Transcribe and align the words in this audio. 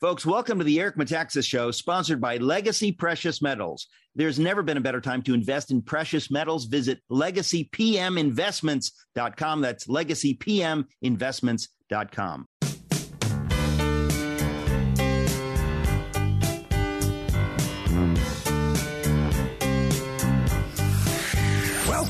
Folks, 0.00 0.24
welcome 0.24 0.56
to 0.56 0.64
the 0.64 0.80
Eric 0.80 0.96
Metaxas 0.96 1.46
Show, 1.46 1.70
sponsored 1.70 2.22
by 2.22 2.38
Legacy 2.38 2.90
Precious 2.90 3.42
Metals. 3.42 3.86
There's 4.14 4.38
never 4.38 4.62
been 4.62 4.78
a 4.78 4.80
better 4.80 5.02
time 5.02 5.20
to 5.24 5.34
invest 5.34 5.70
in 5.70 5.82
precious 5.82 6.30
metals. 6.30 6.64
Visit 6.64 7.02
legacypminvestments.com. 7.10 9.60
That's 9.60 9.86
legacypminvestments.com. 9.88 12.46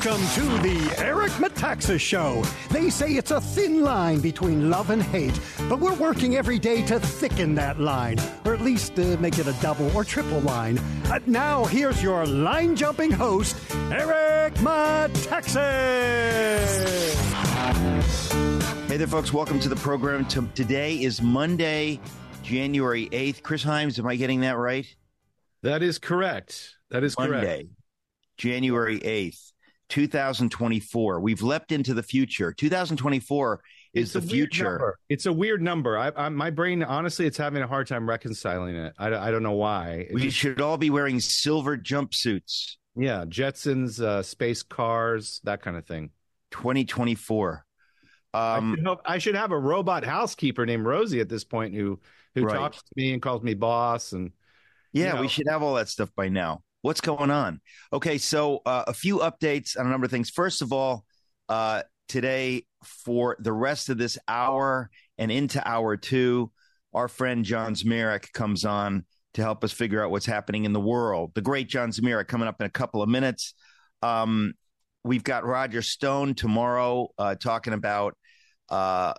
Welcome 0.03 0.27
to 0.29 0.41
the 0.67 0.95
Eric 0.97 1.31
Metaxas 1.33 1.99
Show. 1.99 2.43
They 2.71 2.89
say 2.89 3.11
it's 3.11 3.29
a 3.29 3.39
thin 3.39 3.83
line 3.83 4.19
between 4.19 4.67
love 4.67 4.89
and 4.89 5.03
hate, 5.03 5.39
but 5.69 5.79
we're 5.79 5.93
working 5.93 6.37
every 6.37 6.57
day 6.57 6.81
to 6.87 6.99
thicken 6.99 7.53
that 7.53 7.79
line, 7.79 8.17
or 8.43 8.55
at 8.55 8.61
least 8.61 8.97
uh, 8.97 9.15
make 9.19 9.37
it 9.37 9.45
a 9.45 9.53
double 9.61 9.95
or 9.95 10.03
triple 10.03 10.39
line. 10.39 10.79
Uh, 11.05 11.19
now, 11.27 11.65
here's 11.65 12.01
your 12.01 12.25
line 12.25 12.75
jumping 12.75 13.11
host, 13.11 13.55
Eric 13.91 14.55
Metaxas. 14.55 15.61
Hey 18.87 18.97
there, 18.97 19.05
folks. 19.05 19.31
Welcome 19.31 19.59
to 19.59 19.69
the 19.69 19.75
program. 19.75 20.25
T- 20.25 20.41
today 20.55 20.95
is 20.95 21.21
Monday, 21.21 21.99
January 22.41 23.07
8th. 23.09 23.43
Chris 23.43 23.63
Himes, 23.63 23.99
am 23.99 24.07
I 24.07 24.15
getting 24.15 24.39
that 24.41 24.57
right? 24.57 24.87
That 25.61 25.83
is 25.83 25.99
correct. 25.99 26.75
That 26.89 27.03
is 27.03 27.13
correct. 27.13 27.31
Monday, 27.33 27.57
correct. 27.57 27.69
January 28.37 28.99
8th, 28.99 29.50
2024. 29.91 31.19
We've 31.19 31.41
leapt 31.41 31.71
into 31.71 31.93
the 31.93 32.01
future. 32.03 32.53
2024 32.53 33.61
is 33.93 34.03
It's 34.03 34.13
the 34.13 34.21
future. 34.31 34.63
number. 34.63 34.97
It's 35.09 35.25
a 35.25 35.33
weird 35.33 35.61
number. 35.61 35.97
I, 35.97 36.11
I, 36.15 36.29
my 36.29 36.49
brain, 36.49 36.81
honestly, 36.81 37.25
it's 37.27 37.37
having 37.37 37.61
a 37.61 37.67
hard 37.67 37.87
time 37.87 38.07
reconciling 38.07 38.75
it. 38.75 38.93
I, 38.97 39.13
I 39.13 39.31
don't 39.31 39.43
know 39.43 39.51
why. 39.51 40.07
It 40.09 40.13
We 40.13 40.21
just- 40.23 40.37
should 40.37 40.61
all 40.61 40.77
be 40.77 40.89
wearing 40.89 41.19
silver 41.19 41.77
jumpsuits. 41.77 42.77
yeah, 42.95 43.25
Jetsons, 43.27 43.99
uh, 44.01 44.23
space 44.23 44.63
cars, 44.63 45.41
that 45.43 45.61
kind 45.61 45.75
of 45.77 45.85
thing. 45.85 46.09
2024. 46.51 47.65
I, 48.33 48.57
Um, 48.57 48.75
should 48.75 48.85
hope- 48.85 49.01
I 49.05 49.17
should 49.17 49.35
have 49.35 49.51
a 49.51 49.59
robot 49.59 50.05
housekeeper 50.05 50.65
named 50.65 50.85
Rosie 50.85 51.19
at 51.19 51.29
this 51.29 51.43
point 51.43 51.73
who 51.75 51.99
who 52.33 52.45
Right. 52.45 52.55
talks 52.55 52.77
to 52.77 52.89
me 52.95 53.11
and 53.11 53.21
calls 53.21 53.43
me 53.43 53.53
boss. 53.55 54.13
And 54.13 54.31
yeah, 54.93 55.07
you 55.07 55.13
know. 55.15 55.21
we 55.21 55.27
should 55.27 55.47
have 55.49 55.61
all 55.61 55.73
that 55.75 55.89
stuff 55.89 56.09
by 56.15 56.29
now. 56.29 56.63
What's 56.81 57.01
going 57.01 57.29
on? 57.29 57.61
Okay, 57.93 58.17
so 58.17 58.61
uh, 58.65 58.85
a 58.87 58.93
few 58.93 59.19
updates 59.19 59.79
on 59.79 59.85
a 59.85 59.89
number 59.89 60.05
of 60.05 60.11
things. 60.11 60.31
First 60.31 60.63
of 60.63 60.73
all, 60.73 61.05
uh, 61.47 61.83
today 62.07 62.65
for 62.83 63.37
the 63.39 63.53
rest 63.53 63.89
of 63.89 63.99
this 63.99 64.17
hour 64.27 64.89
and 65.19 65.31
into 65.31 65.65
hour 65.67 65.95
two, 65.95 66.51
our 66.93 67.07
friend 67.07 67.45
John 67.45 67.75
Zmirak 67.75 68.33
comes 68.33 68.65
on 68.65 69.05
to 69.35 69.43
help 69.43 69.63
us 69.63 69.71
figure 69.71 70.03
out 70.03 70.09
what's 70.09 70.25
happening 70.25 70.65
in 70.65 70.73
the 70.73 70.79
world. 70.79 71.31
The 71.35 71.41
great 71.41 71.69
John 71.69 71.91
Zmirak 71.91 72.27
coming 72.27 72.47
up 72.47 72.59
in 72.59 72.65
a 72.65 72.71
couple 72.71 73.03
of 73.03 73.09
minutes. 73.09 73.53
Um, 74.01 74.53
we've 75.03 75.23
got 75.23 75.45
Roger 75.45 75.83
Stone 75.83 76.33
tomorrow 76.33 77.09
uh, 77.17 77.35
talking 77.35 77.73
about 77.73 78.17
uh, 78.69 79.13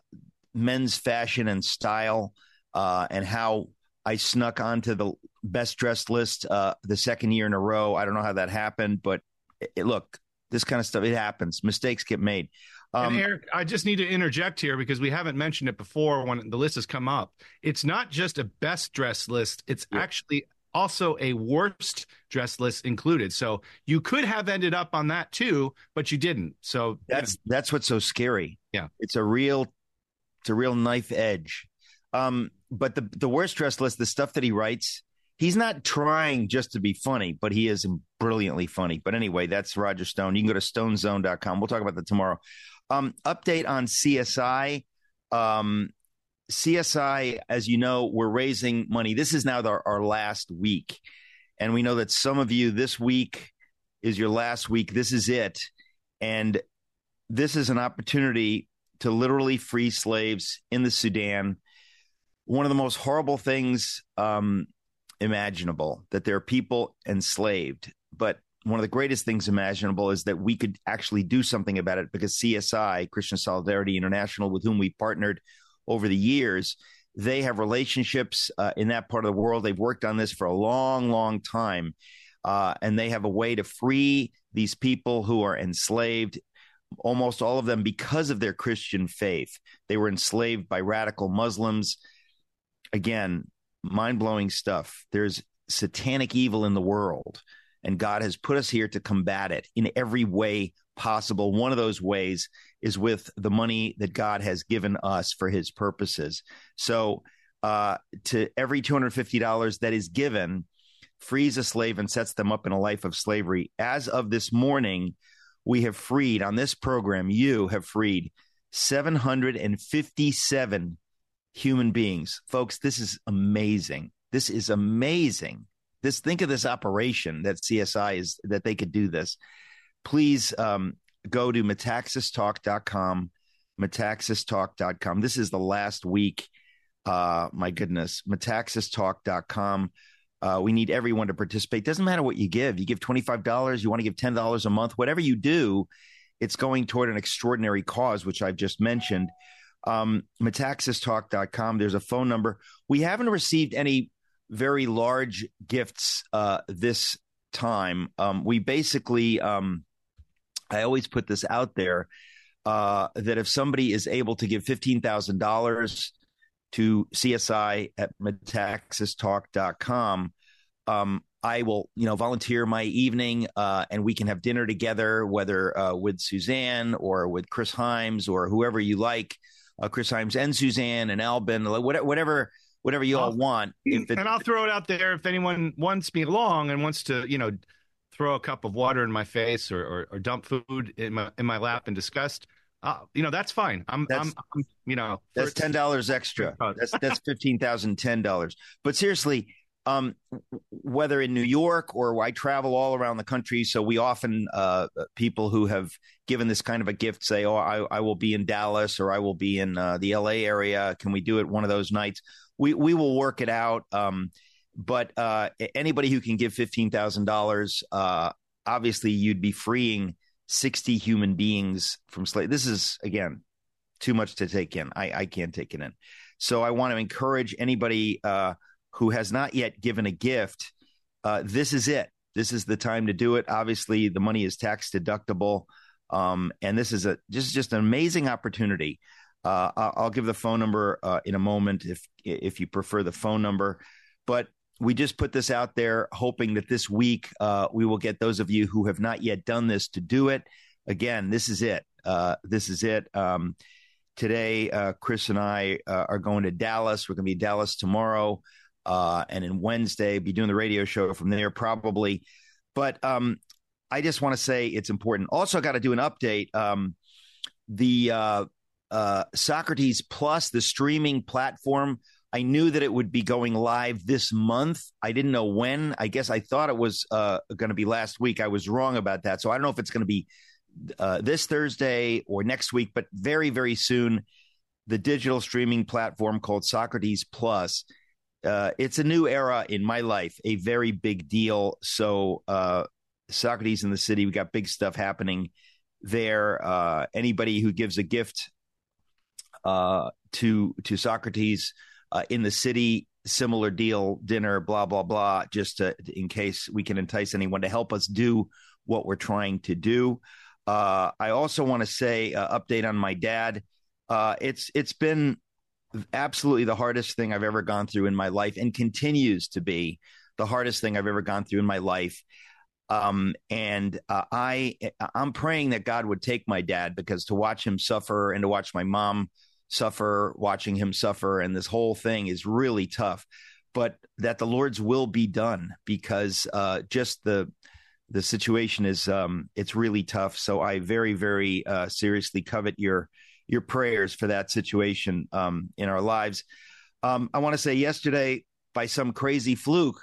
men's 0.52 0.96
fashion 0.96 1.46
and 1.46 1.64
style 1.64 2.32
uh, 2.74 3.06
and 3.08 3.24
how 3.24 3.68
I 4.04 4.16
snuck 4.16 4.60
onto 4.60 4.94
the 4.94 5.12
best 5.44 5.76
dressed 5.76 6.10
list 6.10 6.46
uh, 6.50 6.74
the 6.82 6.96
second 6.96 7.32
year 7.32 7.46
in 7.46 7.52
a 7.52 7.58
row. 7.58 7.94
I 7.94 8.04
don't 8.04 8.14
know 8.14 8.22
how 8.22 8.32
that 8.34 8.50
happened, 8.50 9.02
but 9.02 9.20
it, 9.60 9.72
it- 9.76 9.86
look, 9.86 10.18
this 10.50 10.64
kind 10.64 10.80
of 10.80 10.86
stuff 10.86 11.04
it 11.04 11.14
happens. 11.14 11.62
Mistakes 11.64 12.04
get 12.04 12.20
made. 12.20 12.48
Um, 12.94 13.14
and 13.14 13.22
Eric, 13.22 13.48
I 13.54 13.64
just 13.64 13.86
need 13.86 13.96
to 13.96 14.06
interject 14.06 14.60
here 14.60 14.76
because 14.76 15.00
we 15.00 15.08
haven't 15.08 15.38
mentioned 15.38 15.70
it 15.70 15.78
before 15.78 16.26
when 16.26 16.50
the 16.50 16.58
list 16.58 16.74
has 16.74 16.84
come 16.84 17.08
up. 17.08 17.32
It's 17.62 17.84
not 17.84 18.10
just 18.10 18.36
a 18.38 18.44
best 18.44 18.92
dressed 18.92 19.30
list, 19.30 19.62
it's 19.66 19.86
Yeah. 19.90 20.00
actually 20.00 20.46
also 20.74 21.16
a 21.20 21.32
worst 21.32 22.04
dress 22.30 22.60
list 22.60 22.84
included. 22.84 23.32
So 23.32 23.62
you 23.86 24.00
could 24.02 24.24
have 24.24 24.48
ended 24.50 24.74
up 24.74 24.90
on 24.94 25.08
that 25.08 25.32
too, 25.32 25.72
but 25.94 26.12
you 26.12 26.18
didn't. 26.18 26.54
So 26.60 26.98
that's 27.08 27.38
that's 27.46 27.72
what's 27.72 27.86
so 27.86 27.98
scary. 27.98 28.58
Yeah. 28.72 28.88
it's 29.00 29.16
a 29.16 29.24
real, 29.24 29.72
it's 30.42 30.50
a 30.50 30.54
real 30.54 30.74
knife 30.74 31.12
edge. 31.12 31.66
Um, 32.12 32.50
but 32.72 32.94
the 32.94 33.08
the 33.16 33.28
worst 33.28 33.56
dressed 33.56 33.80
list, 33.80 33.98
the 33.98 34.06
stuff 34.06 34.32
that 34.32 34.42
he 34.42 34.50
writes, 34.50 35.02
he's 35.36 35.56
not 35.56 35.84
trying 35.84 36.48
just 36.48 36.72
to 36.72 36.80
be 36.80 36.94
funny, 36.94 37.36
but 37.38 37.52
he 37.52 37.68
is 37.68 37.86
brilliantly 38.18 38.66
funny. 38.66 39.00
But 39.04 39.14
anyway, 39.14 39.46
that's 39.46 39.76
Roger 39.76 40.04
Stone. 40.04 40.34
You 40.34 40.42
can 40.42 40.48
go 40.48 40.54
to 40.54 40.60
stonezone.com. 40.60 41.60
We'll 41.60 41.68
talk 41.68 41.82
about 41.82 41.94
that 41.96 42.06
tomorrow. 42.06 42.38
Um, 42.90 43.14
update 43.24 43.68
on 43.68 43.86
CSI. 43.86 44.84
Um, 45.30 45.90
CSI, 46.50 47.40
as 47.48 47.68
you 47.68 47.78
know, 47.78 48.06
we're 48.06 48.28
raising 48.28 48.86
money. 48.88 49.14
This 49.14 49.32
is 49.32 49.44
now 49.44 49.62
the, 49.62 49.80
our 49.84 50.04
last 50.04 50.50
week. 50.50 51.00
And 51.58 51.72
we 51.72 51.82
know 51.82 51.96
that 51.96 52.10
some 52.10 52.38
of 52.38 52.50
you 52.50 52.70
this 52.70 52.98
week 52.98 53.52
is 54.02 54.18
your 54.18 54.28
last 54.28 54.68
week. 54.68 54.92
This 54.92 55.12
is 55.12 55.28
it. 55.28 55.60
And 56.20 56.60
this 57.30 57.56
is 57.56 57.70
an 57.70 57.78
opportunity 57.78 58.68
to 59.00 59.10
literally 59.10 59.56
free 59.56 59.90
slaves 59.90 60.60
in 60.70 60.82
the 60.82 60.90
Sudan. 60.90 61.56
One 62.44 62.64
of 62.66 62.70
the 62.70 62.74
most 62.74 62.96
horrible 62.96 63.38
things 63.38 64.02
um, 64.16 64.66
imaginable 65.20 66.04
that 66.10 66.24
there 66.24 66.36
are 66.36 66.40
people 66.40 66.96
enslaved. 67.06 67.92
But 68.16 68.38
one 68.64 68.78
of 68.78 68.82
the 68.82 68.88
greatest 68.88 69.24
things 69.24 69.48
imaginable 69.48 70.10
is 70.10 70.24
that 70.24 70.38
we 70.38 70.56
could 70.56 70.76
actually 70.86 71.22
do 71.22 71.42
something 71.42 71.78
about 71.78 71.98
it 71.98 72.12
because 72.12 72.38
CSI, 72.38 73.10
Christian 73.10 73.38
Solidarity 73.38 73.96
International, 73.96 74.50
with 74.50 74.62
whom 74.62 74.78
we 74.78 74.90
partnered 74.98 75.40
over 75.88 76.08
the 76.08 76.16
years, 76.16 76.76
they 77.16 77.42
have 77.42 77.58
relationships 77.58 78.50
uh, 78.58 78.72
in 78.76 78.88
that 78.88 79.08
part 79.08 79.24
of 79.24 79.34
the 79.34 79.40
world. 79.40 79.64
They've 79.64 79.78
worked 79.78 80.04
on 80.04 80.16
this 80.16 80.32
for 80.32 80.46
a 80.46 80.52
long, 80.52 81.10
long 81.10 81.40
time. 81.40 81.94
Uh, 82.44 82.74
and 82.82 82.98
they 82.98 83.10
have 83.10 83.24
a 83.24 83.30
way 83.30 83.54
to 83.54 83.64
free 83.64 84.32
these 84.52 84.74
people 84.74 85.22
who 85.22 85.42
are 85.42 85.56
enslaved, 85.56 86.40
almost 86.98 87.42
all 87.42 87.58
of 87.58 87.66
them 87.66 87.82
because 87.82 88.30
of 88.30 88.40
their 88.40 88.52
Christian 88.52 89.06
faith. 89.06 89.58
They 89.88 89.96
were 89.96 90.08
enslaved 90.08 90.68
by 90.68 90.80
radical 90.80 91.28
Muslims. 91.28 91.98
Again, 92.92 93.50
mind 93.82 94.18
blowing 94.18 94.50
stuff. 94.50 95.04
There's 95.12 95.42
satanic 95.68 96.34
evil 96.34 96.64
in 96.64 96.74
the 96.74 96.80
world, 96.80 97.42
and 97.82 97.98
God 97.98 98.22
has 98.22 98.36
put 98.36 98.56
us 98.56 98.68
here 98.68 98.88
to 98.88 99.00
combat 99.00 99.52
it 99.52 99.68
in 99.74 99.90
every 99.96 100.24
way 100.24 100.72
possible. 100.96 101.52
One 101.52 101.72
of 101.72 101.78
those 101.78 102.02
ways 102.02 102.48
is 102.80 102.98
with 102.98 103.30
the 103.36 103.50
money 103.50 103.96
that 103.98 104.12
God 104.12 104.42
has 104.42 104.62
given 104.62 104.96
us 105.02 105.32
for 105.32 105.48
his 105.48 105.70
purposes. 105.70 106.42
So, 106.76 107.22
uh, 107.62 107.98
to 108.24 108.48
every 108.56 108.82
$250 108.82 109.78
that 109.80 109.92
is 109.92 110.08
given, 110.08 110.64
frees 111.20 111.56
a 111.56 111.64
slave 111.64 111.98
and 111.98 112.10
sets 112.10 112.34
them 112.34 112.50
up 112.50 112.66
in 112.66 112.72
a 112.72 112.80
life 112.80 113.04
of 113.04 113.14
slavery. 113.14 113.70
As 113.78 114.08
of 114.08 114.30
this 114.30 114.52
morning, 114.52 115.14
we 115.64 115.82
have 115.82 115.96
freed 115.96 116.42
on 116.42 116.56
this 116.56 116.74
program, 116.74 117.30
you 117.30 117.68
have 117.68 117.86
freed 117.86 118.32
757 118.72 120.96
human 121.52 121.92
beings. 121.92 122.40
Folks, 122.46 122.78
this 122.78 122.98
is 122.98 123.18
amazing. 123.26 124.10
This 124.32 124.50
is 124.50 124.70
amazing. 124.70 125.66
This 126.02 126.20
think 126.20 126.42
of 126.42 126.48
this 126.48 126.66
operation 126.66 127.42
that 127.42 127.56
CSI 127.56 128.18
is 128.18 128.40
that 128.44 128.64
they 128.64 128.74
could 128.74 128.92
do 128.92 129.08
this. 129.08 129.36
Please 130.04 130.52
um, 130.58 130.96
go 131.28 131.52
to 131.52 131.62
metaxastalk.com, 131.62 133.30
metaxastalk.com. 133.80 135.20
This 135.20 135.36
is 135.36 135.50
the 135.50 135.58
last 135.58 136.04
week. 136.04 136.48
Uh, 137.04 137.48
my 137.52 137.70
goodness, 137.70 138.22
metaxastalk.com. 138.28 139.90
Uh, 140.40 140.60
we 140.60 140.72
need 140.72 140.90
everyone 140.90 141.28
to 141.28 141.34
participate. 141.34 141.84
Doesn't 141.84 142.04
matter 142.04 142.22
what 142.22 142.36
you 142.36 142.48
give. 142.48 142.80
You 142.80 142.86
give 142.86 142.98
$25, 142.98 143.82
you 143.82 143.90
want 143.90 144.00
to 144.00 144.04
give 144.04 144.16
$10 144.16 144.66
a 144.66 144.70
month, 144.70 144.98
whatever 144.98 145.20
you 145.20 145.36
do, 145.36 145.86
it's 146.40 146.56
going 146.56 146.86
toward 146.86 147.08
an 147.08 147.16
extraordinary 147.16 147.82
cause, 147.82 148.26
which 148.26 148.42
I've 148.42 148.56
just 148.56 148.80
mentioned. 148.80 149.30
Um, 149.86 150.24
metaxastalk.com. 150.42 151.78
There's 151.78 151.94
a 151.94 152.00
phone 152.00 152.28
number. 152.28 152.58
We 152.88 153.00
haven't 153.00 153.30
received 153.30 153.74
any 153.74 154.10
very 154.50 154.86
large 154.86 155.46
gifts 155.66 156.24
uh, 156.32 156.58
this 156.68 157.16
time. 157.52 158.08
Um, 158.18 158.44
we 158.44 158.58
basically, 158.58 159.40
um, 159.40 159.84
I 160.70 160.82
always 160.82 161.06
put 161.06 161.26
this 161.26 161.44
out 161.48 161.74
there 161.74 162.08
uh, 162.64 163.08
that 163.14 163.38
if 163.38 163.48
somebody 163.48 163.92
is 163.92 164.06
able 164.06 164.36
to 164.36 164.46
give 164.46 164.64
$15,000 164.64 166.10
to 166.72 167.08
CSI 167.14 167.92
at 167.96 168.10
metaxastalk.com. 168.20 170.32
Um, 170.86 171.22
I 171.44 171.62
will, 171.62 171.90
you 171.96 172.06
know, 172.06 172.14
volunteer 172.16 172.66
my 172.66 172.84
evening, 172.84 173.48
uh, 173.56 173.84
and 173.90 174.04
we 174.04 174.14
can 174.14 174.28
have 174.28 174.42
dinner 174.42 174.64
together, 174.66 175.26
whether 175.26 175.76
uh, 175.76 175.94
with 175.94 176.20
Suzanne 176.20 176.94
or 176.94 177.28
with 177.28 177.50
Chris 177.50 177.72
Himes 177.72 178.28
or 178.28 178.48
whoever 178.48 178.78
you 178.78 178.96
like, 178.96 179.36
uh, 179.82 179.88
Chris 179.88 180.10
Himes 180.10 180.36
and 180.36 180.54
Suzanne 180.54 181.10
and 181.10 181.20
Albin, 181.20 181.64
whatever, 181.64 182.50
whatever 182.82 183.04
you 183.04 183.18
all 183.18 183.36
want. 183.36 183.74
It, 183.84 184.08
and 184.10 184.20
I'll 184.20 184.38
throw 184.38 184.64
it 184.64 184.70
out 184.70 184.86
there 184.86 185.12
if 185.12 185.26
anyone 185.26 185.74
wants 185.76 186.14
me 186.14 186.22
along 186.22 186.70
and 186.70 186.82
wants 186.82 187.02
to, 187.04 187.26
you 187.28 187.36
know, 187.36 187.50
throw 188.12 188.34
a 188.34 188.40
cup 188.40 188.64
of 188.64 188.74
water 188.74 189.02
in 189.02 189.10
my 189.10 189.24
face 189.24 189.72
or, 189.72 189.82
or, 189.82 190.08
or 190.12 190.18
dump 190.18 190.46
food 190.46 190.94
in 190.96 191.14
my 191.14 191.30
in 191.38 191.46
my 191.46 191.58
lap 191.58 191.88
in 191.88 191.94
disgust. 191.94 192.46
Uh, 192.82 192.98
you 193.14 193.22
know 193.22 193.30
that's 193.30 193.52
fine. 193.52 193.84
I'm, 193.88 194.06
that's, 194.08 194.28
I'm, 194.28 194.34
I'm 194.56 194.64
you 194.86 194.96
know, 194.96 195.20
that's 195.34 195.52
ten 195.52 195.70
dollars 195.70 196.10
extra. 196.10 196.56
That's 196.78 196.92
that's 197.00 197.20
fifteen 197.24 197.58
thousand 197.58 197.96
ten 197.96 198.22
dollars. 198.22 198.56
But 198.82 198.96
seriously, 198.96 199.46
um, 199.86 200.14
whether 200.70 201.20
in 201.20 201.34
New 201.34 201.42
York 201.42 201.94
or 201.94 202.22
I 202.22 202.30
travel 202.30 202.74
all 202.74 202.94
around 202.94 203.16
the 203.16 203.24
country. 203.24 203.64
So 203.64 203.82
we 203.82 203.98
often, 203.98 204.46
uh, 204.52 204.88
people 205.16 205.50
who 205.50 205.66
have 205.66 205.90
given 206.26 206.48
this 206.48 206.62
kind 206.62 206.80
of 206.80 206.88
a 206.88 206.92
gift 206.92 207.24
say, 207.24 207.44
Oh, 207.44 207.56
I, 207.56 207.84
I 207.90 208.00
will 208.00 208.14
be 208.14 208.34
in 208.34 208.46
Dallas 208.46 209.00
or 209.00 209.12
I 209.12 209.18
will 209.18 209.34
be 209.34 209.58
in 209.58 209.76
uh, 209.76 209.98
the 209.98 210.16
LA 210.16 210.42
area. 210.44 210.96
Can 210.98 211.12
we 211.12 211.20
do 211.20 211.40
it 211.40 211.48
one 211.48 211.64
of 211.64 211.70
those 211.70 211.90
nights? 211.90 212.22
We, 212.58 212.74
we 212.74 212.94
will 212.94 213.16
work 213.16 213.40
it 213.40 213.48
out. 213.48 213.84
Um, 213.92 214.30
but 214.76 215.12
uh, 215.16 215.50
anybody 215.74 216.08
who 216.08 216.20
can 216.20 216.36
give 216.36 216.52
$15,000, 216.52 217.82
uh, 217.92 218.32
obviously 218.64 219.10
you'd 219.10 219.40
be 219.40 219.52
freeing 219.52 220.14
60 220.46 220.96
human 220.96 221.34
beings 221.34 221.98
from 222.08 222.24
slavery. 222.26 222.48
This 222.48 222.66
is, 222.66 222.98
again, 223.02 223.42
too 224.00 224.14
much 224.14 224.36
to 224.36 224.46
take 224.46 224.76
in. 224.76 224.90
I, 224.94 225.12
I 225.12 225.26
can't 225.26 225.54
take 225.54 225.74
it 225.74 225.80
in. 225.80 225.92
So 226.38 226.62
I 226.62 226.70
want 226.70 226.92
to 226.92 226.96
encourage 226.96 227.54
anybody, 227.58 228.20
uh, 228.24 228.54
who 228.92 229.10
has 229.10 229.32
not 229.32 229.54
yet 229.54 229.80
given 229.80 230.06
a 230.06 230.10
gift, 230.10 230.72
uh, 231.24 231.42
this 231.44 231.72
is 231.72 231.88
it. 231.88 232.10
This 232.34 232.52
is 232.52 232.64
the 232.64 232.76
time 232.76 233.06
to 233.08 233.12
do 233.12 233.36
it. 233.36 233.48
Obviously, 233.48 234.08
the 234.08 234.20
money 234.20 234.44
is 234.44 234.56
tax 234.56 234.90
deductible, 234.90 235.64
um, 236.10 236.52
and 236.62 236.76
this 236.76 236.92
is 236.92 237.04
a 237.06 237.18
just 237.30 237.52
just 237.52 237.72
an 237.72 237.80
amazing 237.80 238.28
opportunity. 238.28 239.00
Uh, 239.44 239.70
I'll 239.76 240.10
give 240.10 240.24
the 240.24 240.34
phone 240.34 240.60
number 240.60 240.98
uh, 241.02 241.20
in 241.24 241.34
a 241.34 241.38
moment 241.38 241.84
if 241.84 242.06
if 242.24 242.60
you 242.60 242.66
prefer 242.66 243.02
the 243.02 243.12
phone 243.12 243.42
number, 243.42 243.80
but 244.26 244.48
we 244.80 244.94
just 244.94 245.18
put 245.18 245.32
this 245.32 245.50
out 245.50 245.74
there, 245.74 246.08
hoping 246.12 246.54
that 246.54 246.68
this 246.68 246.88
week 246.88 247.28
uh, 247.38 247.68
we 247.72 247.84
will 247.84 247.98
get 247.98 248.18
those 248.18 248.40
of 248.40 248.50
you 248.50 248.66
who 248.66 248.86
have 248.86 248.98
not 248.98 249.22
yet 249.22 249.44
done 249.44 249.66
this 249.66 249.88
to 249.88 250.00
do 250.00 250.28
it. 250.28 250.42
Again, 250.86 251.30
this 251.30 251.48
is 251.48 251.62
it. 251.62 251.84
Uh, 252.04 252.36
this 252.42 252.68
is 252.68 252.82
it. 252.82 253.06
Um, 253.14 253.54
today, 254.16 254.70
uh, 254.70 254.94
Chris 254.94 255.28
and 255.28 255.38
I 255.38 255.78
are 255.86 256.18
going 256.18 256.44
to 256.44 256.50
Dallas. 256.50 257.08
We're 257.08 257.14
going 257.14 257.26
to 257.26 257.30
be 257.30 257.34
Dallas 257.34 257.76
tomorrow 257.76 258.42
uh, 258.86 259.24
and 259.28 259.44
then 259.44 259.60
Wednesday 259.60 260.18
be 260.18 260.32
doing 260.32 260.48
the 260.48 260.54
radio 260.54 260.84
show 260.84 261.12
from 261.14 261.30
there 261.30 261.50
probably. 261.50 262.22
But 262.74 263.02
um, 263.04 263.38
I 263.90 264.00
just 264.00 264.22
want 264.22 264.34
to 264.34 264.42
say 264.42 264.68
it's 264.68 264.90
important. 264.90 265.28
Also, 265.30 265.60
got 265.60 265.72
to 265.72 265.80
do 265.80 265.92
an 265.92 265.98
update. 265.98 266.54
Um, 266.54 266.94
the 267.68 268.10
uh, 268.10 268.44
uh, 268.90 269.24
Socrates 269.34 270.02
Plus, 270.02 270.50
the 270.50 270.60
streaming 270.60 271.22
platform. 271.22 272.00
I 272.34 272.42
knew 272.42 272.70
that 272.70 272.82
it 272.82 272.92
would 272.92 273.12
be 273.12 273.20
going 273.20 273.52
live 273.52 274.06
this 274.06 274.32
month. 274.32 274.82
I 275.02 275.12
didn't 275.12 275.32
know 275.32 275.46
when. 275.46 275.94
I 275.98 276.08
guess 276.08 276.30
I 276.30 276.40
thought 276.40 276.70
it 276.70 276.78
was 276.78 277.04
uh, 277.10 277.40
going 277.54 277.68
to 277.68 277.74
be 277.74 277.84
last 277.84 278.20
week. 278.20 278.40
I 278.40 278.48
was 278.48 278.68
wrong 278.68 278.96
about 278.96 279.24
that. 279.24 279.42
So 279.42 279.50
I 279.50 279.54
don't 279.54 279.62
know 279.62 279.68
if 279.68 279.78
it's 279.78 279.90
going 279.90 280.00
to 280.00 280.06
be 280.06 280.26
uh, 280.98 281.20
this 281.20 281.44
Thursday 281.44 282.24
or 282.26 282.42
next 282.42 282.72
week, 282.72 282.92
but 282.94 283.04
very, 283.12 283.50
very 283.50 283.74
soon. 283.74 284.24
The 284.86 284.96
digital 284.98 285.42
streaming 285.42 285.84
platform 285.84 286.40
called 286.40 286.64
Socrates 286.64 287.24
Plus 287.24 287.84
uh, 288.44 288.70
it's 288.78 288.98
a 288.98 289.04
new 289.04 289.28
era 289.28 289.64
in 289.68 289.84
my 289.84 290.00
life, 290.00 290.38
a 290.44 290.56
very 290.56 290.90
big 290.90 291.28
deal. 291.28 291.78
So, 291.82 292.42
uh, 292.48 292.84
Socrates 293.30 293.84
in 293.84 293.90
the 293.90 293.96
city, 293.96 294.26
we 294.26 294.32
got 294.32 294.52
big 294.52 294.68
stuff 294.68 294.96
happening 294.96 295.50
there. 296.02 296.62
Uh, 296.64 297.06
anybody 297.14 297.60
who 297.60 297.72
gives 297.72 297.98
a 297.98 298.02
gift 298.02 298.50
uh, 299.64 300.10
to 300.32 300.74
to 300.84 300.96
Socrates 300.96 301.72
uh, 302.10 302.24
in 302.28 302.42
the 302.42 302.50
city, 302.50 303.06
similar 303.24 303.70
deal, 303.70 304.18
dinner, 304.24 304.60
blah 304.60 304.86
blah 304.86 305.04
blah. 305.04 305.44
Just 305.50 305.78
to, 305.78 305.94
in 306.06 306.28
case 306.28 306.68
we 306.70 306.82
can 306.82 306.98
entice 306.98 307.34
anyone 307.34 307.62
to 307.62 307.68
help 307.68 307.92
us 307.92 308.06
do 308.06 308.48
what 308.84 309.06
we're 309.06 309.16
trying 309.16 309.60
to 309.60 309.74
do. 309.74 310.20
Uh, 310.66 311.12
I 311.18 311.30
also 311.30 311.64
want 311.64 311.80
to 311.82 311.86
say 311.86 312.32
update 312.36 312.86
on 312.86 312.96
my 312.96 313.14
dad. 313.14 313.62
it's 314.10 314.70
it's 314.74 314.92
been 314.92 315.38
absolutely 316.12 316.64
the 316.64 316.76
hardest 316.76 317.16
thing 317.16 317.32
I've 317.32 317.42
ever 317.42 317.62
gone 317.62 317.86
through 317.86 318.06
in 318.06 318.14
my 318.14 318.28
life 318.28 318.56
and 318.56 318.72
continues 318.72 319.48
to 319.48 319.60
be 319.60 319.98
the 320.38 320.46
hardest 320.46 320.80
thing 320.80 320.96
I've 320.96 321.06
ever 321.06 321.22
gone 321.22 321.44
through 321.44 321.60
in 321.60 321.66
my 321.66 321.78
life. 321.78 322.22
Um, 322.88 323.34
and 323.48 323.98
uh, 324.08 324.24
I, 324.30 324.76
I'm 325.14 325.32
praying 325.32 325.70
that 325.70 325.84
God 325.84 326.04
would 326.04 326.20
take 326.20 326.46
my 326.46 326.60
dad 326.60 326.94
because 326.94 327.26
to 327.26 327.34
watch 327.34 327.66
him 327.66 327.78
suffer 327.78 328.32
and 328.32 328.42
to 328.42 328.48
watch 328.48 328.74
my 328.74 328.84
mom 328.84 329.30
suffer, 329.68 330.34
watching 330.36 330.76
him 330.76 330.92
suffer, 330.92 331.40
and 331.40 331.56
this 331.56 331.66
whole 331.66 331.94
thing 331.94 332.26
is 332.26 332.44
really 332.44 332.86
tough. 332.86 333.26
But 333.74 333.96
that 334.18 334.38
the 334.38 334.46
Lord's 334.46 334.80
will 334.80 335.06
be 335.06 335.26
done 335.26 335.70
because 335.86 336.46
uh, 336.52 336.82
just 336.90 337.24
the 337.24 337.50
the 338.10 338.22
situation 338.22 338.84
is 338.84 339.08
um, 339.08 339.48
it's 339.56 339.74
really 339.74 340.02
tough. 340.02 340.36
So 340.36 340.60
I 340.60 340.78
very 340.78 341.14
very 341.14 341.64
uh, 341.64 341.88
seriously 341.88 342.42
covet 342.42 342.74
your 342.76 343.08
your 343.52 343.60
prayers 343.60 344.14
for 344.14 344.28
that 344.28 344.50
situation 344.50 345.28
um, 345.30 345.68
in 345.76 345.88
our 345.88 346.00
lives. 346.00 346.42
Um, 347.02 347.28
I 347.34 347.38
want 347.38 347.52
to 347.52 347.58
say 347.58 347.74
yesterday, 347.74 348.44
by 348.74 348.86
some 348.86 349.12
crazy 349.12 349.54
fluke, 349.54 350.00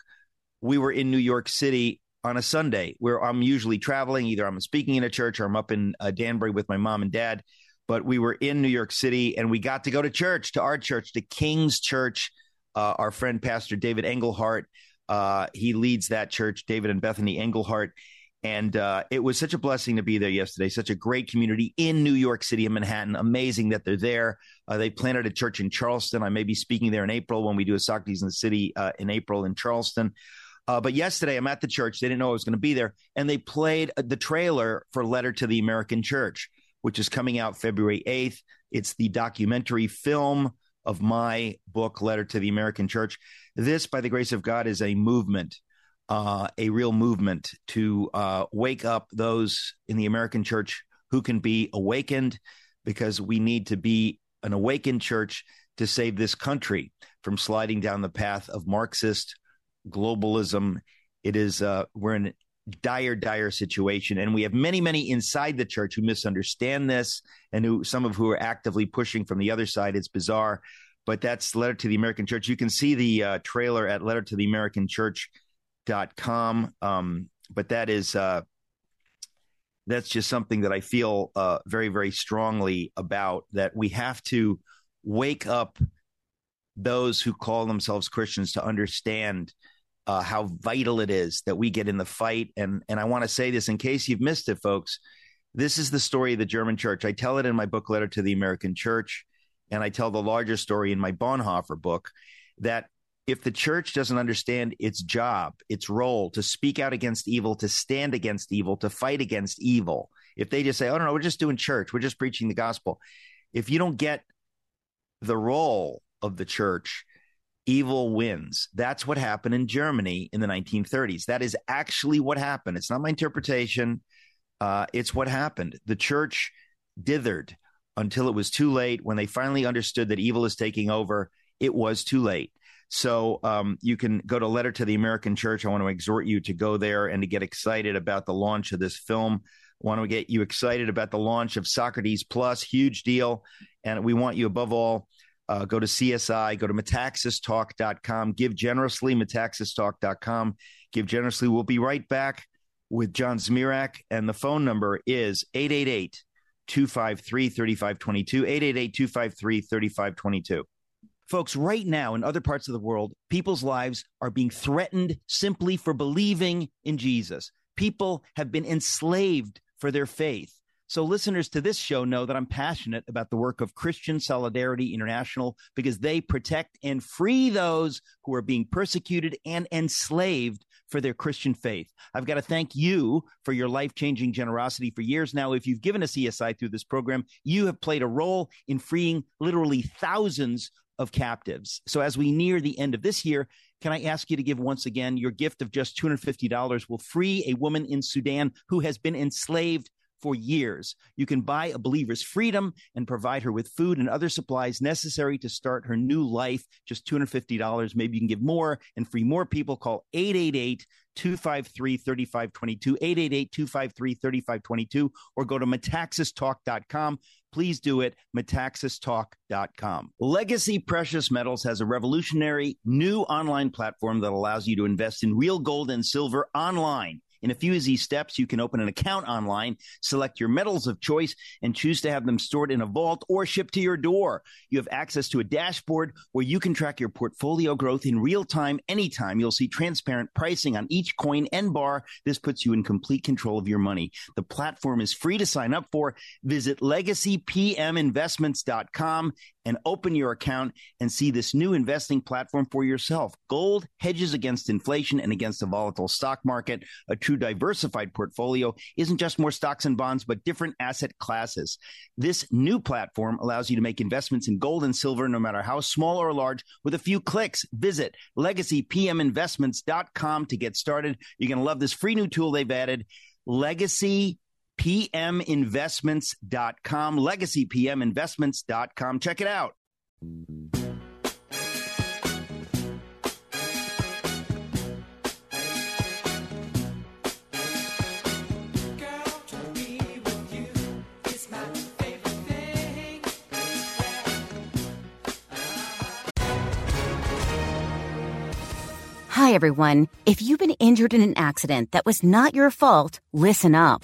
we 0.61 0.77
were 0.77 0.91
in 0.91 1.09
New 1.09 1.17
York 1.17 1.49
City 1.49 1.99
on 2.23 2.37
a 2.37 2.41
Sunday 2.41 2.95
where 2.99 3.23
I'm 3.23 3.41
usually 3.41 3.79
traveling. 3.79 4.27
Either 4.27 4.45
I'm 4.45 4.61
speaking 4.61 4.95
in 4.95 5.03
a 5.03 5.09
church 5.09 5.39
or 5.39 5.45
I'm 5.45 5.55
up 5.55 5.71
in 5.71 5.95
uh, 5.99 6.11
Danbury 6.11 6.51
with 6.51 6.69
my 6.69 6.77
mom 6.77 7.01
and 7.01 7.11
dad. 7.11 7.41
But 7.87 8.05
we 8.05 8.19
were 8.19 8.33
in 8.33 8.61
New 8.61 8.67
York 8.67 8.91
City 8.91 9.35
and 9.35 9.49
we 9.49 9.57
got 9.57 9.85
to 9.85 9.91
go 9.91 10.01
to 10.01 10.11
church, 10.11 10.51
to 10.51 10.61
our 10.61 10.77
church, 10.77 11.13
to 11.13 11.21
King's 11.21 11.79
Church. 11.79 12.31
Uh, 12.75 12.93
our 12.99 13.09
friend, 13.09 13.41
Pastor 13.41 13.75
David 13.75 14.05
Engelhart, 14.05 14.65
uh, 15.07 15.47
he 15.55 15.73
leads 15.73 16.09
that 16.09 16.29
church, 16.29 16.65
David 16.67 16.91
and 16.91 17.01
Bethany 17.01 17.39
Engelhart. 17.39 17.89
And 18.41 18.77
uh, 18.77 19.03
it 19.11 19.21
was 19.21 19.37
such 19.37 19.53
a 19.53 19.57
blessing 19.57 19.97
to 19.97 20.03
be 20.03 20.17
there 20.17 20.29
yesterday. 20.29 20.69
Such 20.69 20.89
a 20.89 20.95
great 20.95 21.29
community 21.29 21.73
in 21.75 22.03
New 22.03 22.13
York 22.13 22.43
City 22.43 22.65
and 22.65 22.73
Manhattan. 22.73 23.17
Amazing 23.17 23.69
that 23.69 23.83
they're 23.83 23.97
there. 23.97 24.37
Uh, 24.67 24.77
they 24.77 24.89
planted 24.89 25.25
a 25.25 25.29
church 25.29 25.59
in 25.59 25.69
Charleston. 25.69 26.23
I 26.23 26.29
may 26.29 26.43
be 26.43 26.55
speaking 26.55 26.91
there 26.91 27.03
in 27.03 27.09
April 27.09 27.43
when 27.43 27.57
we 27.57 27.65
do 27.65 27.75
a 27.75 27.79
Socrates 27.79 28.21
in 28.21 28.27
the 28.27 28.31
City 28.33 28.73
uh, 28.77 28.93
in 28.97 29.09
April 29.09 29.43
in 29.43 29.55
Charleston. 29.55 30.13
Uh, 30.69 30.79
but 30.79 30.93
yesterday, 30.93 31.35
I'm 31.35 31.47
at 31.47 31.59
the 31.61 31.67
church. 31.67 31.99
They 31.99 32.07
didn't 32.07 32.19
know 32.19 32.29
I 32.29 32.33
was 32.33 32.45
going 32.45 32.53
to 32.53 32.59
be 32.59 32.75
there. 32.75 32.93
And 33.15 33.29
they 33.29 33.39
played 33.39 33.91
the 33.97 34.15
trailer 34.15 34.85
for 34.93 35.03
Letter 35.03 35.33
to 35.33 35.47
the 35.47 35.59
American 35.59 36.01
Church, 36.01 36.49
which 36.81 36.99
is 36.99 37.09
coming 37.09 37.39
out 37.39 37.57
February 37.57 38.03
8th. 38.05 38.39
It's 38.71 38.93
the 38.93 39.09
documentary 39.09 39.87
film 39.87 40.51
of 40.85 41.01
my 41.01 41.57
book, 41.67 42.01
Letter 42.01 42.23
to 42.23 42.39
the 42.39 42.49
American 42.49 42.87
Church. 42.87 43.17
This, 43.55 43.87
by 43.87 43.99
the 43.99 44.09
grace 44.09 44.31
of 44.31 44.43
God, 44.43 44.67
is 44.67 44.81
a 44.81 44.95
movement 44.95 45.55
uh, 46.09 46.47
a 46.57 46.69
real 46.69 46.91
movement 46.91 47.51
to 47.67 48.09
uh, 48.13 48.45
wake 48.51 48.83
up 48.83 49.07
those 49.13 49.75
in 49.87 49.95
the 49.95 50.07
American 50.07 50.43
church 50.43 50.83
who 51.11 51.21
can 51.21 51.39
be 51.39 51.69
awakened 51.73 52.39
because 52.83 53.21
we 53.21 53.39
need 53.39 53.67
to 53.67 53.77
be 53.77 54.19
an 54.43 54.53
awakened 54.53 55.01
church 55.01 55.45
to 55.77 55.85
save 55.85 56.15
this 56.15 56.35
country 56.35 56.91
from 57.23 57.37
sliding 57.37 57.79
down 57.79 58.01
the 58.01 58.09
path 58.09 58.49
of 58.49 58.67
Marxist 58.67 59.35
globalism. 59.87 60.77
It 61.23 61.35
is, 61.35 61.61
uh, 61.61 61.85
we're 61.93 62.15
in 62.15 62.33
dire, 62.81 63.15
dire 63.15 63.51
situation. 63.51 64.17
And 64.17 64.33
we 64.33 64.43
have 64.43 64.53
many, 64.53 64.81
many 64.81 65.09
inside 65.11 65.57
the 65.57 65.65
church 65.65 65.95
who 65.95 66.01
misunderstand 66.01 66.89
this 66.89 67.21
and 67.51 67.63
who 67.63 67.83
some 67.83 68.05
of 68.05 68.15
who 68.15 68.29
are 68.29 68.41
actively 68.41 68.85
pushing 68.85 69.25
from 69.25 69.37
the 69.37 69.51
other 69.51 69.65
side. 69.65 69.95
It's 69.95 70.07
bizarre, 70.07 70.61
but 71.05 71.21
that's 71.21 71.55
Letter 71.55 71.75
to 71.75 71.87
the 71.87 71.95
American 71.95 72.25
Church. 72.25 72.47
You 72.47 72.57
can 72.57 72.69
see 72.69 72.95
the 72.95 73.23
uh, 73.23 73.39
trailer 73.43 73.87
at 73.87 74.03
Letter 74.03 74.21
to 74.23 74.35
the 74.35 74.45
American 74.45 74.87
Church 74.87 75.29
com. 76.15 76.73
Um, 76.81 77.29
but 77.49 77.69
that 77.69 77.89
is 77.89 78.15
uh, 78.15 78.41
that's 79.87 80.09
just 80.09 80.29
something 80.29 80.61
that 80.61 80.71
I 80.71 80.81
feel 80.81 81.31
uh, 81.35 81.59
very 81.65 81.89
very 81.89 82.11
strongly 82.11 82.91
about. 82.95 83.45
That 83.53 83.75
we 83.75 83.89
have 83.89 84.21
to 84.23 84.59
wake 85.03 85.47
up 85.47 85.77
those 86.75 87.21
who 87.21 87.33
call 87.33 87.65
themselves 87.65 88.09
Christians 88.09 88.53
to 88.53 88.63
understand 88.63 89.53
uh, 90.07 90.21
how 90.21 90.49
vital 90.59 91.01
it 91.01 91.09
is 91.11 91.41
that 91.45 91.57
we 91.57 91.69
get 91.69 91.87
in 91.87 91.97
the 91.97 92.05
fight. 92.05 92.51
And 92.57 92.83
and 92.89 92.99
I 92.99 93.05
want 93.05 93.23
to 93.23 93.27
say 93.27 93.51
this 93.51 93.69
in 93.69 93.77
case 93.77 94.07
you've 94.07 94.21
missed 94.21 94.49
it, 94.49 94.61
folks. 94.61 94.99
This 95.55 95.77
is 95.77 95.91
the 95.91 95.99
story 95.99 96.33
of 96.33 96.39
the 96.39 96.45
German 96.45 96.77
church. 96.77 97.05
I 97.05 97.11
tell 97.11 97.39
it 97.39 97.45
in 97.45 97.55
my 97.55 97.65
book, 97.65 97.89
Letter 97.89 98.07
to 98.09 98.21
the 98.21 98.33
American 98.33 98.75
Church, 98.75 99.25
and 99.71 99.83
I 99.83 99.89
tell 99.89 100.11
the 100.11 100.21
larger 100.21 100.57
story 100.57 100.91
in 100.91 100.99
my 100.99 101.11
Bonhoeffer 101.11 101.79
book. 101.79 102.11
That 102.59 102.85
if 103.29 103.43
the 103.43 103.51
church 103.51 103.93
doesn't 103.93 104.17
understand 104.17 104.75
its 104.79 105.01
job, 105.01 105.53
its 105.69 105.89
role 105.89 106.31
to 106.31 106.43
speak 106.43 106.79
out 106.79 106.93
against 106.93 107.27
evil, 107.27 107.55
to 107.55 107.69
stand 107.69 108.13
against 108.13 108.51
evil, 108.51 108.77
to 108.77 108.89
fight 108.89 109.21
against 109.21 109.61
evil, 109.61 110.09
if 110.35 110.49
they 110.49 110.63
just 110.63 110.79
say, 110.79 110.89
oh, 110.89 110.97
no, 110.97 111.05
no, 111.05 111.13
we're 111.13 111.19
just 111.19 111.39
doing 111.39 111.57
church, 111.57 111.93
we're 111.93 111.99
just 111.99 112.19
preaching 112.19 112.47
the 112.47 112.53
gospel. 112.53 112.99
If 113.53 113.69
you 113.69 113.79
don't 113.79 113.97
get 113.97 114.23
the 115.21 115.37
role 115.37 116.01
of 116.21 116.37
the 116.37 116.45
church, 116.45 117.05
evil 117.65 118.15
wins. 118.15 118.67
That's 118.73 119.05
what 119.05 119.17
happened 119.17 119.53
in 119.53 119.67
Germany 119.67 120.29
in 120.33 120.41
the 120.41 120.47
1930s. 120.47 121.25
That 121.25 121.41
is 121.41 121.55
actually 121.67 122.19
what 122.19 122.37
happened. 122.37 122.77
It's 122.77 122.89
not 122.89 123.01
my 123.01 123.09
interpretation. 123.09 124.01
Uh, 124.59 124.87
it's 124.91 125.13
what 125.13 125.27
happened. 125.27 125.79
The 125.85 125.95
church 125.95 126.51
dithered 127.01 127.53
until 127.95 128.27
it 128.27 128.33
was 128.33 128.49
too 128.49 128.71
late. 128.71 129.01
When 129.03 129.17
they 129.17 129.27
finally 129.27 129.65
understood 129.65 130.09
that 130.09 130.19
evil 130.19 130.45
is 130.45 130.55
taking 130.55 130.89
over, 130.89 131.29
it 131.59 131.73
was 131.73 132.03
too 132.03 132.21
late. 132.21 132.51
So 132.89 133.39
um, 133.43 133.77
you 133.81 133.97
can 133.97 134.21
go 134.25 134.39
to 134.39 134.47
Letter 134.47 134.71
to 134.73 134.85
the 134.85 134.95
American 134.95 135.35
Church. 135.35 135.65
I 135.65 135.69
want 135.69 135.83
to 135.83 135.87
exhort 135.87 136.25
you 136.25 136.39
to 136.41 136.53
go 136.53 136.77
there 136.77 137.07
and 137.07 137.21
to 137.21 137.27
get 137.27 137.43
excited 137.43 137.95
about 137.95 138.25
the 138.25 138.33
launch 138.33 138.71
of 138.71 138.79
this 138.79 138.97
film. 138.97 139.41
I 139.45 139.87
want 139.87 140.01
to 140.01 140.07
get 140.07 140.29
you 140.29 140.41
excited 140.41 140.89
about 140.89 141.11
the 141.11 141.19
launch 141.19 141.55
of 141.55 141.67
Socrates 141.67 142.23
Plus, 142.23 142.61
huge 142.61 143.03
deal. 143.03 143.43
And 143.83 144.03
we 144.03 144.13
want 144.13 144.37
you, 144.37 144.47
above 144.47 144.73
all, 144.73 145.07
uh, 145.47 145.65
go 145.65 145.79
to 145.79 145.85
CSI, 145.85 146.57
go 146.57 146.67
to 146.67 146.73
metaxastalk.com, 146.73 148.33
give 148.33 148.55
generously, 148.55 149.15
metaxastalk.com, 149.15 150.55
give 150.91 151.05
generously. 151.05 151.47
We'll 151.47 151.63
be 151.63 151.79
right 151.79 152.07
back 152.07 152.45
with 152.89 153.13
John 153.13 153.37
Zmirak, 153.37 153.97
and 154.09 154.27
the 154.27 154.33
phone 154.33 154.65
number 154.65 154.99
is 155.05 155.45
888 155.53 156.23
253 156.67 157.49
3522. 157.49 158.45
888 158.45 158.93
253 158.93 159.61
3522. 159.61 160.63
Folks, 161.29 161.55
right 161.55 161.85
now 161.85 162.15
in 162.15 162.23
other 162.23 162.41
parts 162.41 162.67
of 162.67 162.73
the 162.73 162.79
world, 162.79 163.13
people's 163.29 163.61
lives 163.61 164.03
are 164.19 164.31
being 164.31 164.49
threatened 164.49 165.19
simply 165.27 165.77
for 165.77 165.93
believing 165.93 166.69
in 166.83 166.97
Jesus. 166.97 167.51
People 167.77 168.23
have 168.35 168.51
been 168.51 168.65
enslaved 168.65 169.61
for 169.77 169.91
their 169.91 170.07
faith. 170.07 170.51
So, 170.87 171.03
listeners 171.03 171.47
to 171.49 171.61
this 171.61 171.77
show 171.77 172.03
know 172.03 172.25
that 172.25 172.35
I'm 172.35 172.47
passionate 172.47 173.03
about 173.07 173.29
the 173.29 173.37
work 173.37 173.61
of 173.61 173.75
Christian 173.75 174.19
Solidarity 174.19 174.91
International 174.95 175.55
because 175.75 175.99
they 175.99 176.19
protect 176.19 176.79
and 176.83 177.03
free 177.03 177.51
those 177.51 178.01
who 178.25 178.33
are 178.33 178.41
being 178.41 178.65
persecuted 178.65 179.37
and 179.45 179.67
enslaved 179.71 180.65
for 180.89 180.99
their 180.99 181.13
Christian 181.13 181.53
faith. 181.53 181.93
I've 182.15 182.25
got 182.25 182.35
to 182.35 182.41
thank 182.41 182.75
you 182.75 183.23
for 183.45 183.53
your 183.53 183.69
life 183.69 183.93
changing 183.93 184.33
generosity 184.33 184.89
for 184.89 185.01
years 185.01 185.35
now. 185.35 185.53
If 185.53 185.67
you've 185.67 185.81
given 185.81 186.01
a 186.01 186.07
CSI 186.07 186.57
through 186.57 186.69
this 186.69 186.83
program, 186.83 187.23
you 187.43 187.67
have 187.67 187.79
played 187.81 188.01
a 188.01 188.07
role 188.07 188.49
in 188.67 188.79
freeing 188.79 189.23
literally 189.39 189.83
thousands 189.83 190.71
of 190.99 191.11
captives. 191.11 191.81
So 191.87 192.01
as 192.01 192.17
we 192.17 192.31
near 192.31 192.61
the 192.61 192.77
end 192.77 192.93
of 192.93 193.01
this 193.01 193.25
year, 193.25 193.47
can 193.81 193.91
I 193.91 194.03
ask 194.03 194.29
you 194.29 194.37
to 194.37 194.43
give 194.43 194.59
once 194.59 194.85
again 194.85 195.17
your 195.17 195.31
gift 195.31 195.61
of 195.61 195.71
just 195.71 195.97
$250 195.97 196.89
will 196.89 196.99
free 196.99 197.43
a 197.47 197.55
woman 197.55 197.85
in 197.85 198.01
Sudan 198.01 198.51
who 198.67 198.81
has 198.81 198.97
been 198.97 199.15
enslaved 199.15 199.89
for 200.21 200.35
years. 200.35 200.95
You 201.15 201.25
can 201.25 201.41
buy 201.41 201.67
a 201.67 201.79
believer's 201.79 202.21
freedom 202.21 202.73
and 202.95 203.07
provide 203.07 203.43
her 203.43 203.51
with 203.51 203.69
food 203.69 203.97
and 203.97 204.09
other 204.09 204.29
supplies 204.29 204.81
necessary 204.81 205.37
to 205.39 205.49
start 205.49 205.85
her 205.85 205.97
new 205.97 206.27
life. 206.27 206.65
Just 206.85 207.07
$250. 207.07 207.95
Maybe 207.95 208.17
you 208.17 208.21
can 208.21 208.27
give 208.27 208.41
more 208.41 208.79
and 208.97 209.09
free 209.09 209.23
more 209.23 209.45
people. 209.45 209.77
Call 209.77 210.05
888 210.13 210.85
253 211.15 211.97
3522, 211.97 212.97
888 213.01 213.51
253 213.51 214.13
3522, 214.15 215.11
or 215.35 215.45
go 215.45 215.57
to 215.57 215.65
metaxastalk.com. 215.65 217.19
Please 217.51 217.79
do 217.79 218.01
it, 218.01 218.15
metaxastalk.com. 218.37 220.11
Legacy 220.19 220.79
Precious 220.79 221.31
Metals 221.31 221.63
has 221.63 221.81
a 221.81 221.85
revolutionary 221.85 222.77
new 222.85 223.21
online 223.21 223.71
platform 223.71 224.19
that 224.21 224.31
allows 224.31 224.67
you 224.67 224.75
to 224.77 224.85
invest 224.85 225.23
in 225.23 225.35
real 225.35 225.59
gold 225.59 225.89
and 225.89 226.05
silver 226.05 226.47
online. 226.53 227.21
In 227.41 227.51
a 227.51 227.55
few 227.55 227.73
easy 227.73 227.97
steps, 227.97 228.39
you 228.39 228.47
can 228.47 228.59
open 228.59 228.79
an 228.79 228.87
account 228.87 229.27
online, 229.27 229.77
select 230.01 230.39
your 230.39 230.49
metals 230.49 230.87
of 230.87 230.99
choice, 230.99 231.35
and 231.61 231.75
choose 231.75 232.01
to 232.01 232.11
have 232.11 232.25
them 232.25 232.39
stored 232.39 232.71
in 232.71 232.81
a 232.81 232.85
vault 232.85 233.23
or 233.29 233.45
shipped 233.45 233.75
to 233.75 233.79
your 233.79 233.97
door. 233.97 234.43
You 234.69 234.79
have 234.79 234.87
access 234.91 235.29
to 235.29 235.39
a 235.39 235.43
dashboard 235.43 236.13
where 236.31 236.45
you 236.45 236.59
can 236.59 236.73
track 236.73 236.99
your 236.99 237.09
portfolio 237.09 237.75
growth 237.75 238.05
in 238.05 238.19
real 238.19 238.43
time, 238.43 238.79
anytime. 238.87 239.39
You'll 239.39 239.51
see 239.51 239.67
transparent 239.67 240.33
pricing 240.33 240.75
on 240.75 240.87
each 240.89 241.15
coin 241.17 241.47
and 241.51 241.73
bar. 241.73 242.03
This 242.25 242.39
puts 242.39 242.65
you 242.65 242.73
in 242.73 242.83
complete 242.83 243.23
control 243.23 243.57
of 243.57 243.67
your 243.67 243.79
money. 243.79 244.11
The 244.35 244.43
platform 244.43 245.01
is 245.01 245.13
free 245.13 245.37
to 245.37 245.45
sign 245.45 245.73
up 245.73 245.85
for. 245.91 246.15
Visit 246.43 246.81
legacypminvestments.com 246.81 249.33
and 249.69 249.77
open 249.85 250.15
your 250.15 250.31
account 250.31 250.73
and 250.99 251.11
see 251.11 251.29
this 251.29 251.53
new 251.53 251.73
investing 251.73 252.21
platform 252.21 252.65
for 252.71 252.83
yourself. 252.83 253.35
Gold 253.49 253.85
hedges 253.99 254.33
against 254.33 254.67
inflation 254.67 255.19
and 255.19 255.31
against 255.31 255.61
a 255.61 255.67
volatile 255.67 256.07
stock 256.07 256.39
market. 256.43 256.83
A 257.07 257.15
true 257.15 257.37
diversified 257.37 258.15
portfolio 258.15 258.73
isn't 258.97 259.19
just 259.19 259.37
more 259.37 259.51
stocks 259.51 259.85
and 259.85 259.95
bonds, 259.95 260.23
but 260.23 260.43
different 260.43 260.73
asset 260.79 261.15
classes. 261.19 261.77
This 262.17 262.47
new 262.49 262.79
platform 262.79 263.37
allows 263.39 263.69
you 263.69 263.75
to 263.75 263.81
make 263.83 264.01
investments 264.01 264.47
in 264.47 264.57
gold 264.57 264.83
and 264.83 264.95
silver, 264.95 265.29
no 265.29 265.39
matter 265.39 265.61
how 265.61 265.81
small 265.81 266.17
or 266.17 266.33
large, 266.33 266.63
with 266.83 266.95
a 266.95 266.99
few 266.99 267.21
clicks. 267.21 267.63
Visit 267.71 268.15
legacypminvestments.com 268.39 270.45
to 270.47 270.57
get 270.57 270.75
started. 270.75 271.19
You're 271.37 271.49
going 271.49 271.59
to 271.59 271.63
love 271.63 271.79
this 271.79 271.93
free 271.93 272.15
new 272.15 272.27
tool 272.27 272.49
they've 272.49 272.71
added. 272.71 273.05
Legacy 273.45 274.39
pminvestments.com, 274.79 277.17
legacypminvestments.com. 277.17 279.19
Check 279.19 279.41
it 279.41 279.47
out. 279.47 279.73
Hi, 299.49 299.53
everyone. 299.53 300.09
If 300.25 300.41
you've 300.41 300.59
been 300.59 300.75
injured 300.79 301.13
in 301.13 301.21
an 301.21 301.33
accident 301.35 301.93
that 301.93 302.05
was 302.05 302.23
not 302.23 302.53
your 302.53 302.69
fault, 302.69 303.19
listen 303.33 303.73
up. 303.73 304.03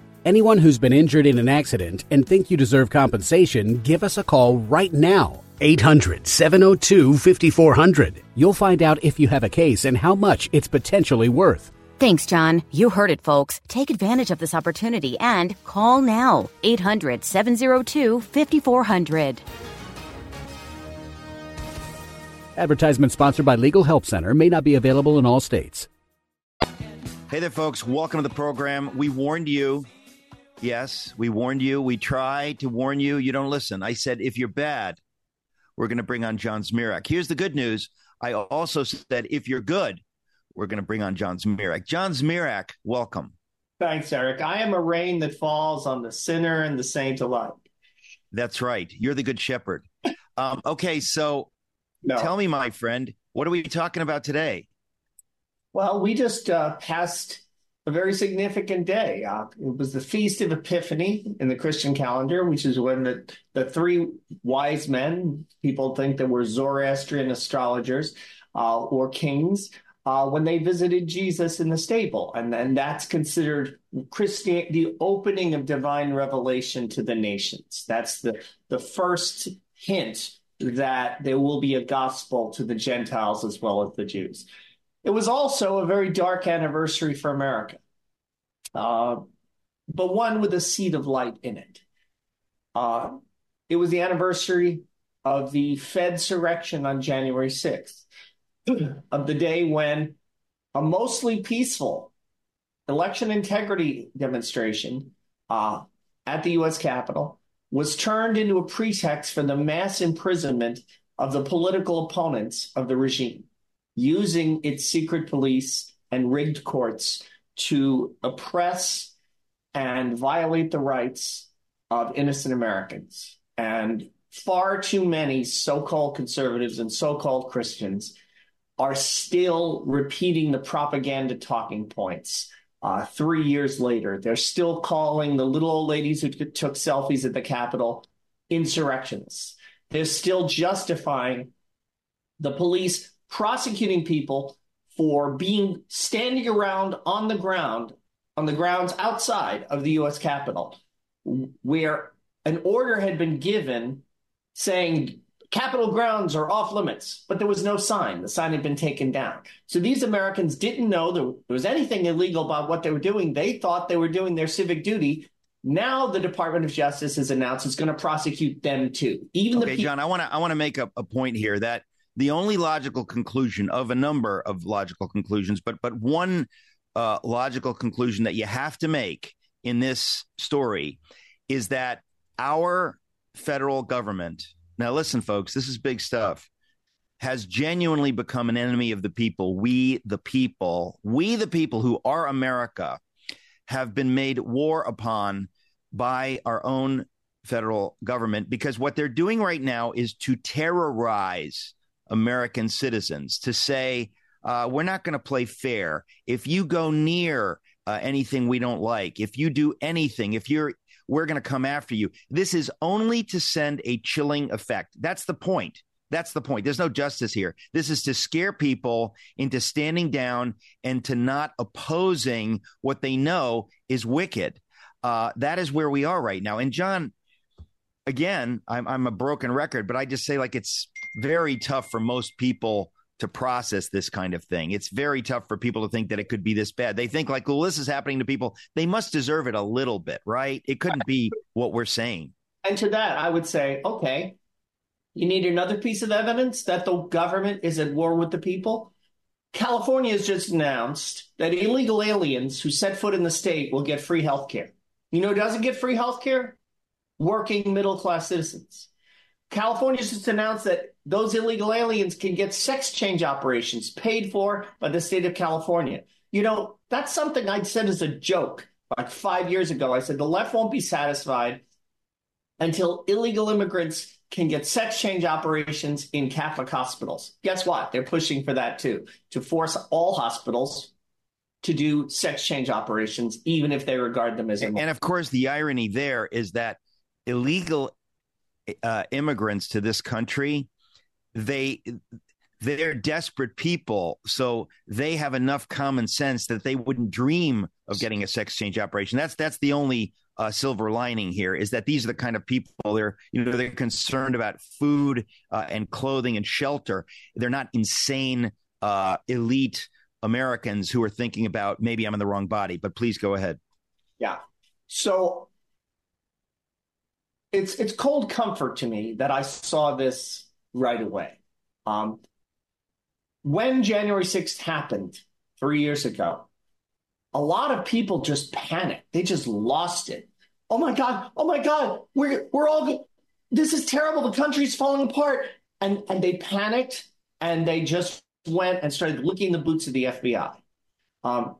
Anyone 0.23 0.59
who's 0.59 0.77
been 0.77 0.93
injured 0.93 1.25
in 1.25 1.39
an 1.39 1.49
accident 1.49 2.03
and 2.11 2.23
think 2.27 2.51
you 2.51 2.57
deserve 2.57 2.91
compensation, 2.91 3.81
give 3.81 4.03
us 4.03 4.19
a 4.19 4.23
call 4.23 4.59
right 4.59 4.93
now. 4.93 5.41
800 5.61 6.27
702 6.27 7.17
5400. 7.17 8.21
You'll 8.35 8.53
find 8.53 8.83
out 8.83 9.03
if 9.03 9.19
you 9.19 9.27
have 9.29 9.43
a 9.43 9.49
case 9.49 9.83
and 9.85 9.97
how 9.97 10.13
much 10.13 10.47
it's 10.51 10.67
potentially 10.67 11.27
worth. 11.27 11.71
Thanks, 11.97 12.27
John. 12.27 12.61
You 12.69 12.91
heard 12.91 13.09
it, 13.09 13.21
folks. 13.21 13.61
Take 13.67 13.89
advantage 13.89 14.29
of 14.29 14.37
this 14.37 14.53
opportunity 14.53 15.19
and 15.19 15.55
call 15.63 16.01
now. 16.01 16.51
800 16.61 17.23
702 17.23 18.21
5400. 18.21 19.41
Advertisement 22.57 23.11
sponsored 23.11 23.45
by 23.45 23.55
Legal 23.55 23.85
Help 23.85 24.05
Center 24.05 24.35
may 24.35 24.49
not 24.49 24.63
be 24.63 24.75
available 24.75 25.17
in 25.17 25.25
all 25.25 25.39
states. 25.39 25.87
Hey 27.31 27.39
there, 27.39 27.49
folks. 27.49 27.87
Welcome 27.87 28.21
to 28.21 28.27
the 28.27 28.35
program. 28.35 28.95
We 28.95 29.09
warned 29.09 29.47
you 29.49 29.85
Yes, 30.61 31.15
we 31.17 31.29
warned 31.29 31.63
you. 31.63 31.81
We 31.81 31.97
tried 31.97 32.59
to 32.59 32.69
warn 32.69 32.99
you. 32.99 33.17
You 33.17 33.31
don't 33.31 33.49
listen. 33.49 33.81
I 33.81 33.93
said, 33.93 34.21
if 34.21 34.37
you're 34.37 34.47
bad, 34.47 34.99
we're 35.75 35.87
going 35.87 35.97
to 35.97 36.03
bring 36.03 36.23
on 36.23 36.37
John 36.37 36.61
Zmirak. 36.61 37.07
Here's 37.07 37.27
the 37.27 37.35
good 37.35 37.55
news. 37.55 37.89
I 38.21 38.33
also 38.33 38.83
said, 38.83 39.25
if 39.31 39.47
you're 39.47 39.61
good, 39.61 39.99
we're 40.53 40.67
going 40.67 40.77
to 40.77 40.85
bring 40.85 41.01
on 41.01 41.15
John 41.15 41.39
Zmirak. 41.39 41.87
John 41.87 42.11
Zmirak, 42.11 42.73
welcome. 42.83 43.33
Thanks, 43.79 44.13
Eric. 44.13 44.41
I 44.41 44.59
am 44.61 44.75
a 44.75 44.79
rain 44.79 45.17
that 45.19 45.39
falls 45.39 45.87
on 45.87 46.03
the 46.03 46.11
sinner 46.11 46.61
and 46.61 46.77
the 46.77 46.83
saint 46.83 47.21
alike. 47.21 47.53
That's 48.31 48.61
right. 48.61 48.93
You're 48.95 49.15
the 49.15 49.23
good 49.23 49.39
shepherd. 49.39 49.87
Um, 50.37 50.61
okay, 50.63 50.99
so 50.99 51.49
no. 52.03 52.17
tell 52.17 52.37
me, 52.37 52.45
my 52.45 52.69
friend, 52.69 53.11
what 53.33 53.47
are 53.47 53.51
we 53.51 53.63
talking 53.63 54.03
about 54.03 54.23
today? 54.23 54.67
Well, 55.73 56.01
we 56.01 56.13
just 56.13 56.51
uh, 56.51 56.75
passed 56.75 57.41
a 57.91 57.93
very 57.93 58.13
significant 58.13 58.85
day. 58.85 59.23
Uh, 59.23 59.43
it 59.43 59.77
was 59.77 59.91
the 59.91 59.99
Feast 59.99 60.39
of 60.41 60.51
Epiphany 60.51 61.35
in 61.39 61.49
the 61.49 61.55
Christian 61.55 61.93
calendar, 61.93 62.45
which 62.45 62.65
is 62.65 62.79
when 62.79 63.03
the, 63.03 63.29
the 63.53 63.65
three 63.65 64.07
wise 64.43 64.87
men, 64.87 65.45
people 65.61 65.93
think 65.93 66.17
that 66.17 66.29
were 66.29 66.45
Zoroastrian 66.45 67.29
astrologers 67.29 68.15
uh, 68.55 68.79
or 68.79 69.09
kings, 69.09 69.69
uh, 70.05 70.25
when 70.27 70.45
they 70.45 70.57
visited 70.57 71.07
Jesus 71.07 71.59
in 71.59 71.69
the 71.69 71.77
stable. 71.77 72.33
And 72.33 72.51
then 72.51 72.73
that's 72.73 73.05
considered 73.05 73.79
Christian, 74.09 74.67
the 74.71 74.95
opening 74.99 75.53
of 75.53 75.65
divine 75.65 76.13
revelation 76.13 76.87
to 76.89 77.03
the 77.03 77.15
nations. 77.15 77.83
That's 77.87 78.21
the, 78.21 78.41
the 78.69 78.79
first 78.79 79.49
hint 79.73 80.31
that 80.59 81.23
there 81.23 81.39
will 81.39 81.59
be 81.59 81.75
a 81.75 81.83
gospel 81.83 82.51
to 82.51 82.63
the 82.63 82.75
Gentiles 82.75 83.43
as 83.43 83.61
well 83.61 83.83
as 83.87 83.95
the 83.95 84.05
Jews. 84.05 84.45
It 85.03 85.09
was 85.09 85.27
also 85.27 85.79
a 85.79 85.85
very 85.85 86.09
dark 86.09 86.45
anniversary 86.45 87.15
for 87.15 87.31
America, 87.31 87.77
uh, 88.73 89.17
but 89.93 90.15
one 90.15 90.41
with 90.41 90.53
a 90.53 90.61
seed 90.61 90.95
of 90.95 91.07
light 91.07 91.37
in 91.43 91.57
it. 91.57 91.79
Uh, 92.73 93.17
it 93.69 93.75
was 93.75 93.89
the 93.89 94.01
anniversary 94.01 94.81
of 95.25 95.51
the 95.51 95.75
Fed 95.75 96.13
surrection 96.15 96.85
on 96.85 97.01
January 97.01 97.49
6th, 97.49 98.05
of 99.11 99.27
the 99.27 99.33
day 99.33 99.63
when 99.63 100.15
a 100.73 100.81
mostly 100.81 101.41
peaceful 101.41 102.11
election 102.87 103.31
integrity 103.31 104.09
demonstration 104.17 105.11
uh, 105.49 105.81
at 106.25 106.43
the 106.43 106.51
U.S. 106.51 106.77
Capitol 106.77 107.39
was 107.71 107.95
turned 107.95 108.37
into 108.37 108.57
a 108.57 108.67
pretext 108.67 109.33
for 109.33 109.43
the 109.43 109.55
mass 109.55 110.01
imprisonment 110.01 110.79
of 111.17 111.31
the 111.31 111.43
political 111.43 112.05
opponents 112.05 112.71
of 112.75 112.87
the 112.87 112.97
regime, 112.97 113.45
using 113.95 114.61
its 114.63 114.85
secret 114.85 115.29
police 115.29 115.93
and 116.11 116.31
rigged 116.31 116.63
courts 116.63 117.23
to 117.67 118.15
oppress 118.23 119.13
and 119.73 120.17
violate 120.17 120.71
the 120.71 120.79
rights 120.79 121.49
of 121.89 122.15
innocent 122.15 122.53
Americans. 122.53 123.37
And 123.57 124.09
far 124.31 124.81
too 124.81 125.05
many 125.05 125.43
so 125.43 125.81
called 125.81 126.15
conservatives 126.15 126.79
and 126.79 126.91
so 126.91 127.15
called 127.15 127.51
Christians 127.51 128.17
are 128.77 128.95
still 128.95 129.83
repeating 129.85 130.51
the 130.51 130.59
propaganda 130.59 131.35
talking 131.35 131.87
points. 131.87 132.49
Uh, 132.81 133.05
three 133.05 133.43
years 133.43 133.79
later, 133.79 134.19
they're 134.19 134.35
still 134.35 134.79
calling 134.79 135.37
the 135.37 135.45
little 135.45 135.69
old 135.69 135.87
ladies 135.87 136.21
who 136.21 136.29
t- 136.29 136.45
took 136.45 136.73
selfies 136.73 137.25
at 137.25 137.33
the 137.33 137.41
Capitol 137.41 138.07
insurrectionists. 138.49 139.55
They're 139.91 140.05
still 140.05 140.47
justifying 140.47 141.51
the 142.39 142.51
police 142.51 143.11
prosecuting 143.29 144.03
people 144.03 144.57
for 145.01 145.31
being 145.31 145.81
standing 145.87 146.47
around 146.47 146.95
on 147.07 147.27
the 147.27 147.35
ground, 147.35 147.91
on 148.37 148.45
the 148.45 148.53
grounds 148.53 148.93
outside 148.99 149.63
of 149.71 149.83
the 149.83 149.93
U.S. 149.93 150.19
Capitol, 150.19 150.77
where 151.63 152.11
an 152.45 152.61
order 152.63 152.99
had 152.99 153.17
been 153.17 153.39
given 153.39 154.03
saying 154.53 155.21
Capitol 155.49 155.91
grounds 155.91 156.35
are 156.35 156.51
off 156.51 156.71
limits, 156.71 157.25
but 157.27 157.39
there 157.39 157.47
was 157.47 157.63
no 157.63 157.77
sign. 157.77 158.21
The 158.21 158.29
sign 158.29 158.51
had 158.51 158.61
been 158.61 158.75
taken 158.75 159.09
down. 159.11 159.39
So 159.65 159.79
these 159.79 160.03
Americans 160.03 160.55
didn't 160.55 160.87
know 160.87 161.11
there 161.11 161.33
was 161.49 161.65
anything 161.65 162.05
illegal 162.05 162.45
about 162.45 162.69
what 162.69 162.83
they 162.83 162.91
were 162.91 162.99
doing. 162.99 163.33
They 163.33 163.57
thought 163.57 163.89
they 163.89 163.97
were 163.97 164.07
doing 164.07 164.35
their 164.35 164.45
civic 164.45 164.83
duty. 164.83 165.31
Now 165.63 166.05
the 166.05 166.19
Department 166.19 166.65
of 166.65 166.71
Justice 166.71 167.15
has 167.15 167.31
announced 167.31 167.65
it's 167.65 167.73
going 167.73 167.87
to 167.87 167.95
prosecute 167.95 168.61
them 168.61 168.91
too. 168.93 169.27
Even 169.33 169.63
okay, 169.63 169.71
the 169.71 169.77
pe- 169.77 169.83
John, 169.83 169.99
I 169.99 170.05
want 170.05 170.21
to 170.21 170.31
I 170.31 170.37
want 170.37 170.51
to 170.51 170.55
make 170.55 170.77
a, 170.77 170.91
a 170.95 171.03
point 171.03 171.37
here 171.37 171.59
that 171.59 171.85
the 172.17 172.31
only 172.31 172.57
logical 172.57 173.05
conclusion 173.05 173.69
of 173.69 173.91
a 173.91 173.95
number 173.95 174.41
of 174.41 174.65
logical 174.65 175.07
conclusions, 175.07 175.61
but 175.61 175.75
but 175.81 175.93
one 175.93 176.47
uh, 176.95 177.19
logical 177.23 177.73
conclusion 177.73 178.25
that 178.25 178.35
you 178.35 178.45
have 178.45 178.77
to 178.79 178.87
make 178.87 179.33
in 179.63 179.79
this 179.79 180.25
story 180.37 180.99
is 181.47 181.69
that 181.69 182.01
our 182.37 182.97
federal 183.35 183.81
government 183.83 184.43
now, 184.81 184.91
listen, 184.93 185.21
folks, 185.21 185.53
this 185.53 185.67
is 185.67 185.77
big 185.77 186.01
stuff. 186.01 186.49
Has 187.19 187.45
genuinely 187.45 188.11
become 188.11 188.49
an 188.49 188.57
enemy 188.57 188.91
of 188.91 189.03
the 189.03 189.11
people. 189.11 189.55
We, 189.55 190.01
the 190.05 190.17
people, 190.17 190.99
we, 191.03 191.35
the 191.35 191.45
people 191.45 191.81
who 191.81 192.01
are 192.03 192.25
America, 192.25 192.97
have 193.67 193.93
been 193.93 194.15
made 194.15 194.39
war 194.39 194.81
upon 194.81 195.49
by 195.93 196.39
our 196.45 196.65
own 196.65 197.05
federal 197.45 197.95
government 198.03 198.49
because 198.49 198.79
what 198.79 198.95
they're 198.95 199.07
doing 199.07 199.39
right 199.39 199.61
now 199.61 199.91
is 199.91 200.15
to 200.15 200.35
terrorize 200.35 201.75
American 202.11 202.69
citizens, 202.69 203.39
to 203.39 203.53
say, 203.53 204.11
uh, 204.43 204.67
we're 204.71 204.83
not 204.83 205.03
going 205.03 205.13
to 205.13 205.19
play 205.19 205.45
fair. 205.45 206.05
If 206.27 206.45
you 206.45 206.65
go 206.65 206.91
near 206.91 207.59
uh, 207.87 207.99
anything 208.01 208.47
we 208.47 208.59
don't 208.59 208.81
like, 208.81 209.19
if 209.19 209.37
you 209.37 209.49
do 209.49 209.73
anything, 209.81 210.33
if 210.33 210.49
you're 210.49 210.73
we're 211.11 211.25
going 211.25 211.35
to 211.35 211.41
come 211.41 211.65
after 211.65 211.93
you. 211.93 212.09
This 212.29 212.53
is 212.53 212.71
only 212.81 213.23
to 213.25 213.39
send 213.41 213.81
a 213.83 213.97
chilling 213.97 214.49
effect. 214.51 214.95
That's 214.99 215.25
the 215.25 215.33
point. 215.33 215.83
That's 216.09 216.31
the 216.31 216.41
point. 216.41 216.63
There's 216.63 216.79
no 216.79 216.87
justice 216.87 217.33
here. 217.33 217.53
This 217.73 217.89
is 217.89 218.03
to 218.03 218.13
scare 218.13 218.53
people 218.53 219.15
into 219.37 219.59
standing 219.59 220.09
down 220.09 220.55
and 220.85 221.03
to 221.05 221.15
not 221.15 221.51
opposing 221.59 222.61
what 222.81 223.01
they 223.01 223.17
know 223.17 223.67
is 223.89 224.05
wicked. 224.05 224.59
Uh, 225.03 225.31
that 225.35 225.59
is 225.59 225.71
where 225.71 225.89
we 225.89 226.05
are 226.05 226.21
right 226.21 226.41
now. 226.41 226.59
And 226.59 226.71
John, 226.71 227.11
again, 228.07 228.61
I'm, 228.67 228.87
I'm 228.87 229.07
a 229.07 229.11
broken 229.11 229.51
record, 229.51 229.87
but 229.87 229.97
I 229.97 230.05
just 230.05 230.25
say 230.25 230.37
like 230.37 230.55
it's 230.55 230.87
very 231.15 231.57
tough 231.57 231.89
for 231.91 231.99
most 231.99 232.37
people 232.37 232.91
to 233.19 233.27
process 233.27 233.89
this 233.89 234.09
kind 234.09 234.33
of 234.33 234.43
thing. 234.45 234.71
It's 234.71 234.89
very 234.89 235.21
tough 235.21 235.47
for 235.47 235.55
people 235.55 235.83
to 235.83 235.89
think 235.89 236.09
that 236.09 236.19
it 236.19 236.27
could 236.27 236.43
be 236.43 236.55
this 236.55 236.71
bad. 236.71 236.95
They 236.95 237.07
think 237.07 237.29
like, 237.29 237.47
well, 237.47 237.61
this 237.61 237.77
is 237.77 237.85
happening 237.85 238.19
to 238.19 238.25
people. 238.25 238.55
They 238.75 238.87
must 238.87 239.13
deserve 239.13 239.47
it 239.47 239.53
a 239.53 239.61
little 239.61 239.99
bit, 239.99 240.21
right? 240.25 240.63
It 240.67 240.79
couldn't 240.79 241.05
be 241.05 241.31
what 241.53 241.71
we're 241.71 241.85
saying. 241.85 242.33
And 242.63 242.77
to 242.79 242.89
that, 242.89 243.17
I 243.17 243.29
would 243.29 243.45
say, 243.45 243.81
okay, 243.85 244.37
you 245.13 245.27
need 245.27 245.45
another 245.45 245.77
piece 245.77 246.01
of 246.01 246.11
evidence 246.11 246.63
that 246.63 246.85
the 246.85 246.95
government 246.95 247.61
is 247.63 247.79
at 247.79 247.93
war 247.93 248.15
with 248.15 248.31
the 248.31 248.37
people. 248.39 248.91
California 249.53 250.13
has 250.13 250.25
just 250.25 250.49
announced 250.49 251.31
that 251.37 251.53
illegal 251.53 252.01
aliens 252.01 252.61
who 252.61 252.71
set 252.71 252.97
foot 252.97 253.13
in 253.13 253.23
the 253.23 253.29
state 253.29 253.73
will 253.73 253.83
get 253.83 254.01
free 254.01 254.21
health 254.21 254.49
care. 254.49 254.71
You 255.11 255.21
know 255.21 255.33
doesn't 255.33 255.61
get 255.61 255.75
free 255.75 255.95
health 255.95 256.21
care? 256.21 256.57
Working 257.19 257.73
middle 257.73 257.99
class 257.99 258.29
citizens. 258.29 258.87
California 259.51 260.01
just 260.01 260.27
announced 260.27 260.63
that 260.63 260.95
those 261.05 261.35
illegal 261.35 261.73
aliens 261.73 262.15
can 262.15 262.35
get 262.35 262.53
sex 262.53 262.91
change 262.91 263.21
operations 263.21 263.91
paid 263.91 264.31
for 264.31 264.65
by 264.79 264.89
the 264.89 265.01
state 265.01 265.25
of 265.25 265.35
California. 265.35 266.03
You 266.31 266.41
know, 266.41 266.79
that's 266.89 267.13
something 267.13 267.47
I'd 267.47 267.67
said 267.67 267.89
as 267.89 268.01
a 268.01 268.07
joke 268.07 268.67
like 268.97 269.11
five 269.11 269.51
years 269.51 269.69
ago. 269.69 269.93
I 269.93 269.99
said 269.99 270.17
the 270.17 270.25
left 270.25 270.53
won't 270.53 270.71
be 270.71 270.79
satisfied 270.79 271.61
until 272.59 273.03
illegal 273.07 273.49
immigrants 273.49 274.17
can 274.29 274.47
get 274.47 274.65
sex 274.65 274.99
change 275.01 275.25
operations 275.25 276.07
in 276.13 276.29
Catholic 276.29 276.69
hospitals. 276.69 277.33
Guess 277.43 277.65
what? 277.65 277.91
They're 277.91 278.03
pushing 278.03 278.45
for 278.45 278.53
that 278.53 278.79
too, 278.79 279.07
to 279.31 279.41
force 279.41 279.75
all 279.89 280.13
hospitals 280.13 280.93
to 281.63 281.73
do 281.73 282.09
sex 282.09 282.45
change 282.45 282.69
operations, 282.69 283.39
even 283.43 283.71
if 283.71 283.85
they 283.85 283.97
regard 283.97 284.37
them 284.37 284.49
as 284.49 284.61
immoral. 284.61 284.79
And 284.79 284.89
of 284.89 284.99
course, 284.99 285.29
the 285.29 285.49
irony 285.49 285.89
there 285.89 286.25
is 286.25 286.53
that 286.53 286.77
illegal 287.27 287.95
uh, 288.83 289.03
immigrants 289.11 289.67
to 289.69 289.81
this 289.81 290.01
country 290.01 290.67
they 291.33 291.81
they're 292.61 292.93
desperate 292.93 293.55
people. 293.57 294.19
So 294.27 294.67
they 294.87 295.15
have 295.15 295.33
enough 295.33 295.67
common 295.67 296.07
sense 296.07 296.45
that 296.47 296.63
they 296.63 296.75
wouldn't 296.75 297.09
dream 297.09 297.67
of 297.87 297.99
getting 297.99 298.23
a 298.23 298.27
sex 298.27 298.55
change 298.55 298.77
operation. 298.77 299.17
That's 299.17 299.35
that's 299.35 299.57
the 299.59 299.73
only 299.73 300.13
uh, 300.37 300.51
silver 300.51 300.91
lining 300.91 301.31
here 301.31 301.55
is 301.55 301.71
that 301.71 301.85
these 301.85 302.05
are 302.05 302.07
the 302.07 302.13
kind 302.13 302.35
of 302.35 302.45
people 302.45 302.73
they're 302.93 303.17
you 303.31 303.43
know 303.43 303.51
they're 303.51 303.71
concerned 303.71 304.35
about 304.35 304.61
food 304.79 305.25
uh, 305.51 305.65
and 305.69 305.89
clothing 305.89 306.37
and 306.37 306.45
shelter. 306.45 307.05
They're 307.35 307.49
not 307.49 307.69
insane 307.73 308.51
uh, 308.81 309.17
elite 309.27 309.87
americans 310.23 310.91
who 310.91 311.01
are 311.01 311.09
thinking 311.09 311.47
about 311.47 311.81
maybe 311.81 312.05
i'm 312.05 312.13
in 312.13 312.19
the 312.19 312.25
wrong 312.27 312.45
body 312.45 312.77
but 312.77 312.95
please 312.95 313.17
go 313.17 313.33
ahead. 313.33 313.59
Yeah. 314.19 314.37
So 314.85 315.49
it's 317.51 317.75
it's 317.75 317.93
cold 317.93 318.29
comfort 318.29 318.77
to 318.77 318.87
me 318.87 319.13
that 319.13 319.31
i 319.31 319.41
saw 319.41 319.95
this 319.95 320.51
right 320.73 321.01
away. 321.01 321.37
Um, 321.85 322.19
when 323.43 323.83
January 323.83 324.23
6th 324.23 324.57
happened 324.59 325.19
three 325.59 325.81
years 325.81 326.05
ago, 326.05 326.47
a 327.33 327.41
lot 327.41 327.71
of 327.71 327.85
people 327.85 328.21
just 328.21 328.51
panicked. 328.53 329.05
They 329.13 329.23
just 329.23 329.47
lost 329.47 330.09
it. 330.09 330.29
Oh 330.69 330.77
my 330.77 330.93
God. 330.93 331.31
Oh 331.35 331.45
my 331.45 331.59
God. 331.59 332.01
We're, 332.13 332.47
we're 332.51 332.69
all, 332.69 333.07
this 333.49 333.73
is 333.73 333.85
terrible. 333.85 334.29
The 334.29 334.37
country's 334.41 334.75
falling 334.75 335.09
apart. 335.09 335.47
And, 335.79 336.03
and 336.09 336.23
they 336.23 336.37
panicked 336.37 337.07
and 337.39 337.67
they 337.67 337.81
just 337.81 338.21
went 338.47 338.79
and 338.83 338.93
started 338.93 339.25
licking 339.25 339.51
the 339.51 339.57
boots 339.57 339.87
of 339.87 339.93
the 339.93 340.05
FBI. 340.05 340.55
Um, 341.23 341.55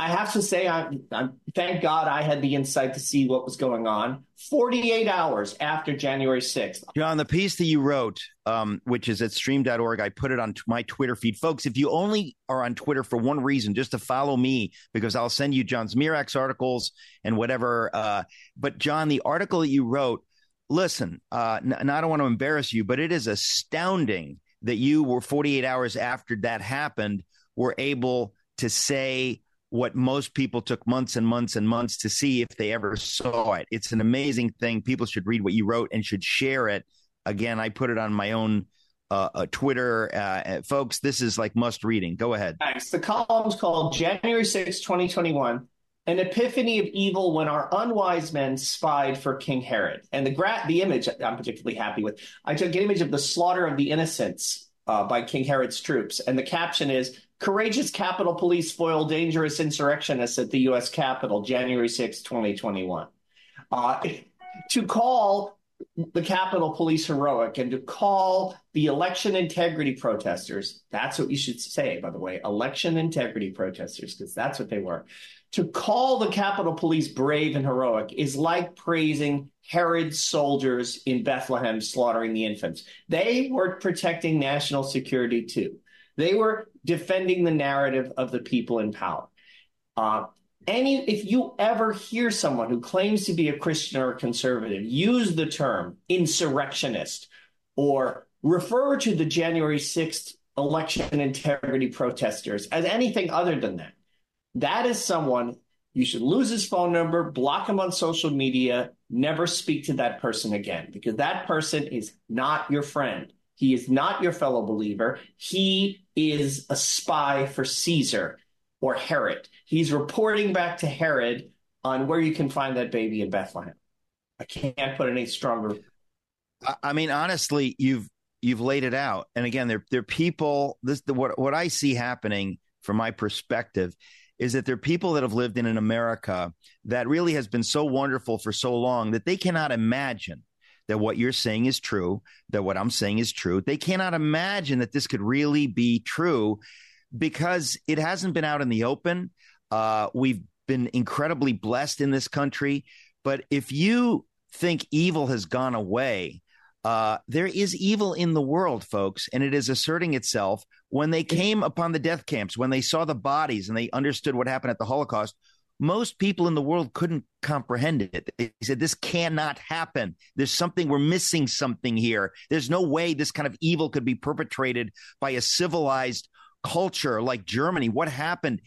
I 0.00 0.08
have 0.08 0.32
to 0.32 0.40
say, 0.40 0.66
I, 0.66 0.88
I, 1.12 1.28
thank 1.54 1.82
God 1.82 2.08
I 2.08 2.22
had 2.22 2.40
the 2.40 2.54
insight 2.54 2.94
to 2.94 3.00
see 3.00 3.28
what 3.28 3.44
was 3.44 3.56
going 3.58 3.86
on 3.86 4.24
48 4.48 5.06
hours 5.06 5.54
after 5.60 5.94
January 5.94 6.40
6th. 6.40 6.84
John, 6.96 7.18
the 7.18 7.26
piece 7.26 7.56
that 7.56 7.66
you 7.66 7.82
wrote, 7.82 8.18
um, 8.46 8.80
which 8.84 9.10
is 9.10 9.20
at 9.20 9.32
stream.org, 9.32 10.00
I 10.00 10.08
put 10.08 10.30
it 10.30 10.38
on 10.38 10.54
t- 10.54 10.62
my 10.66 10.84
Twitter 10.84 11.14
feed. 11.14 11.36
Folks, 11.36 11.66
if 11.66 11.76
you 11.76 11.90
only 11.90 12.34
are 12.48 12.64
on 12.64 12.74
Twitter 12.74 13.04
for 13.04 13.18
one 13.18 13.42
reason, 13.42 13.74
just 13.74 13.90
to 13.90 13.98
follow 13.98 14.38
me, 14.38 14.72
because 14.94 15.14
I'll 15.14 15.28
send 15.28 15.54
you 15.54 15.64
John 15.64 15.86
Zmirak's 15.86 16.34
articles 16.34 16.92
and 17.22 17.36
whatever. 17.36 17.90
Uh, 17.92 18.22
but, 18.56 18.78
John, 18.78 19.08
the 19.08 19.20
article 19.26 19.60
that 19.60 19.68
you 19.68 19.84
wrote, 19.84 20.24
listen, 20.70 21.20
uh, 21.30 21.60
n- 21.62 21.76
and 21.78 21.90
I 21.90 22.00
don't 22.00 22.08
want 22.08 22.22
to 22.22 22.26
embarrass 22.26 22.72
you, 22.72 22.84
but 22.84 23.00
it 23.00 23.12
is 23.12 23.26
astounding 23.26 24.40
that 24.62 24.76
you 24.76 25.02
were 25.02 25.20
48 25.20 25.62
hours 25.62 25.94
after 25.94 26.36
that 26.36 26.62
happened, 26.62 27.22
were 27.54 27.74
able 27.76 28.32
to 28.56 28.70
say, 28.70 29.42
what 29.70 29.94
most 29.94 30.34
people 30.34 30.60
took 30.60 30.86
months 30.86 31.16
and 31.16 31.26
months 31.26 31.56
and 31.56 31.68
months 31.68 31.96
to 31.98 32.08
see 32.08 32.42
if 32.42 32.48
they 32.58 32.72
ever 32.72 32.96
saw 32.96 33.54
it. 33.54 33.66
It's 33.70 33.92
an 33.92 34.00
amazing 34.00 34.50
thing. 34.60 34.82
People 34.82 35.06
should 35.06 35.26
read 35.26 35.42
what 35.42 35.52
you 35.52 35.64
wrote 35.64 35.90
and 35.92 36.04
should 36.04 36.22
share 36.22 36.68
it. 36.68 36.84
Again, 37.24 37.60
I 37.60 37.68
put 37.68 37.90
it 37.90 37.98
on 37.98 38.12
my 38.12 38.32
own 38.32 38.66
uh, 39.10 39.28
uh, 39.34 39.46
Twitter. 39.50 40.10
Uh, 40.12 40.62
folks, 40.62 40.98
this 40.98 41.20
is 41.20 41.38
like 41.38 41.54
must 41.54 41.84
reading. 41.84 42.16
Go 42.16 42.34
ahead. 42.34 42.56
Thanks. 42.58 42.90
The 42.90 42.98
column's 42.98 43.54
called 43.54 43.92
January 43.94 44.44
6, 44.44 44.80
2021 44.80 45.66
An 46.06 46.18
Epiphany 46.18 46.80
of 46.80 46.86
Evil 46.86 47.34
When 47.34 47.48
Our 47.48 47.68
Unwise 47.72 48.32
Men 48.32 48.56
Spied 48.56 49.18
for 49.18 49.36
King 49.36 49.60
Herod. 49.60 50.02
And 50.12 50.26
the, 50.26 50.30
gra- 50.32 50.64
the 50.66 50.82
image 50.82 51.08
I'm 51.08 51.36
particularly 51.36 51.76
happy 51.76 52.02
with, 52.02 52.20
I 52.44 52.54
took 52.54 52.74
an 52.74 52.82
image 52.82 53.02
of 53.02 53.10
the 53.10 53.18
slaughter 53.18 53.66
of 53.66 53.76
the 53.76 53.90
innocents 53.90 54.68
uh, 54.86 55.04
by 55.04 55.22
King 55.22 55.44
Herod's 55.44 55.80
troops. 55.80 56.18
And 56.20 56.36
the 56.36 56.42
caption 56.42 56.90
is 56.90 57.20
Courageous 57.40 57.90
Capitol 57.90 58.34
Police 58.34 58.70
foil 58.70 59.06
dangerous 59.06 59.60
insurrectionists 59.60 60.38
at 60.38 60.50
the 60.50 60.60
U.S. 60.60 60.90
Capitol, 60.90 61.40
January 61.40 61.88
6, 61.88 62.22
2021. 62.22 63.08
Uh, 63.72 64.06
to 64.70 64.86
call 64.86 65.58
the 66.12 66.20
Capitol 66.20 66.72
Police 66.72 67.06
heroic 67.06 67.56
and 67.56 67.70
to 67.70 67.78
call 67.78 68.54
the 68.74 68.86
election 68.86 69.34
integrity 69.34 69.94
protesters, 69.94 70.82
that's 70.90 71.18
what 71.18 71.30
you 71.30 71.36
should 71.38 71.58
say, 71.58 71.98
by 72.00 72.10
the 72.10 72.18
way, 72.18 72.40
election 72.44 72.98
integrity 72.98 73.50
protesters, 73.50 74.14
because 74.14 74.34
that's 74.34 74.58
what 74.58 74.68
they 74.68 74.78
were. 74.78 75.06
To 75.52 75.64
call 75.64 76.18
the 76.18 76.28
Capitol 76.28 76.74
Police 76.74 77.08
brave 77.08 77.56
and 77.56 77.64
heroic 77.64 78.12
is 78.12 78.36
like 78.36 78.76
praising 78.76 79.50
Herod's 79.66 80.22
soldiers 80.22 81.00
in 81.06 81.24
Bethlehem 81.24 81.80
slaughtering 81.80 82.34
the 82.34 82.44
infants. 82.44 82.84
They 83.08 83.48
were 83.50 83.76
protecting 83.76 84.38
national 84.38 84.82
security 84.82 85.46
too. 85.46 85.78
They 86.20 86.34
were 86.34 86.68
defending 86.84 87.44
the 87.44 87.50
narrative 87.50 88.12
of 88.16 88.30
the 88.30 88.40
people 88.40 88.78
in 88.78 88.92
power. 88.92 89.28
Uh, 89.96 90.26
any 90.66 91.08
if 91.08 91.24
you 91.24 91.54
ever 91.58 91.92
hear 91.92 92.30
someone 92.30 92.68
who 92.68 92.80
claims 92.80 93.24
to 93.24 93.32
be 93.32 93.48
a 93.48 93.58
Christian 93.58 94.00
or 94.00 94.12
a 94.12 94.18
conservative 94.18 94.84
use 94.84 95.34
the 95.34 95.46
term 95.46 95.96
insurrectionist 96.08 97.28
or 97.76 98.26
refer 98.42 98.98
to 98.98 99.14
the 99.14 99.24
January 99.24 99.78
6th 99.78 100.34
election 100.58 101.20
integrity 101.20 101.88
protesters 101.88 102.66
as 102.66 102.84
anything 102.84 103.30
other 103.30 103.58
than 103.58 103.76
that, 103.78 103.92
that 104.56 104.86
is 104.86 105.02
someone 105.02 105.56
you 105.94 106.04
should 106.04 106.22
lose 106.22 106.50
his 106.50 106.68
phone 106.68 106.92
number, 106.92 107.30
block 107.30 107.68
him 107.68 107.80
on 107.80 107.90
social 107.90 108.30
media, 108.30 108.90
never 109.08 109.46
speak 109.46 109.86
to 109.86 109.94
that 109.94 110.20
person 110.20 110.52
again 110.52 110.90
because 110.92 111.16
that 111.16 111.46
person 111.46 111.84
is 111.84 112.12
not 112.28 112.70
your 112.70 112.82
friend. 112.82 113.32
He 113.60 113.74
is 113.74 113.90
not 113.90 114.22
your 114.22 114.32
fellow 114.32 114.64
believer. 114.64 115.18
He 115.36 116.06
is 116.16 116.64
a 116.70 116.76
spy 116.76 117.44
for 117.44 117.66
Caesar 117.66 118.38
or 118.80 118.94
Herod. 118.94 119.46
He's 119.66 119.92
reporting 119.92 120.54
back 120.54 120.78
to 120.78 120.86
Herod 120.86 121.50
on 121.84 122.06
where 122.06 122.18
you 122.18 122.32
can 122.32 122.48
find 122.48 122.78
that 122.78 122.90
baby 122.90 123.20
in 123.20 123.28
Bethlehem. 123.28 123.74
I 124.40 124.44
can't 124.44 124.96
put 124.96 125.10
any 125.10 125.26
stronger. 125.26 125.76
I 126.82 126.94
mean, 126.94 127.10
honestly, 127.10 127.76
you've 127.78 128.08
you've 128.40 128.62
laid 128.62 128.82
it 128.82 128.94
out. 128.94 129.28
And 129.36 129.44
again, 129.44 129.68
they're 129.68 129.84
they're 129.90 130.02
people. 130.02 130.78
This 130.82 131.02
the, 131.02 131.12
what 131.12 131.38
what 131.38 131.52
I 131.52 131.68
see 131.68 131.92
happening 131.92 132.56
from 132.80 132.96
my 132.96 133.10
perspective 133.10 133.94
is 134.38 134.54
that 134.54 134.64
there 134.64 134.76
are 134.76 134.78
people 134.78 135.12
that 135.12 135.22
have 135.22 135.34
lived 135.34 135.58
in 135.58 135.66
an 135.66 135.76
America 135.76 136.54
that 136.86 137.06
really 137.08 137.34
has 137.34 137.46
been 137.46 137.62
so 137.62 137.84
wonderful 137.84 138.38
for 138.38 138.52
so 138.52 138.74
long 138.74 139.10
that 139.10 139.26
they 139.26 139.36
cannot 139.36 139.70
imagine 139.70 140.44
that 140.90 140.98
what 140.98 141.16
you're 141.16 141.30
saying 141.30 141.66
is 141.66 141.78
true, 141.78 142.20
that 142.48 142.64
what 142.64 142.76
I'm 142.76 142.90
saying 142.90 143.20
is 143.20 143.30
true. 143.30 143.60
They 143.60 143.76
cannot 143.76 144.12
imagine 144.12 144.80
that 144.80 144.90
this 144.90 145.06
could 145.06 145.22
really 145.22 145.68
be 145.68 146.00
true 146.00 146.58
because 147.16 147.78
it 147.86 148.00
hasn't 148.00 148.34
been 148.34 148.44
out 148.44 148.60
in 148.60 148.68
the 148.68 148.84
open. 148.84 149.30
Uh, 149.70 150.08
we've 150.14 150.40
been 150.66 150.90
incredibly 150.92 151.52
blessed 151.52 152.00
in 152.00 152.10
this 152.10 152.26
country. 152.26 152.84
But 153.22 153.44
if 153.52 153.70
you 153.70 154.26
think 154.52 154.84
evil 154.90 155.28
has 155.28 155.46
gone 155.46 155.76
away, 155.76 156.42
uh, 156.82 157.18
there 157.28 157.46
is 157.46 157.76
evil 157.76 158.14
in 158.14 158.34
the 158.34 158.42
world, 158.42 158.82
folks, 158.82 159.28
and 159.32 159.44
it 159.44 159.54
is 159.54 159.68
asserting 159.68 160.14
itself. 160.14 160.64
When 160.88 161.10
they 161.10 161.22
came 161.22 161.62
upon 161.62 161.92
the 161.92 162.00
death 162.00 162.26
camps, 162.26 162.58
when 162.58 162.70
they 162.70 162.80
saw 162.80 163.04
the 163.04 163.14
bodies 163.14 163.68
and 163.68 163.78
they 163.78 163.90
understood 163.90 164.34
what 164.34 164.48
happened 164.48 164.72
at 164.72 164.78
the 164.78 164.86
Holocaust, 164.86 165.36
most 165.80 166.18
people 166.18 166.46
in 166.46 166.54
the 166.54 166.62
world 166.62 166.92
couldn't 166.92 167.24
comprehend 167.40 168.02
it. 168.02 168.30
They 168.36 168.52
said, 168.62 168.78
This 168.78 168.94
cannot 168.94 169.58
happen. 169.58 170.14
There's 170.36 170.50
something, 170.50 170.88
we're 170.88 170.98
missing 170.98 171.46
something 171.46 171.96
here. 171.96 172.32
There's 172.50 172.68
no 172.68 172.82
way 172.82 173.14
this 173.14 173.32
kind 173.32 173.46
of 173.46 173.56
evil 173.62 173.88
could 173.88 174.04
be 174.04 174.14
perpetrated 174.14 174.92
by 175.20 175.30
a 175.30 175.40
civilized 175.40 176.28
culture 176.62 177.22
like 177.22 177.46
Germany. 177.46 177.88
What 177.88 178.08
happened? 178.08 178.60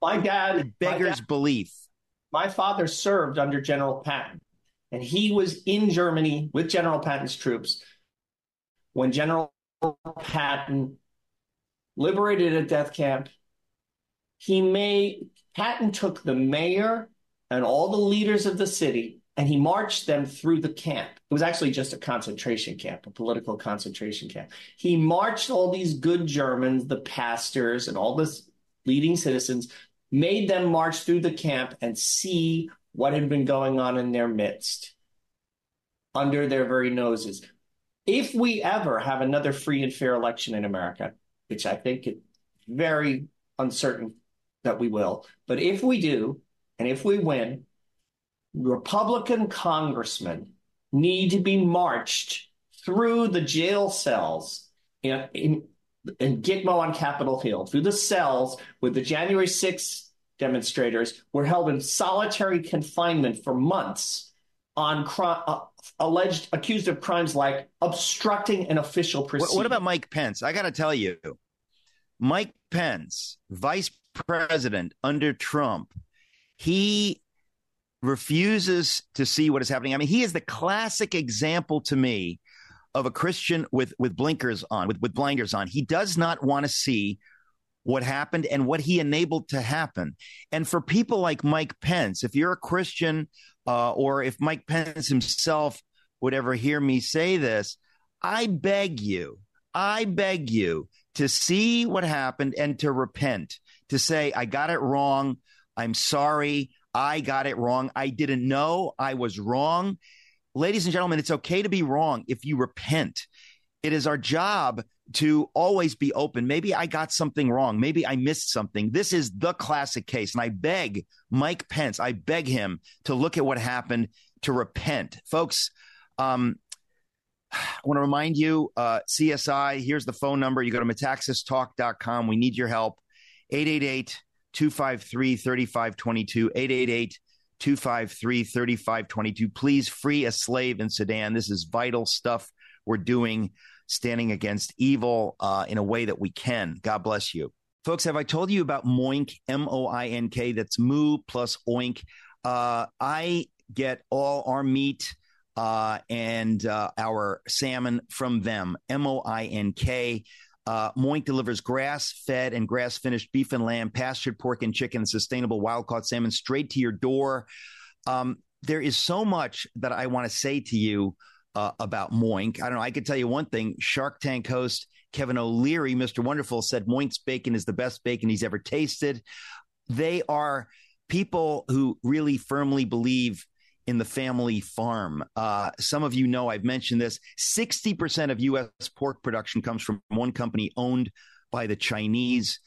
My 0.00 0.18
dad 0.18 0.74
beggars 0.78 1.08
my 1.08 1.14
dad, 1.16 1.26
belief. 1.26 1.72
My 2.32 2.48
father 2.48 2.86
served 2.86 3.38
under 3.38 3.60
General 3.60 4.00
Patton, 4.00 4.40
and 4.92 5.02
he 5.02 5.32
was 5.32 5.62
in 5.64 5.90
Germany 5.90 6.50
with 6.52 6.68
General 6.68 7.00
Patton's 7.00 7.36
troops 7.36 7.82
when 8.92 9.10
General 9.10 9.52
Patton 10.20 10.98
liberated 11.96 12.52
a 12.54 12.62
death 12.62 12.92
camp. 12.92 13.28
He 14.38 14.60
made 14.60 15.30
Patton 15.56 15.92
took 15.92 16.22
the 16.22 16.34
mayor 16.34 17.08
and 17.50 17.64
all 17.64 17.90
the 17.90 17.96
leaders 17.96 18.46
of 18.46 18.58
the 18.58 18.66
city 18.66 19.20
and 19.36 19.48
he 19.48 19.56
marched 19.56 20.06
them 20.06 20.26
through 20.26 20.60
the 20.60 20.72
camp. 20.72 21.10
It 21.30 21.34
was 21.34 21.42
actually 21.42 21.72
just 21.72 21.92
a 21.92 21.98
concentration 21.98 22.76
camp, 22.78 23.06
a 23.06 23.10
political 23.10 23.56
concentration 23.56 24.28
camp. 24.28 24.50
He 24.76 24.96
marched 24.96 25.50
all 25.50 25.70
these 25.70 25.94
good 25.94 26.26
Germans, 26.26 26.86
the 26.86 27.00
pastors, 27.00 27.88
and 27.88 27.96
all 27.96 28.14
the 28.14 28.32
leading 28.86 29.16
citizens, 29.16 29.72
made 30.12 30.48
them 30.48 30.70
march 30.70 31.00
through 31.00 31.20
the 31.20 31.32
camp 31.32 31.74
and 31.80 31.98
see 31.98 32.70
what 32.92 33.12
had 33.12 33.28
been 33.28 33.44
going 33.44 33.80
on 33.80 33.98
in 33.98 34.12
their 34.12 34.28
midst 34.28 34.94
under 36.14 36.46
their 36.46 36.66
very 36.66 36.90
noses. 36.90 37.44
If 38.06 38.34
we 38.34 38.62
ever 38.62 39.00
have 39.00 39.20
another 39.20 39.52
free 39.52 39.82
and 39.82 39.92
fair 39.92 40.14
election 40.14 40.54
in 40.54 40.64
America, 40.64 41.14
which 41.48 41.66
I 41.66 41.74
think 41.74 42.06
it's 42.06 42.20
very 42.68 43.26
uncertain 43.58 44.14
that 44.64 44.78
we 44.78 44.88
will, 44.88 45.26
but 45.46 45.60
if 45.60 45.82
we 45.82 46.00
do, 46.00 46.40
and 46.78 46.88
if 46.88 47.04
we 47.04 47.18
win, 47.18 47.64
Republican 48.54 49.48
congressmen 49.48 50.52
need 50.92 51.30
to 51.30 51.40
be 51.40 51.64
marched 51.64 52.48
through 52.84 53.28
the 53.28 53.40
jail 53.40 53.90
cells 53.90 54.68
in, 55.02 55.28
in, 55.34 55.64
in 56.20 56.42
Gitmo 56.42 56.74
on 56.74 56.94
Capitol 56.94 57.40
Hill, 57.40 57.66
through 57.66 57.82
the 57.82 57.92
cells 57.92 58.60
with 58.80 58.94
the 58.94 59.02
January 59.02 59.46
6th 59.46 60.08
demonstrators 60.38 61.22
were 61.32 61.44
held 61.44 61.68
in 61.68 61.80
solitary 61.80 62.62
confinement 62.62 63.42
for 63.42 63.54
months 63.54 64.32
on 64.76 65.08
uh, 65.18 65.60
alleged 65.98 66.48
accused 66.52 66.88
of 66.88 67.00
crimes 67.00 67.36
like 67.36 67.68
obstructing 67.80 68.68
an 68.68 68.78
official 68.78 69.22
proceeding. 69.22 69.54
What, 69.54 69.58
what 69.58 69.66
about 69.66 69.82
Mike 69.82 70.10
Pence? 70.10 70.42
I 70.42 70.52
got 70.52 70.62
to 70.62 70.72
tell 70.72 70.92
you, 70.92 71.16
Mike 72.18 72.52
Pence, 72.70 73.38
vice 73.50 73.90
president 74.14 74.94
under 75.02 75.32
Trump, 75.32 75.92
he 76.56 77.22
refuses 78.02 79.02
to 79.14 79.24
see 79.26 79.50
what 79.50 79.62
is 79.62 79.68
happening. 79.68 79.94
I 79.94 79.96
mean, 79.96 80.08
he 80.08 80.22
is 80.22 80.32
the 80.32 80.40
classic 80.40 81.14
example 81.14 81.80
to 81.82 81.96
me 81.96 82.40
of 82.94 83.06
a 83.06 83.10
Christian 83.10 83.66
with 83.72 83.92
with 83.98 84.16
blinkers 84.16 84.64
on, 84.70 84.86
with 84.86 85.00
with 85.00 85.14
blinders 85.14 85.54
on. 85.54 85.66
He 85.66 85.82
does 85.82 86.16
not 86.16 86.44
want 86.44 86.64
to 86.64 86.72
see 86.72 87.18
what 87.82 88.02
happened 88.02 88.46
and 88.46 88.66
what 88.66 88.80
he 88.80 89.00
enabled 89.00 89.48
to 89.48 89.60
happen. 89.60 90.16
And 90.52 90.66
for 90.66 90.80
people 90.80 91.18
like 91.18 91.44
Mike 91.44 91.78
Pence, 91.80 92.24
if 92.24 92.34
you're 92.34 92.52
a 92.52 92.56
Christian, 92.56 93.28
uh, 93.66 93.92
or 93.92 94.22
if 94.22 94.40
Mike 94.40 94.66
Pence 94.66 95.08
himself 95.08 95.82
would 96.20 96.34
ever 96.34 96.54
hear 96.54 96.80
me 96.80 97.00
say 97.00 97.36
this, 97.36 97.76
I 98.22 98.46
beg 98.46 99.00
you, 99.00 99.38
I 99.74 100.06
beg 100.06 100.50
you 100.50 100.88
to 101.16 101.28
see 101.28 101.84
what 101.84 102.04
happened 102.04 102.54
and 102.56 102.78
to 102.78 102.90
repent, 102.90 103.58
to 103.90 103.98
say, 103.98 104.32
I 104.32 104.44
got 104.44 104.70
it 104.70 104.80
wrong. 104.80 105.38
I'm 105.76 105.94
sorry. 105.94 106.70
I 106.94 107.20
got 107.20 107.46
it 107.46 107.56
wrong. 107.56 107.90
I 107.96 108.08
didn't 108.08 108.46
know 108.46 108.92
I 108.98 109.14
was 109.14 109.38
wrong. 109.38 109.98
Ladies 110.54 110.86
and 110.86 110.92
gentlemen, 110.92 111.18
it's 111.18 111.30
okay 111.30 111.62
to 111.62 111.68
be 111.68 111.82
wrong 111.82 112.24
if 112.28 112.44
you 112.44 112.56
repent. 112.56 113.26
It 113.82 113.92
is 113.92 114.06
our 114.06 114.16
job 114.16 114.82
to 115.14 115.50
always 115.52 115.94
be 115.94 116.12
open. 116.12 116.46
Maybe 116.46 116.74
I 116.74 116.86
got 116.86 117.12
something 117.12 117.50
wrong. 117.50 117.78
Maybe 117.78 118.06
I 118.06 118.16
missed 118.16 118.50
something. 118.50 118.90
This 118.90 119.12
is 119.12 119.30
the 119.32 119.52
classic 119.52 120.06
case. 120.06 120.34
And 120.34 120.40
I 120.40 120.48
beg 120.48 121.04
Mike 121.30 121.68
Pence, 121.68 122.00
I 122.00 122.12
beg 122.12 122.46
him 122.46 122.80
to 123.04 123.14
look 123.14 123.36
at 123.36 123.44
what 123.44 123.58
happened, 123.58 124.08
to 124.42 124.52
repent. 124.52 125.18
Folks, 125.30 125.70
um, 126.18 126.56
I 127.52 127.80
want 127.84 127.98
to 127.98 128.02
remind 128.02 128.36
you, 128.36 128.70
uh, 128.76 129.00
CSI, 129.08 129.84
here's 129.84 130.06
the 130.06 130.12
phone 130.12 130.40
number. 130.40 130.62
You 130.62 130.72
go 130.72 130.80
to 130.80 130.86
metaxastalk.com. 130.86 132.26
We 132.26 132.36
need 132.36 132.56
your 132.56 132.68
help. 132.68 132.98
888 133.50 134.20
253 134.52 135.36
3522. 135.36 136.50
888 136.54 137.18
253 137.60 138.44
3522. 138.44 139.48
Please 139.48 139.88
free 139.88 140.24
a 140.24 140.32
slave 140.32 140.80
in 140.80 140.90
Sudan. 140.90 141.32
This 141.32 141.50
is 141.50 141.64
vital 141.64 142.06
stuff 142.06 142.50
we're 142.86 142.96
doing, 142.96 143.50
standing 143.86 144.32
against 144.32 144.74
evil 144.78 145.36
uh, 145.40 145.64
in 145.68 145.78
a 145.78 145.82
way 145.82 146.04
that 146.06 146.20
we 146.20 146.30
can. 146.30 146.76
God 146.82 146.98
bless 147.02 147.34
you. 147.34 147.52
Folks, 147.84 148.04
have 148.04 148.16
I 148.16 148.22
told 148.22 148.50
you 148.50 148.62
about 148.62 148.86
Moink, 148.86 149.34
M 149.48 149.68
O 149.68 149.86
I 149.86 150.06
N 150.08 150.30
K? 150.30 150.52
That's 150.52 150.78
moo 150.78 151.18
plus 151.26 151.58
oink. 151.68 152.02
Uh, 152.42 152.86
I 152.98 153.46
get 153.72 154.02
all 154.10 154.42
our 154.46 154.62
meat 154.62 155.14
uh, 155.56 155.98
and 156.08 156.64
uh, 156.64 156.90
our 156.96 157.40
salmon 157.46 158.00
from 158.10 158.42
them. 158.42 158.76
M 158.88 159.06
O 159.06 159.20
I 159.20 159.44
N 159.44 159.72
K. 159.72 160.24
Uh, 160.66 160.92
Moink 160.92 161.24
delivers 161.24 161.60
grass 161.60 162.12
fed 162.26 162.54
and 162.54 162.66
grass 162.66 162.96
finished 162.96 163.30
beef 163.32 163.52
and 163.52 163.64
lamb, 163.64 163.90
pastured 163.90 164.38
pork 164.38 164.62
and 164.62 164.74
chicken, 164.74 165.04
sustainable 165.04 165.60
wild 165.60 165.86
caught 165.86 166.06
salmon 166.06 166.30
straight 166.30 166.70
to 166.70 166.80
your 166.80 166.92
door. 166.92 167.46
Um, 168.06 168.38
there 168.62 168.80
is 168.80 168.96
so 168.96 169.24
much 169.24 169.66
that 169.76 169.92
I 169.92 170.06
want 170.06 170.28
to 170.28 170.34
say 170.34 170.60
to 170.60 170.76
you 170.76 171.16
uh, 171.54 171.72
about 171.78 172.12
Moink. 172.12 172.62
I 172.62 172.68
don't 172.68 172.78
know. 172.78 172.84
I 172.84 172.90
could 172.90 173.06
tell 173.06 173.16
you 173.16 173.28
one 173.28 173.46
thing 173.46 173.76
Shark 173.78 174.20
Tank 174.20 174.46
host 174.46 174.86
Kevin 175.12 175.38
O'Leary, 175.38 175.94
Mr. 175.94 176.22
Wonderful, 176.22 176.60
said 176.62 176.86
Moink's 176.86 177.18
bacon 177.18 177.54
is 177.54 177.64
the 177.64 177.72
best 177.72 178.02
bacon 178.02 178.28
he's 178.28 178.42
ever 178.42 178.58
tasted. 178.58 179.22
They 179.88 180.22
are 180.28 180.68
people 181.08 181.64
who 181.68 181.98
really 182.02 182.36
firmly 182.36 182.84
believe 182.84 183.46
in 183.86 183.98
the 183.98 184.04
family 184.04 184.60
farm. 184.60 185.24
Uh, 185.36 185.70
some 185.78 186.02
of 186.02 186.14
you 186.14 186.26
know 186.26 186.48
I've 186.48 186.64
mentioned 186.64 187.00
this 187.00 187.20
60% 187.38 188.30
of 188.30 188.40
U.S. 188.40 188.68
pork 188.96 189.22
production 189.22 189.62
comes 189.62 189.82
from 189.82 190.02
one 190.08 190.32
company 190.32 190.72
owned 190.76 191.10
by 191.50 191.66
the 191.66 191.76
Chinese. 191.76 192.60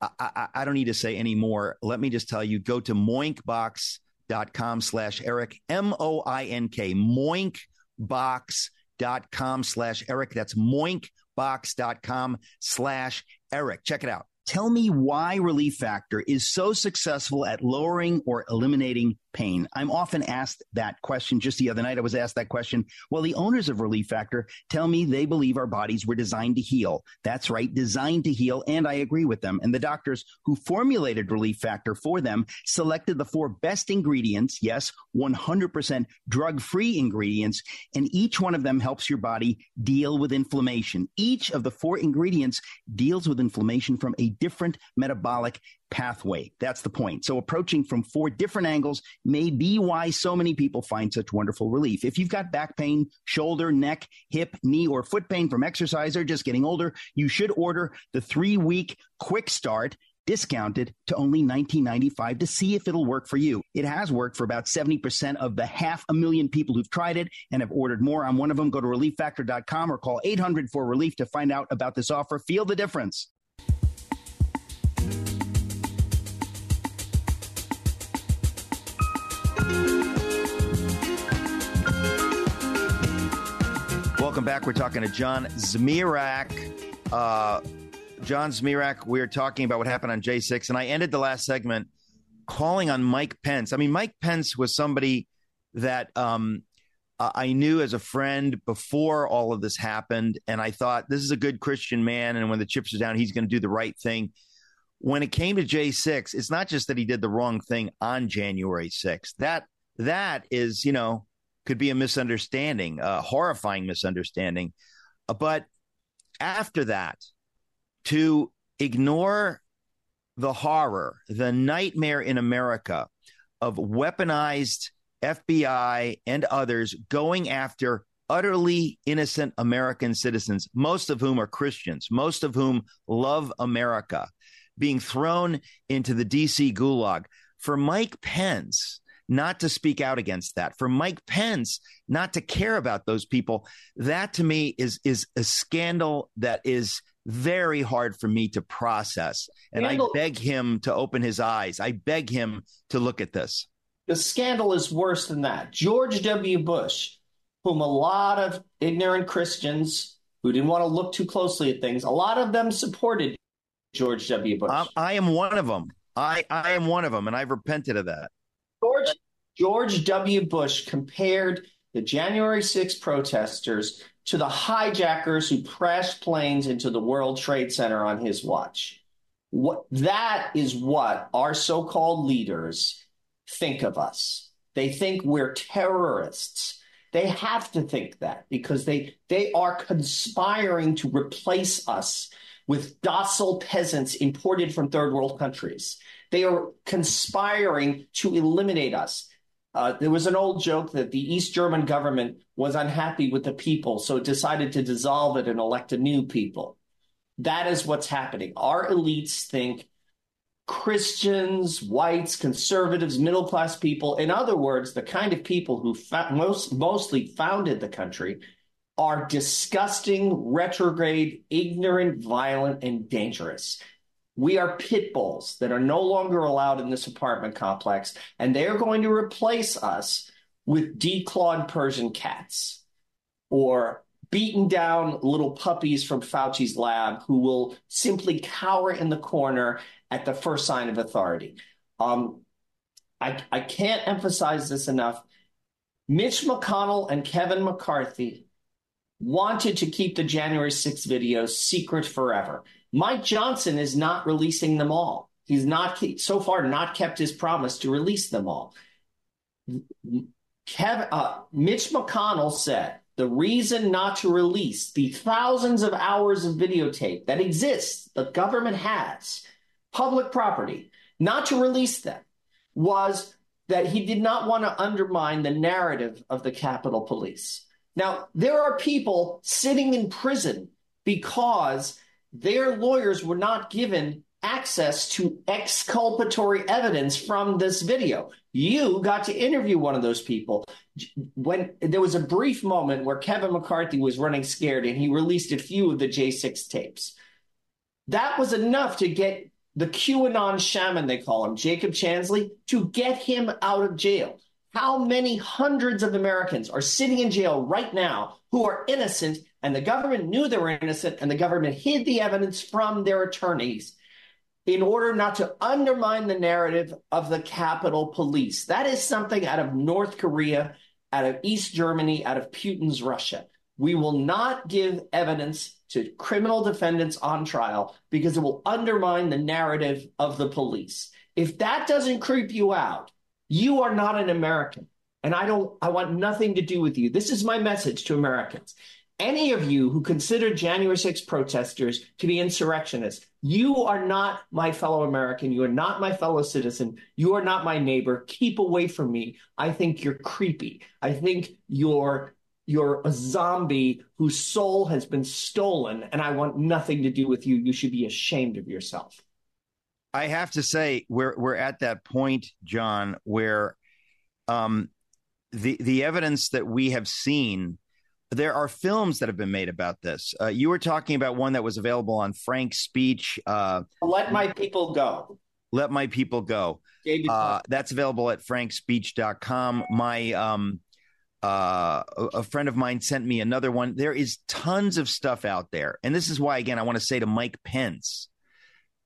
I, 0.00 0.08
I, 0.18 0.48
I 0.54 0.64
don't 0.64 0.74
need 0.74 0.86
to 0.86 0.94
say 0.94 1.16
any 1.16 1.34
more. 1.34 1.76
Let 1.82 2.00
me 2.00 2.10
just 2.10 2.28
tell 2.28 2.44
you 2.44 2.58
go 2.58 2.80
to 2.80 2.94
moinkbox.com 2.94 4.80
slash 4.80 5.22
Eric, 5.24 5.60
M 5.68 5.94
O 5.98 6.20
I 6.20 6.44
N 6.46 6.68
K, 6.68 6.94
moinkbox.com 6.94 9.62
slash 9.62 10.04
Eric. 10.08 10.34
That's 10.34 10.54
moinkbox.com 10.54 12.38
slash 12.60 13.24
Eric. 13.52 13.84
Check 13.84 14.04
it 14.04 14.10
out. 14.10 14.26
Tell 14.46 14.68
me 14.68 14.88
why 14.88 15.36
Relief 15.36 15.76
Factor 15.76 16.20
is 16.20 16.50
so 16.50 16.74
successful 16.74 17.46
at 17.46 17.62
lowering 17.62 18.20
or 18.26 18.44
eliminating 18.50 19.16
pain? 19.34 19.68
I'm 19.74 19.90
often 19.90 20.22
asked 20.22 20.62
that 20.72 21.02
question. 21.02 21.40
Just 21.40 21.58
the 21.58 21.68
other 21.68 21.82
night, 21.82 21.98
I 21.98 22.00
was 22.00 22.14
asked 22.14 22.36
that 22.36 22.48
question. 22.48 22.86
Well, 23.10 23.22
the 23.22 23.34
owners 23.34 23.68
of 23.68 23.80
Relief 23.80 24.06
Factor 24.06 24.46
tell 24.70 24.88
me 24.88 25.04
they 25.04 25.26
believe 25.26 25.58
our 25.58 25.66
bodies 25.66 26.06
were 26.06 26.14
designed 26.14 26.56
to 26.56 26.62
heal. 26.62 27.04
That's 27.22 27.50
right, 27.50 27.72
designed 27.72 28.24
to 28.24 28.32
heal. 28.32 28.64
And 28.66 28.88
I 28.88 28.94
agree 28.94 29.26
with 29.26 29.42
them. 29.42 29.60
And 29.62 29.74
the 29.74 29.78
doctors 29.78 30.24
who 30.46 30.56
formulated 30.56 31.30
Relief 31.30 31.58
Factor 31.58 31.94
for 31.94 32.20
them 32.22 32.46
selected 32.64 33.18
the 33.18 33.24
four 33.24 33.48
best 33.50 33.90
ingredients. 33.90 34.60
Yes, 34.62 34.92
100% 35.16 36.06
drug 36.28 36.60
free 36.60 36.98
ingredients. 36.98 37.62
And 37.94 38.08
each 38.14 38.40
one 38.40 38.54
of 38.54 38.62
them 38.62 38.80
helps 38.80 39.10
your 39.10 39.18
body 39.18 39.58
deal 39.82 40.18
with 40.18 40.32
inflammation. 40.32 41.08
Each 41.16 41.50
of 41.50 41.62
the 41.62 41.70
four 41.70 41.98
ingredients 41.98 42.60
deals 42.94 43.28
with 43.28 43.40
inflammation 43.40 43.98
from 43.98 44.14
a 44.18 44.30
different 44.30 44.78
metabolic 44.96 45.60
pathway. 45.90 46.52
That's 46.60 46.82
the 46.82 46.90
point. 46.90 47.24
So 47.24 47.38
approaching 47.38 47.84
from 47.84 48.02
four 48.02 48.30
different 48.30 48.66
angles 48.66 49.02
may 49.24 49.50
be 49.50 49.78
why 49.78 50.10
so 50.10 50.34
many 50.34 50.54
people 50.54 50.82
find 50.82 51.12
such 51.12 51.32
wonderful 51.32 51.70
relief. 51.70 52.04
If 52.04 52.18
you've 52.18 52.28
got 52.28 52.52
back 52.52 52.76
pain, 52.76 53.08
shoulder, 53.24 53.70
neck, 53.72 54.08
hip, 54.30 54.56
knee, 54.62 54.86
or 54.86 55.02
foot 55.02 55.28
pain 55.28 55.48
from 55.48 55.62
exercise 55.62 56.16
or 56.16 56.24
just 56.24 56.44
getting 56.44 56.64
older, 56.64 56.94
you 57.14 57.28
should 57.28 57.52
order 57.56 57.92
the 58.12 58.20
three 58.20 58.56
week 58.56 58.98
quick 59.18 59.48
start 59.48 59.96
discounted 60.26 60.94
to 61.06 61.14
only 61.16 61.42
$19.95 61.42 62.40
to 62.40 62.46
see 62.46 62.74
if 62.74 62.88
it'll 62.88 63.04
work 63.04 63.28
for 63.28 63.36
you. 63.36 63.62
It 63.74 63.84
has 63.84 64.10
worked 64.10 64.36
for 64.36 64.44
about 64.44 64.66
70% 64.66 65.36
of 65.36 65.56
the 65.56 65.66
half 65.66 66.04
a 66.08 66.14
million 66.14 66.48
people 66.48 66.74
who've 66.74 66.90
tried 66.90 67.16
it 67.16 67.28
and 67.52 67.62
have 67.62 67.70
ordered 67.70 68.00
more. 68.00 68.24
I'm 68.24 68.38
one 68.38 68.50
of 68.50 68.56
them. 68.56 68.70
Go 68.70 68.80
to 68.80 68.86
relieffactor.com 68.86 69.92
or 69.92 69.98
call 69.98 70.20
800 70.24 70.70
for 70.70 70.86
relief 70.86 71.16
to 71.16 71.26
find 71.26 71.52
out 71.52 71.66
about 71.70 71.94
this 71.94 72.10
offer. 72.10 72.38
Feel 72.38 72.64
the 72.64 72.76
difference. 72.76 73.28
Welcome 84.34 84.46
back. 84.46 84.66
We're 84.66 84.72
talking 84.72 85.02
to 85.02 85.08
John 85.08 85.46
Zmirak. 85.46 86.50
Uh, 87.12 87.60
John 88.24 88.50
Zmirak, 88.50 89.06
we 89.06 89.20
are 89.20 89.28
talking 89.28 89.64
about 89.64 89.78
what 89.78 89.86
happened 89.86 90.10
on 90.10 90.22
J6, 90.22 90.70
and 90.70 90.76
I 90.76 90.86
ended 90.86 91.12
the 91.12 91.20
last 91.20 91.44
segment 91.44 91.86
calling 92.48 92.90
on 92.90 93.00
Mike 93.00 93.40
Pence. 93.44 93.72
I 93.72 93.76
mean, 93.76 93.92
Mike 93.92 94.12
Pence 94.20 94.58
was 94.58 94.74
somebody 94.74 95.28
that 95.74 96.10
um, 96.16 96.64
I 97.20 97.52
knew 97.52 97.80
as 97.80 97.94
a 97.94 98.00
friend 98.00 98.60
before 98.66 99.28
all 99.28 99.52
of 99.52 99.60
this 99.60 99.76
happened, 99.76 100.40
and 100.48 100.60
I 100.60 100.72
thought 100.72 101.04
this 101.08 101.22
is 101.22 101.30
a 101.30 101.36
good 101.36 101.60
Christian 101.60 102.04
man, 102.04 102.34
and 102.34 102.50
when 102.50 102.58
the 102.58 102.66
chips 102.66 102.92
are 102.92 102.98
down, 102.98 103.16
he's 103.16 103.30
going 103.30 103.44
to 103.44 103.48
do 103.48 103.60
the 103.60 103.68
right 103.68 103.96
thing. 104.02 104.32
When 104.98 105.22
it 105.22 105.30
came 105.30 105.54
to 105.54 105.64
J6, 105.64 106.34
it's 106.34 106.50
not 106.50 106.66
just 106.66 106.88
that 106.88 106.98
he 106.98 107.04
did 107.04 107.20
the 107.20 107.28
wrong 107.28 107.60
thing 107.60 107.90
on 108.00 108.26
January 108.26 108.90
6th. 108.90 109.36
That 109.38 109.62
that 109.98 110.48
is, 110.50 110.84
you 110.84 110.90
know, 110.90 111.24
could 111.66 111.78
be 111.78 111.90
a 111.90 111.94
misunderstanding, 111.94 112.98
a 113.00 113.20
horrifying 113.20 113.86
misunderstanding. 113.86 114.72
Uh, 115.28 115.34
but 115.34 115.64
after 116.40 116.84
that, 116.86 117.18
to 118.06 118.52
ignore 118.78 119.60
the 120.36 120.52
horror, 120.52 121.18
the 121.28 121.52
nightmare 121.52 122.20
in 122.20 122.38
America 122.38 123.08
of 123.60 123.76
weaponized 123.76 124.90
FBI 125.22 126.20
and 126.26 126.44
others 126.44 126.94
going 127.08 127.48
after 127.48 128.04
utterly 128.28 128.98
innocent 129.06 129.54
American 129.58 130.14
citizens, 130.14 130.68
most 130.74 131.10
of 131.10 131.20
whom 131.20 131.38
are 131.38 131.46
Christians, 131.46 132.08
most 132.10 132.42
of 132.42 132.54
whom 132.54 132.82
love 133.06 133.52
America, 133.58 134.28
being 134.76 135.00
thrown 135.00 135.60
into 135.88 136.14
the 136.14 136.24
DC 136.24 136.74
gulag. 136.74 137.24
For 137.58 137.76
Mike 137.76 138.20
Pence, 138.20 139.00
not 139.28 139.60
to 139.60 139.68
speak 139.68 140.00
out 140.00 140.18
against 140.18 140.56
that, 140.56 140.76
for 140.78 140.88
Mike 140.88 141.24
Pence 141.26 141.80
not 142.08 142.34
to 142.34 142.40
care 142.40 142.76
about 142.76 143.06
those 143.06 143.24
people, 143.24 143.66
that 143.96 144.34
to 144.34 144.44
me 144.44 144.74
is 144.78 145.00
is 145.04 145.26
a 145.36 145.44
scandal 145.44 146.30
that 146.36 146.60
is 146.64 147.00
very 147.26 147.80
hard 147.82 148.16
for 148.18 148.28
me 148.28 148.48
to 148.48 148.62
process. 148.62 149.48
And 149.72 149.84
scandal. 149.84 150.10
I 150.14 150.18
beg 150.18 150.38
him 150.38 150.80
to 150.80 150.94
open 150.94 151.22
his 151.22 151.40
eyes. 151.40 151.80
I 151.80 151.92
beg 151.92 152.28
him 152.28 152.64
to 152.90 152.98
look 152.98 153.20
at 153.20 153.32
this. 153.32 153.66
The 154.06 154.16
scandal 154.16 154.74
is 154.74 154.92
worse 154.92 155.28
than 155.28 155.42
that. 155.42 155.70
George 155.70 156.22
W. 156.22 156.58
Bush, 156.58 157.12
whom 157.64 157.80
a 157.80 157.86
lot 157.86 158.38
of 158.38 158.62
ignorant 158.80 159.26
Christians 159.26 160.18
who 160.42 160.52
didn't 160.52 160.68
want 160.68 160.82
to 160.82 160.86
look 160.86 161.14
too 161.14 161.24
closely 161.24 161.70
at 161.70 161.80
things, 161.80 162.04
a 162.04 162.10
lot 162.10 162.36
of 162.36 162.52
them 162.52 162.70
supported 162.70 163.34
George 163.94 164.28
W. 164.28 164.58
Bush. 164.58 164.70
I, 164.70 164.86
I 164.94 165.12
am 165.14 165.28
one 165.28 165.56
of 165.56 165.66
them. 165.66 165.86
I, 166.14 166.44
I 166.50 166.72
am 166.72 166.86
one 166.86 167.06
of 167.06 167.12
them, 167.12 167.26
and 167.26 167.34
I've 167.34 167.50
repented 167.50 167.96
of 167.96 168.06
that. 168.06 168.30
George 168.84 169.16
George 169.56 170.04
W. 170.04 170.46
Bush 170.46 170.86
compared 170.86 171.66
the 171.94 172.02
January 172.02 172.62
6 172.62 172.96
protesters 172.96 174.02
to 174.26 174.36
the 174.36 174.48
hijackers 174.48 175.48
who 175.48 175.62
crashed 175.62 176.22
planes 176.22 176.66
into 176.66 176.90
the 176.90 177.00
World 177.00 177.38
Trade 177.38 177.72
Center 177.72 178.04
on 178.04 178.24
his 178.24 178.44
watch. 178.44 179.00
What 179.50 179.84
that 179.92 180.50
is 180.54 180.74
what 180.74 181.30
our 181.32 181.54
so-called 181.54 182.26
leaders 182.26 183.02
think 183.48 183.82
of 183.82 183.96
us. 183.96 184.50
They 184.74 184.90
think 184.90 185.22
we're 185.22 185.54
terrorists. 185.54 186.82
They 187.12 187.28
have 187.28 187.70
to 187.72 187.82
think 187.82 188.18
that 188.18 188.46
because 188.50 188.84
they 188.84 189.16
they 189.28 189.52
are 189.52 189.76
conspiring 189.76 190.96
to 190.96 191.10
replace 191.10 191.88
us 191.88 192.28
with 192.66 193.00
docile 193.00 193.60
peasants 193.60 194.16
imported 194.16 194.74
from 194.74 194.90
third 194.90 195.14
world 195.14 195.38
countries. 195.38 195.98
They 196.30 196.44
are 196.44 196.72
conspiring 196.84 198.06
to 198.14 198.34
eliminate 198.34 198.94
us. 198.94 199.28
Uh, 199.74 199.92
there 199.98 200.10
was 200.10 200.26
an 200.26 200.36
old 200.36 200.62
joke 200.62 200.92
that 200.92 201.10
the 201.10 201.34
East 201.34 201.52
German 201.52 201.84
government 201.84 202.38
was 202.56 202.76
unhappy 202.76 203.30
with 203.30 203.44
the 203.44 203.52
people, 203.52 203.98
so 203.98 204.16
it 204.16 204.24
decided 204.24 204.72
to 204.72 204.82
dissolve 204.82 205.36
it 205.36 205.48
and 205.48 205.58
elect 205.58 205.92
a 205.92 205.98
new 205.98 206.26
people. 206.26 206.78
That 207.38 207.66
is 207.66 207.84
what's 207.84 208.06
happening. 208.06 208.52
Our 208.56 208.88
elites 208.88 209.46
think 209.46 209.88
Christians, 210.66 211.82
whites, 211.82 212.36
conservatives, 212.36 213.18
middle 213.18 213.48
class 213.48 213.76
people, 213.76 214.16
in 214.16 214.30
other 214.30 214.56
words, 214.56 214.94
the 214.94 215.02
kind 215.02 215.32
of 215.32 215.44
people 215.44 215.80
who 215.80 215.94
fa- 215.94 216.30
most, 216.32 216.72
mostly 216.72 217.26
founded 217.26 217.80
the 217.80 217.88
country, 217.88 218.40
are 218.96 219.26
disgusting, 219.26 220.32
retrograde, 220.32 221.42
ignorant, 221.50 222.22
violent, 222.24 222.84
and 222.84 223.08
dangerous. 223.08 223.82
We 224.36 224.58
are 224.58 224.76
pit 224.76 225.12
bulls 225.12 225.56
that 225.60 225.72
are 225.72 225.80
no 225.80 226.00
longer 226.00 226.40
allowed 226.40 226.80
in 226.80 226.90
this 226.90 227.06
apartment 227.06 227.54
complex, 227.54 228.14
and 228.38 228.54
they 228.54 228.66
are 228.66 228.78
going 228.78 229.02
to 229.02 229.12
replace 229.12 229.76
us 229.76 230.30
with 230.66 230.98
declawed 230.98 231.68
Persian 231.68 232.10
cats 232.10 232.82
or 233.50 234.04
beaten 234.30 234.66
down 234.66 235.20
little 235.22 235.52
puppies 235.52 236.02
from 236.04 236.20
Fauci's 236.20 236.76
lab 236.76 237.22
who 237.22 237.38
will 237.38 237.76
simply 237.88 238.40
cower 238.40 238.90
in 238.90 239.08
the 239.08 239.16
corner 239.16 239.78
at 240.10 240.24
the 240.24 240.34
first 240.34 240.66
sign 240.66 240.88
of 240.88 240.98
authority. 240.98 241.56
Um, 242.00 242.40
I, 243.20 243.42
I 243.52 243.60
can't 243.60 244.06
emphasize 244.08 244.68
this 244.68 244.88
enough. 244.88 245.22
Mitch 246.08 246.42
McConnell 246.42 247.10
and 247.10 247.24
Kevin 247.24 247.62
McCarthy 247.62 248.46
wanted 249.20 249.78
to 249.78 249.86
keep 249.86 250.16
the 250.16 250.24
January 250.24 250.70
6th 250.70 251.06
videos 251.06 251.50
secret 251.50 252.04
forever. 252.04 252.64
Mike 252.94 253.24
Johnson 253.24 253.76
is 253.76 253.96
not 253.96 254.24
releasing 254.24 254.78
them 254.78 254.92
all. 254.92 255.28
He's 255.46 255.66
not 255.66 256.00
so 256.18 256.38
far 256.38 256.62
not 256.62 256.94
kept 256.94 257.18
his 257.18 257.32
promise 257.32 257.78
to 257.80 257.90
release 257.90 258.30
them 258.30 258.46
all. 258.46 258.72
Kevin, 260.66 261.08
uh, 261.10 261.40
Mitch 261.52 261.90
McConnell 261.90 262.52
said 262.52 263.00
the 263.16 263.26
reason 263.26 263.90
not 263.90 264.18
to 264.18 264.32
release 264.32 264.92
the 264.92 265.08
thousands 265.08 265.82
of 265.82 265.92
hours 265.92 266.44
of 266.44 266.54
videotape 266.54 267.26
that 267.26 267.40
exists, 267.40 268.08
the 268.14 268.30
government 268.30 268.76
has, 268.76 269.42
public 269.92 270.30
property, 270.30 270.92
not 271.18 271.46
to 271.46 271.60
release 271.60 272.00
them, 272.00 272.20
was 272.76 273.34
that 273.66 273.86
he 273.86 274.06
did 274.06 274.22
not 274.22 274.46
want 274.46 274.62
to 274.62 274.80
undermine 274.80 275.42
the 275.42 275.50
narrative 275.50 276.22
of 276.30 276.44
the 276.44 276.52
Capitol 276.52 277.00
Police. 277.00 277.66
Now, 277.96 278.28
there 278.36 278.62
are 278.62 278.78
people 278.78 279.40
sitting 279.42 279.94
in 279.94 280.10
prison 280.10 280.68
because 281.04 281.98
their 282.34 282.76
lawyers 282.76 283.24
were 283.24 283.36
not 283.36 283.70
given 283.70 284.24
access 284.42 285.08
to 285.08 285.38
exculpatory 285.48 286.68
evidence 286.68 287.16
from 287.16 287.56
this 287.56 287.80
video. 287.80 288.30
You 288.52 289.00
got 289.02 289.24
to 289.24 289.34
interview 289.34 289.78
one 289.78 289.94
of 289.94 290.02
those 290.02 290.20
people. 290.20 290.66
When 291.34 291.74
there 291.80 292.00
was 292.00 292.14
a 292.14 292.20
brief 292.20 292.62
moment 292.62 293.04
where 293.04 293.16
Kevin 293.16 293.52
McCarthy 293.52 293.98
was 293.98 294.18
running 294.18 294.44
scared 294.44 294.84
and 294.84 294.98
he 294.98 295.08
released 295.08 295.52
a 295.52 295.58
few 295.58 295.90
of 295.90 295.98
the 295.98 296.08
J6 296.08 296.68
tapes. 296.68 297.14
That 298.08 298.38
was 298.38 298.52
enough 298.52 298.98
to 298.98 299.08
get 299.08 299.50
the 299.76 299.86
QAnon 299.86 300.60
shaman, 300.60 301.06
they 301.06 301.18
call 301.18 301.46
him, 301.46 301.56
Jacob 301.56 301.92
Chansley, 301.92 302.50
to 302.66 302.88
get 302.88 303.18
him 303.18 303.50
out 303.62 303.82
of 303.82 303.96
jail. 303.96 304.38
How 304.72 304.98
many 304.98 305.36
hundreds 305.36 306.02
of 306.02 306.14
Americans 306.14 306.68
are 306.68 306.80
sitting 306.80 307.20
in 307.20 307.30
jail 307.30 307.62
right 307.62 307.92
now 307.94 308.36
who 308.52 308.66
are 308.66 308.84
innocent 308.88 309.38
and 309.64 309.74
the 309.74 309.80
government 309.80 310.28
knew 310.28 310.46
they 310.46 310.58
were 310.58 310.68
innocent 310.68 311.18
and 311.20 311.30
the 311.30 311.36
government 311.36 311.74
hid 311.74 312.04
the 312.04 312.20
evidence 312.20 312.60
from 312.60 313.02
their 313.02 313.22
attorneys 313.22 313.96
in 314.66 314.82
order 314.82 315.14
not 315.14 315.36
to 315.36 315.56
undermine 315.58 316.26
the 316.26 316.38
narrative 316.38 316.92
of 317.10 317.30
the 317.30 317.40
Capitol 317.40 318.08
Police. 318.08 318.66
That 318.66 318.86
is 318.86 319.02
something 319.02 319.46
out 319.46 319.58
of 319.58 319.74
North 319.74 320.18
Korea, 320.18 320.74
out 321.10 321.24
of 321.24 321.38
East 321.42 321.72
Germany, 321.72 322.26
out 322.26 322.36
of 322.36 322.50
Putin's 322.50 323.02
Russia. 323.02 323.46
We 323.78 323.94
will 323.94 324.18
not 324.18 324.68
give 324.68 325.00
evidence 325.14 325.74
to 325.90 326.10
criminal 326.18 326.62
defendants 326.62 327.16
on 327.16 327.46
trial 327.46 327.96
because 328.10 328.36
it 328.36 328.42
will 328.42 328.60
undermine 328.66 329.30
the 329.30 329.38
narrative 329.38 330.06
of 330.18 330.36
the 330.36 330.50
police. 330.50 331.10
If 331.36 331.58
that 331.58 331.88
doesn't 331.88 332.20
creep 332.20 332.52
you 332.52 332.74
out, 332.74 333.10
you 333.48 333.80
are 333.82 333.94
not 333.94 334.20
an 334.20 334.28
American. 334.28 334.88
And 335.22 335.34
I 335.34 335.46
don't 335.46 335.72
I 335.80 335.88
want 335.88 336.12
nothing 336.12 336.56
to 336.56 336.62
do 336.62 336.82
with 336.82 336.98
you. 336.98 337.08
This 337.08 337.30
is 337.30 337.44
my 337.44 337.58
message 337.58 338.04
to 338.04 338.14
Americans. 338.14 338.74
Any 339.20 339.52
of 339.52 339.70
you 339.70 339.90
who 339.90 340.00
consider 340.00 340.52
January 340.52 340.96
6 340.96 341.20
protesters 341.22 342.04
to 342.18 342.26
be 342.26 342.40
insurrectionists, 342.40 343.26
you 343.42 343.84
are 343.84 344.04
not 344.04 344.40
my 344.50 344.72
fellow 344.72 345.04
American. 345.04 345.52
You 345.52 345.62
are 345.62 345.68
not 345.68 346.00
my 346.00 346.12
fellow 346.12 346.42
citizen. 346.42 346.96
You 347.14 347.34
are 347.34 347.44
not 347.44 347.64
my 347.64 347.78
neighbor. 347.78 348.24
Keep 348.26 348.58
away 348.58 348.88
from 348.88 349.12
me. 349.12 349.38
I 349.56 349.70
think 349.70 350.02
you're 350.02 350.18
creepy. 350.18 350.82
I 351.00 351.12
think 351.12 351.50
you're 351.68 352.34
you're 352.66 353.02
a 353.04 353.12
zombie 353.12 354.02
whose 354.16 354.40
soul 354.40 354.86
has 354.86 355.04
been 355.04 355.24
stolen, 355.24 356.02
and 356.04 356.22
I 356.22 356.30
want 356.30 356.56
nothing 356.56 357.02
to 357.02 357.10
do 357.10 357.28
with 357.28 357.46
you. 357.46 357.56
You 357.56 357.72
should 357.72 357.90
be 357.90 358.06
ashamed 358.06 358.56
of 358.56 358.66
yourself. 358.66 359.20
I 360.14 360.28
have 360.28 360.52
to 360.52 360.62
say, 360.62 361.06
we're 361.08 361.34
we're 361.36 361.56
at 361.56 361.80
that 361.80 362.04
point, 362.04 362.46
John, 362.64 363.16
where 363.24 363.76
um, 364.48 364.88
the 365.52 365.76
the 365.78 366.04
evidence 366.04 366.50
that 366.50 366.66
we 366.66 366.90
have 366.90 367.06
seen. 367.06 367.78
There 368.30 368.54
are 368.54 368.68
films 368.68 369.20
that 369.20 369.28
have 369.28 369.36
been 369.36 369.50
made 369.50 369.68
about 369.68 370.00
this. 370.02 370.34
Uh, 370.40 370.46
you 370.46 370.68
were 370.68 370.78
talking 370.78 371.16
about 371.16 371.36
one 371.36 371.52
that 371.52 371.62
was 371.62 371.76
available 371.78 372.14
on 372.14 372.32
FrankSpeech. 372.32 373.38
Uh, 373.46 373.82
Let 374.02 374.32
my 374.32 374.48
people 374.48 374.92
go. 374.92 375.38
Let 375.72 375.90
my 375.90 376.06
people 376.06 376.40
go. 376.42 376.80
Uh, 377.28 377.60
that's 377.68 377.92
available 377.92 378.30
at 378.30 378.40
frankspeech.com. 378.40 379.84
My 379.90 380.32
um, 380.32 380.80
uh, 381.42 382.02
a 382.32 382.42
friend 382.42 382.68
of 382.68 382.76
mine 382.76 383.00
sent 383.00 383.24
me 383.24 383.40
another 383.40 383.70
one. 383.70 383.94
There 383.94 384.12
is 384.12 384.38
tons 384.48 384.98
of 384.98 385.08
stuff 385.08 385.44
out 385.44 385.68
there. 385.70 385.98
And 386.02 386.14
this 386.14 386.30
is 386.30 386.40
why, 386.40 386.58
again, 386.58 386.78
I 386.78 386.82
want 386.82 386.96
to 386.96 387.04
say 387.04 387.20
to 387.20 387.26
Mike 387.26 387.58
Pence 387.64 388.28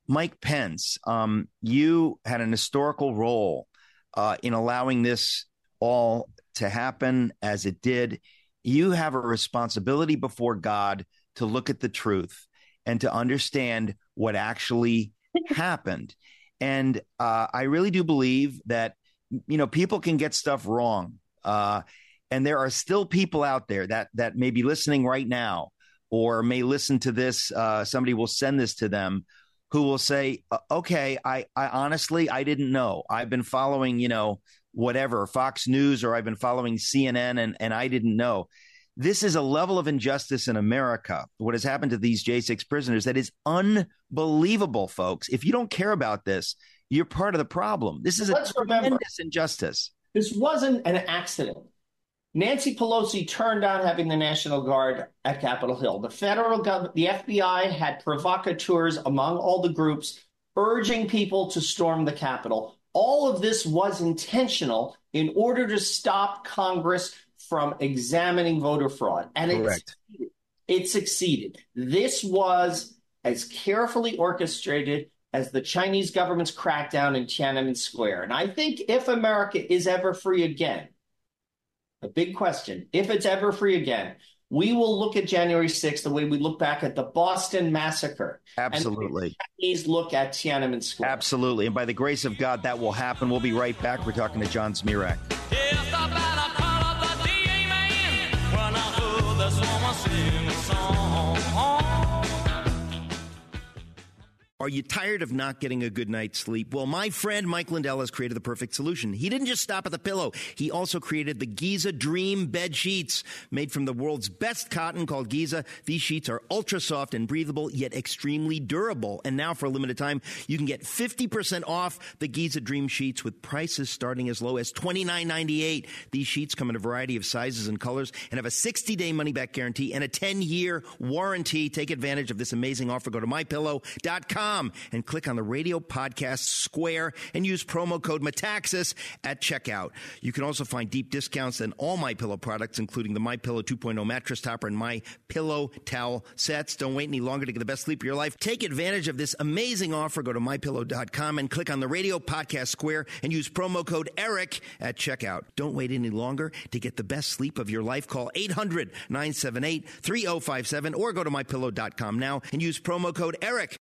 Mike 0.09 0.41
Pence, 0.41 0.97
um, 1.07 1.49
you 1.61 2.19
had 2.25 2.41
an 2.41 2.51
historical 2.51 3.15
role 3.15 3.69
uh, 4.15 4.37
in 4.43 4.55
allowing 4.55 5.03
this 5.03 5.45
all 5.81 6.31
to 6.55 6.69
happen 6.69 7.33
as 7.43 7.67
it 7.67 7.83
did. 7.83 8.21
You 8.69 8.91
have 8.91 9.15
a 9.15 9.21
responsibility 9.21 10.15
before 10.15 10.55
God 10.55 11.07
to 11.37 11.47
look 11.47 11.71
at 11.71 11.81
the 11.81 11.89
truth 11.89 12.47
and 12.85 13.01
to 13.01 13.13
understand 13.13 13.95
what 14.15 14.37
actually 14.37 15.13
happened. 15.47 16.15
And 16.61 17.01
uh, 17.19 17.47
I 17.53 17.63
really 17.63 17.91
do 17.91 18.05
believe 18.05 18.61
that, 18.67 18.95
you 19.47 19.57
know, 19.57 19.67
people 19.67 20.01
can 20.01 20.19
get 20.19 20.35
stuff 20.35 20.67
wrong. 20.67 21.15
Uh, 21.43 21.83
and 22.31 22.45
there 22.45 22.59
are 22.59 22.69
still 22.69 23.07
people 23.07 23.43
out 23.43 23.69
there 23.69 23.87
that 23.87 24.09
that 24.15 24.37
may 24.37 24.51
be 24.51 24.63
listening 24.63 25.07
right 25.07 25.27
now 25.27 25.71
or 26.11 26.43
may 26.43 26.63
listen 26.63 26.99
to 26.99 27.13
this 27.13 27.51
uh, 27.53 27.85
somebody 27.85 28.13
will 28.13 28.27
send 28.27 28.61
this 28.61 28.75
to 28.77 28.89
them 28.89 29.25
who 29.71 29.83
will 29.83 29.99
say 29.99 30.43
okay 30.71 31.19
I, 31.25 31.47
I 31.55 31.69
honestly 31.69 32.31
i 32.31 32.43
didn't 32.43 32.73
know 32.73 33.03
i've 33.11 33.29
been 33.29 33.43
following 33.43 33.99
you 33.99 34.09
know 34.09 34.41
whatever 34.79 35.27
fox 35.27 35.67
news 35.67 36.05
or 36.05 36.15
i've 36.15 36.25
been 36.25 36.37
following 36.37 36.77
cnn 36.77 37.39
and, 37.39 37.57
and 37.59 37.75
i 37.75 37.89
didn't 37.89 38.17
know. 38.17 38.49
This 39.01 39.23
is 39.23 39.37
a 39.37 39.43
level 39.43 39.79
of 39.79 39.89
injustice 39.89 40.49
in 40.49 40.57
america. 40.57 41.27
What 41.39 41.55
has 41.55 41.65
happened 41.65 41.91
to 41.91 41.99
these 41.99 42.25
j6 42.25 42.69
prisoners 42.69 43.05
that 43.05 43.17
is 43.17 43.33
unbelievable 43.45 44.89
folks. 44.89 45.29
If 45.29 45.45
you 45.45 45.53
don't 45.53 45.71
care 45.71 45.93
about 45.93 46.25
this 46.25 46.57
you're 46.91 47.05
part 47.05 47.35
of 47.35 47.39
the 47.39 47.45
problem. 47.45 48.01
This 48.03 48.21
is 48.21 48.31
Let's 48.31 48.51
a 48.51 48.55
tremendous 48.55 48.85
remember, 48.85 49.01
injustice. 49.19 49.93
This 50.15 50.33
wasn't 50.33 50.87
an 50.87 50.97
accident. 50.97 51.59
Nancy 52.35 52.75
Pelosi 52.75 53.29
turned 53.29 53.63
down 53.63 53.85
having 53.85 54.09
the 54.09 54.17
National 54.17 54.63
Guard 54.63 55.07
at 55.25 55.41
Capitol 55.41 55.79
Hill. 55.79 55.99
The 55.99 56.11
federal 56.11 56.63
government, 56.63 56.95
the 56.95 57.07
FBI 57.07 57.71
had 57.71 58.03
provocateurs 58.05 58.97
among 58.99 59.39
all 59.39 59.61
the 59.61 59.71
groups 59.71 60.21
urging 60.57 61.09
people 61.09 61.51
to 61.51 61.61
storm 61.61 62.05
the 62.05 62.13
Capitol. 62.13 62.78
All 63.01 63.31
of 63.31 63.41
this 63.41 63.65
was 63.65 64.01
intentional 64.01 64.97
in 65.13 65.33
order 65.37 65.69
to 65.69 65.79
stop 65.79 66.45
Congress 66.45 67.15
from 67.49 67.77
examining 67.79 68.61
voter 68.61 68.89
fraud. 68.89 69.29
And 69.37 69.53
it 69.53 69.65
succeeded. 69.65 70.31
it 70.67 70.89
succeeded. 70.89 71.59
This 71.77 72.25
was 72.25 72.99
as 73.23 73.45
carefully 73.45 74.17
orchestrated 74.17 75.11
as 75.33 75.53
the 75.53 75.61
Chinese 75.61 76.11
government's 76.11 76.51
crackdown 76.51 77.17
in 77.17 77.27
Tiananmen 77.27 77.77
Square. 77.77 78.25
And 78.25 78.33
I 78.33 78.49
think 78.49 78.81
if 78.89 79.07
America 79.07 79.73
is 79.73 79.87
ever 79.87 80.13
free 80.13 80.43
again, 80.43 80.89
a 82.03 82.09
big 82.09 82.35
question. 82.35 82.89
If 82.93 83.11
it's 83.11 83.27
ever 83.27 83.53
free 83.53 83.77
again, 83.77 84.17
we 84.51 84.73
will 84.73 84.99
look 84.99 85.17
at 85.17 85.27
January 85.27 85.67
6th 85.67 86.03
the 86.03 86.11
way 86.11 86.25
we 86.25 86.39
look 86.39 86.59
back 86.59 86.83
at 86.83 86.97
the 86.97 87.03
Boston 87.03 87.71
Massacre. 87.71 88.41
Absolutely. 88.57 89.37
Please 89.61 89.87
look 89.87 90.15
at 90.15 90.33
Tiananmen 90.33 90.83
Square. 90.83 91.11
Absolutely. 91.11 91.67
And 91.67 91.75
by 91.75 91.85
the 91.85 91.93
grace 91.93 92.25
of 92.25 92.39
God, 92.39 92.63
that 92.63 92.79
will 92.79 92.93
happen. 92.93 93.29
We'll 93.29 93.41
be 93.41 93.53
right 93.53 93.81
back. 93.83 94.07
We're 94.07 94.13
talking 94.13 94.41
to 94.41 94.49
John 94.49 94.73
Zmirak. 94.73 95.19
Are 104.69 104.71
you 104.71 104.83
tired 104.83 105.23
of 105.23 105.33
not 105.33 105.61
getting 105.61 105.83
a 105.83 105.89
good 105.89 106.11
night's 106.11 106.41
sleep? 106.41 106.75
Well, 106.75 106.85
my 106.85 107.09
friend 107.09 107.49
Mike 107.49 107.71
Lindell 107.71 108.01
has 108.01 108.11
created 108.11 108.35
the 108.35 108.43
perfect 108.43 108.75
solution. 108.75 109.15
He 109.15 109.31
didn't 109.31 109.47
just 109.47 109.63
stop 109.63 109.87
at 109.87 109.93
the 109.93 109.99
pillow. 109.99 110.33
He 110.57 110.71
also 110.71 111.01
created 111.01 111.41
the 111.41 111.47
Giza 111.47 111.91
Dream 111.91 112.49
bed 112.49 112.77
sheets 112.77 113.25
made 113.51 113.73
from 113.73 113.87
the 113.87 113.95
world's 113.95 114.29
best 114.29 114.71
cotton 114.71 115.07
called 115.07 115.31
Giza. 115.31 115.65
These 115.87 116.03
sheets 116.03 116.29
are 116.29 116.43
ultra 116.51 116.81
soft 116.81 117.15
and 117.15 117.27
breathable, 117.27 117.71
yet 117.71 117.95
extremely 117.95 118.61
durable. 118.61 119.23
And 119.25 119.39
now 119.39 119.55
for 119.55 119.65
a 119.65 119.71
limited 119.71 119.97
time, 119.97 120.21
you 120.49 120.59
can 120.59 120.67
get 120.67 120.83
50% 120.83 121.63
off 121.67 122.19
the 122.19 122.29
Giza 122.29 122.61
Dream 122.61 122.89
sheets 122.89 123.25
with 123.25 123.41
prices 123.41 123.89
starting 123.89 124.29
as 124.29 124.43
low 124.43 124.59
as 124.59 124.71
$29.98. 124.75 125.87
These 126.11 126.27
sheets 126.27 126.55
come 126.55 126.69
in 126.69 126.77
a 126.77 126.79
variety 126.79 127.17
of 127.17 127.25
sizes 127.25 127.69
and 127.69 127.81
colors 127.81 128.13
and 128.31 128.37
have 128.37 128.45
a 128.45 128.51
60 128.51 128.97
day 128.97 129.15
money 129.15 129.33
back 129.33 129.55
guarantee 129.55 129.95
and 129.95 130.05
a 130.05 130.09
10 130.09 130.43
year 130.43 130.85
warranty. 130.99 131.71
Take 131.71 131.91
advantage 131.91 132.31
of 132.31 132.37
this 132.37 132.53
amazing 132.53 132.91
offer. 132.91 133.09
Go 133.09 133.21
to 133.21 133.27
mypillow.com 133.27 134.58
and 134.93 135.05
click 135.05 135.29
on 135.29 135.37
the 135.37 135.43
radio 135.43 135.81
podcast 135.81 136.41
square 136.41 137.13
and 137.35 137.47
use 137.47 137.65
promo 137.65 138.03
code 138.03 138.23
Metaxas 138.23 138.95
at 139.25 139.41
checkout. 139.41 139.91
You 140.21 140.33
can 140.33 140.45
also 140.45 140.65
find 140.65 140.91
deep 140.91 141.11
discounts 141.11 141.61
on 141.61 141.73
all 141.79 141.97
my 141.97 142.15
pillow 142.15 142.37
products, 142.37 142.79
including 142.79 143.15
the 143.15 143.21
My 143.21 143.37
Pillow 143.37 143.63
2.0 143.63 144.05
mattress 144.07 144.41
topper 144.41 144.67
and 144.67 144.77
My 144.77 145.03
Pillow 145.29 145.71
towel 145.85 146.25
sets. 146.37 146.77
Don't 146.77 146.95
wait 146.95 147.09
any 147.09 147.21
longer 147.21 147.47
to 147.47 147.53
get 147.53 147.59
the 147.59 147.65
best 147.65 147.85
sleep 147.85 148.03
of 148.03 148.07
your 148.07 148.15
life. 148.15 148.37
Take 148.39 148.63
advantage 148.63 149.09
of 149.09 149.17
this 149.17 149.35
amazing 149.39 149.95
offer. 149.95 150.23
Go 150.23 150.33
to 150.33 150.41
mypillow.com 150.41 151.39
and 151.39 151.51
click 151.51 151.71
on 151.71 151.81
the 151.81 151.89
radio 151.89 152.19
podcast 152.19 152.69
square 152.69 153.07
and 153.23 153.33
use 153.33 153.49
promo 153.49 153.85
code 153.85 154.11
Eric 154.17 154.61
at 154.81 154.97
checkout. 154.97 155.43
Don't 155.57 155.75
wait 155.75 155.91
any 155.91 156.11
longer 156.11 156.53
to 156.71 156.81
get 156.81 156.97
the 156.97 157.05
best 157.05 157.31
sleep 157.31 157.59
of 157.59 157.71
your 157.71 157.83
life. 157.83 158.07
Call 158.07 158.31
800 158.35 158.93
978 159.09 159.89
3057 159.89 160.95
or 160.95 161.13
go 161.13 161.25
to 161.25 161.31
mypillow.com 161.31 162.19
now 162.19 162.43
and 162.53 162.63
use 162.63 162.79
promo 162.81 163.15
code 163.15 163.37
Eric. 163.43 163.77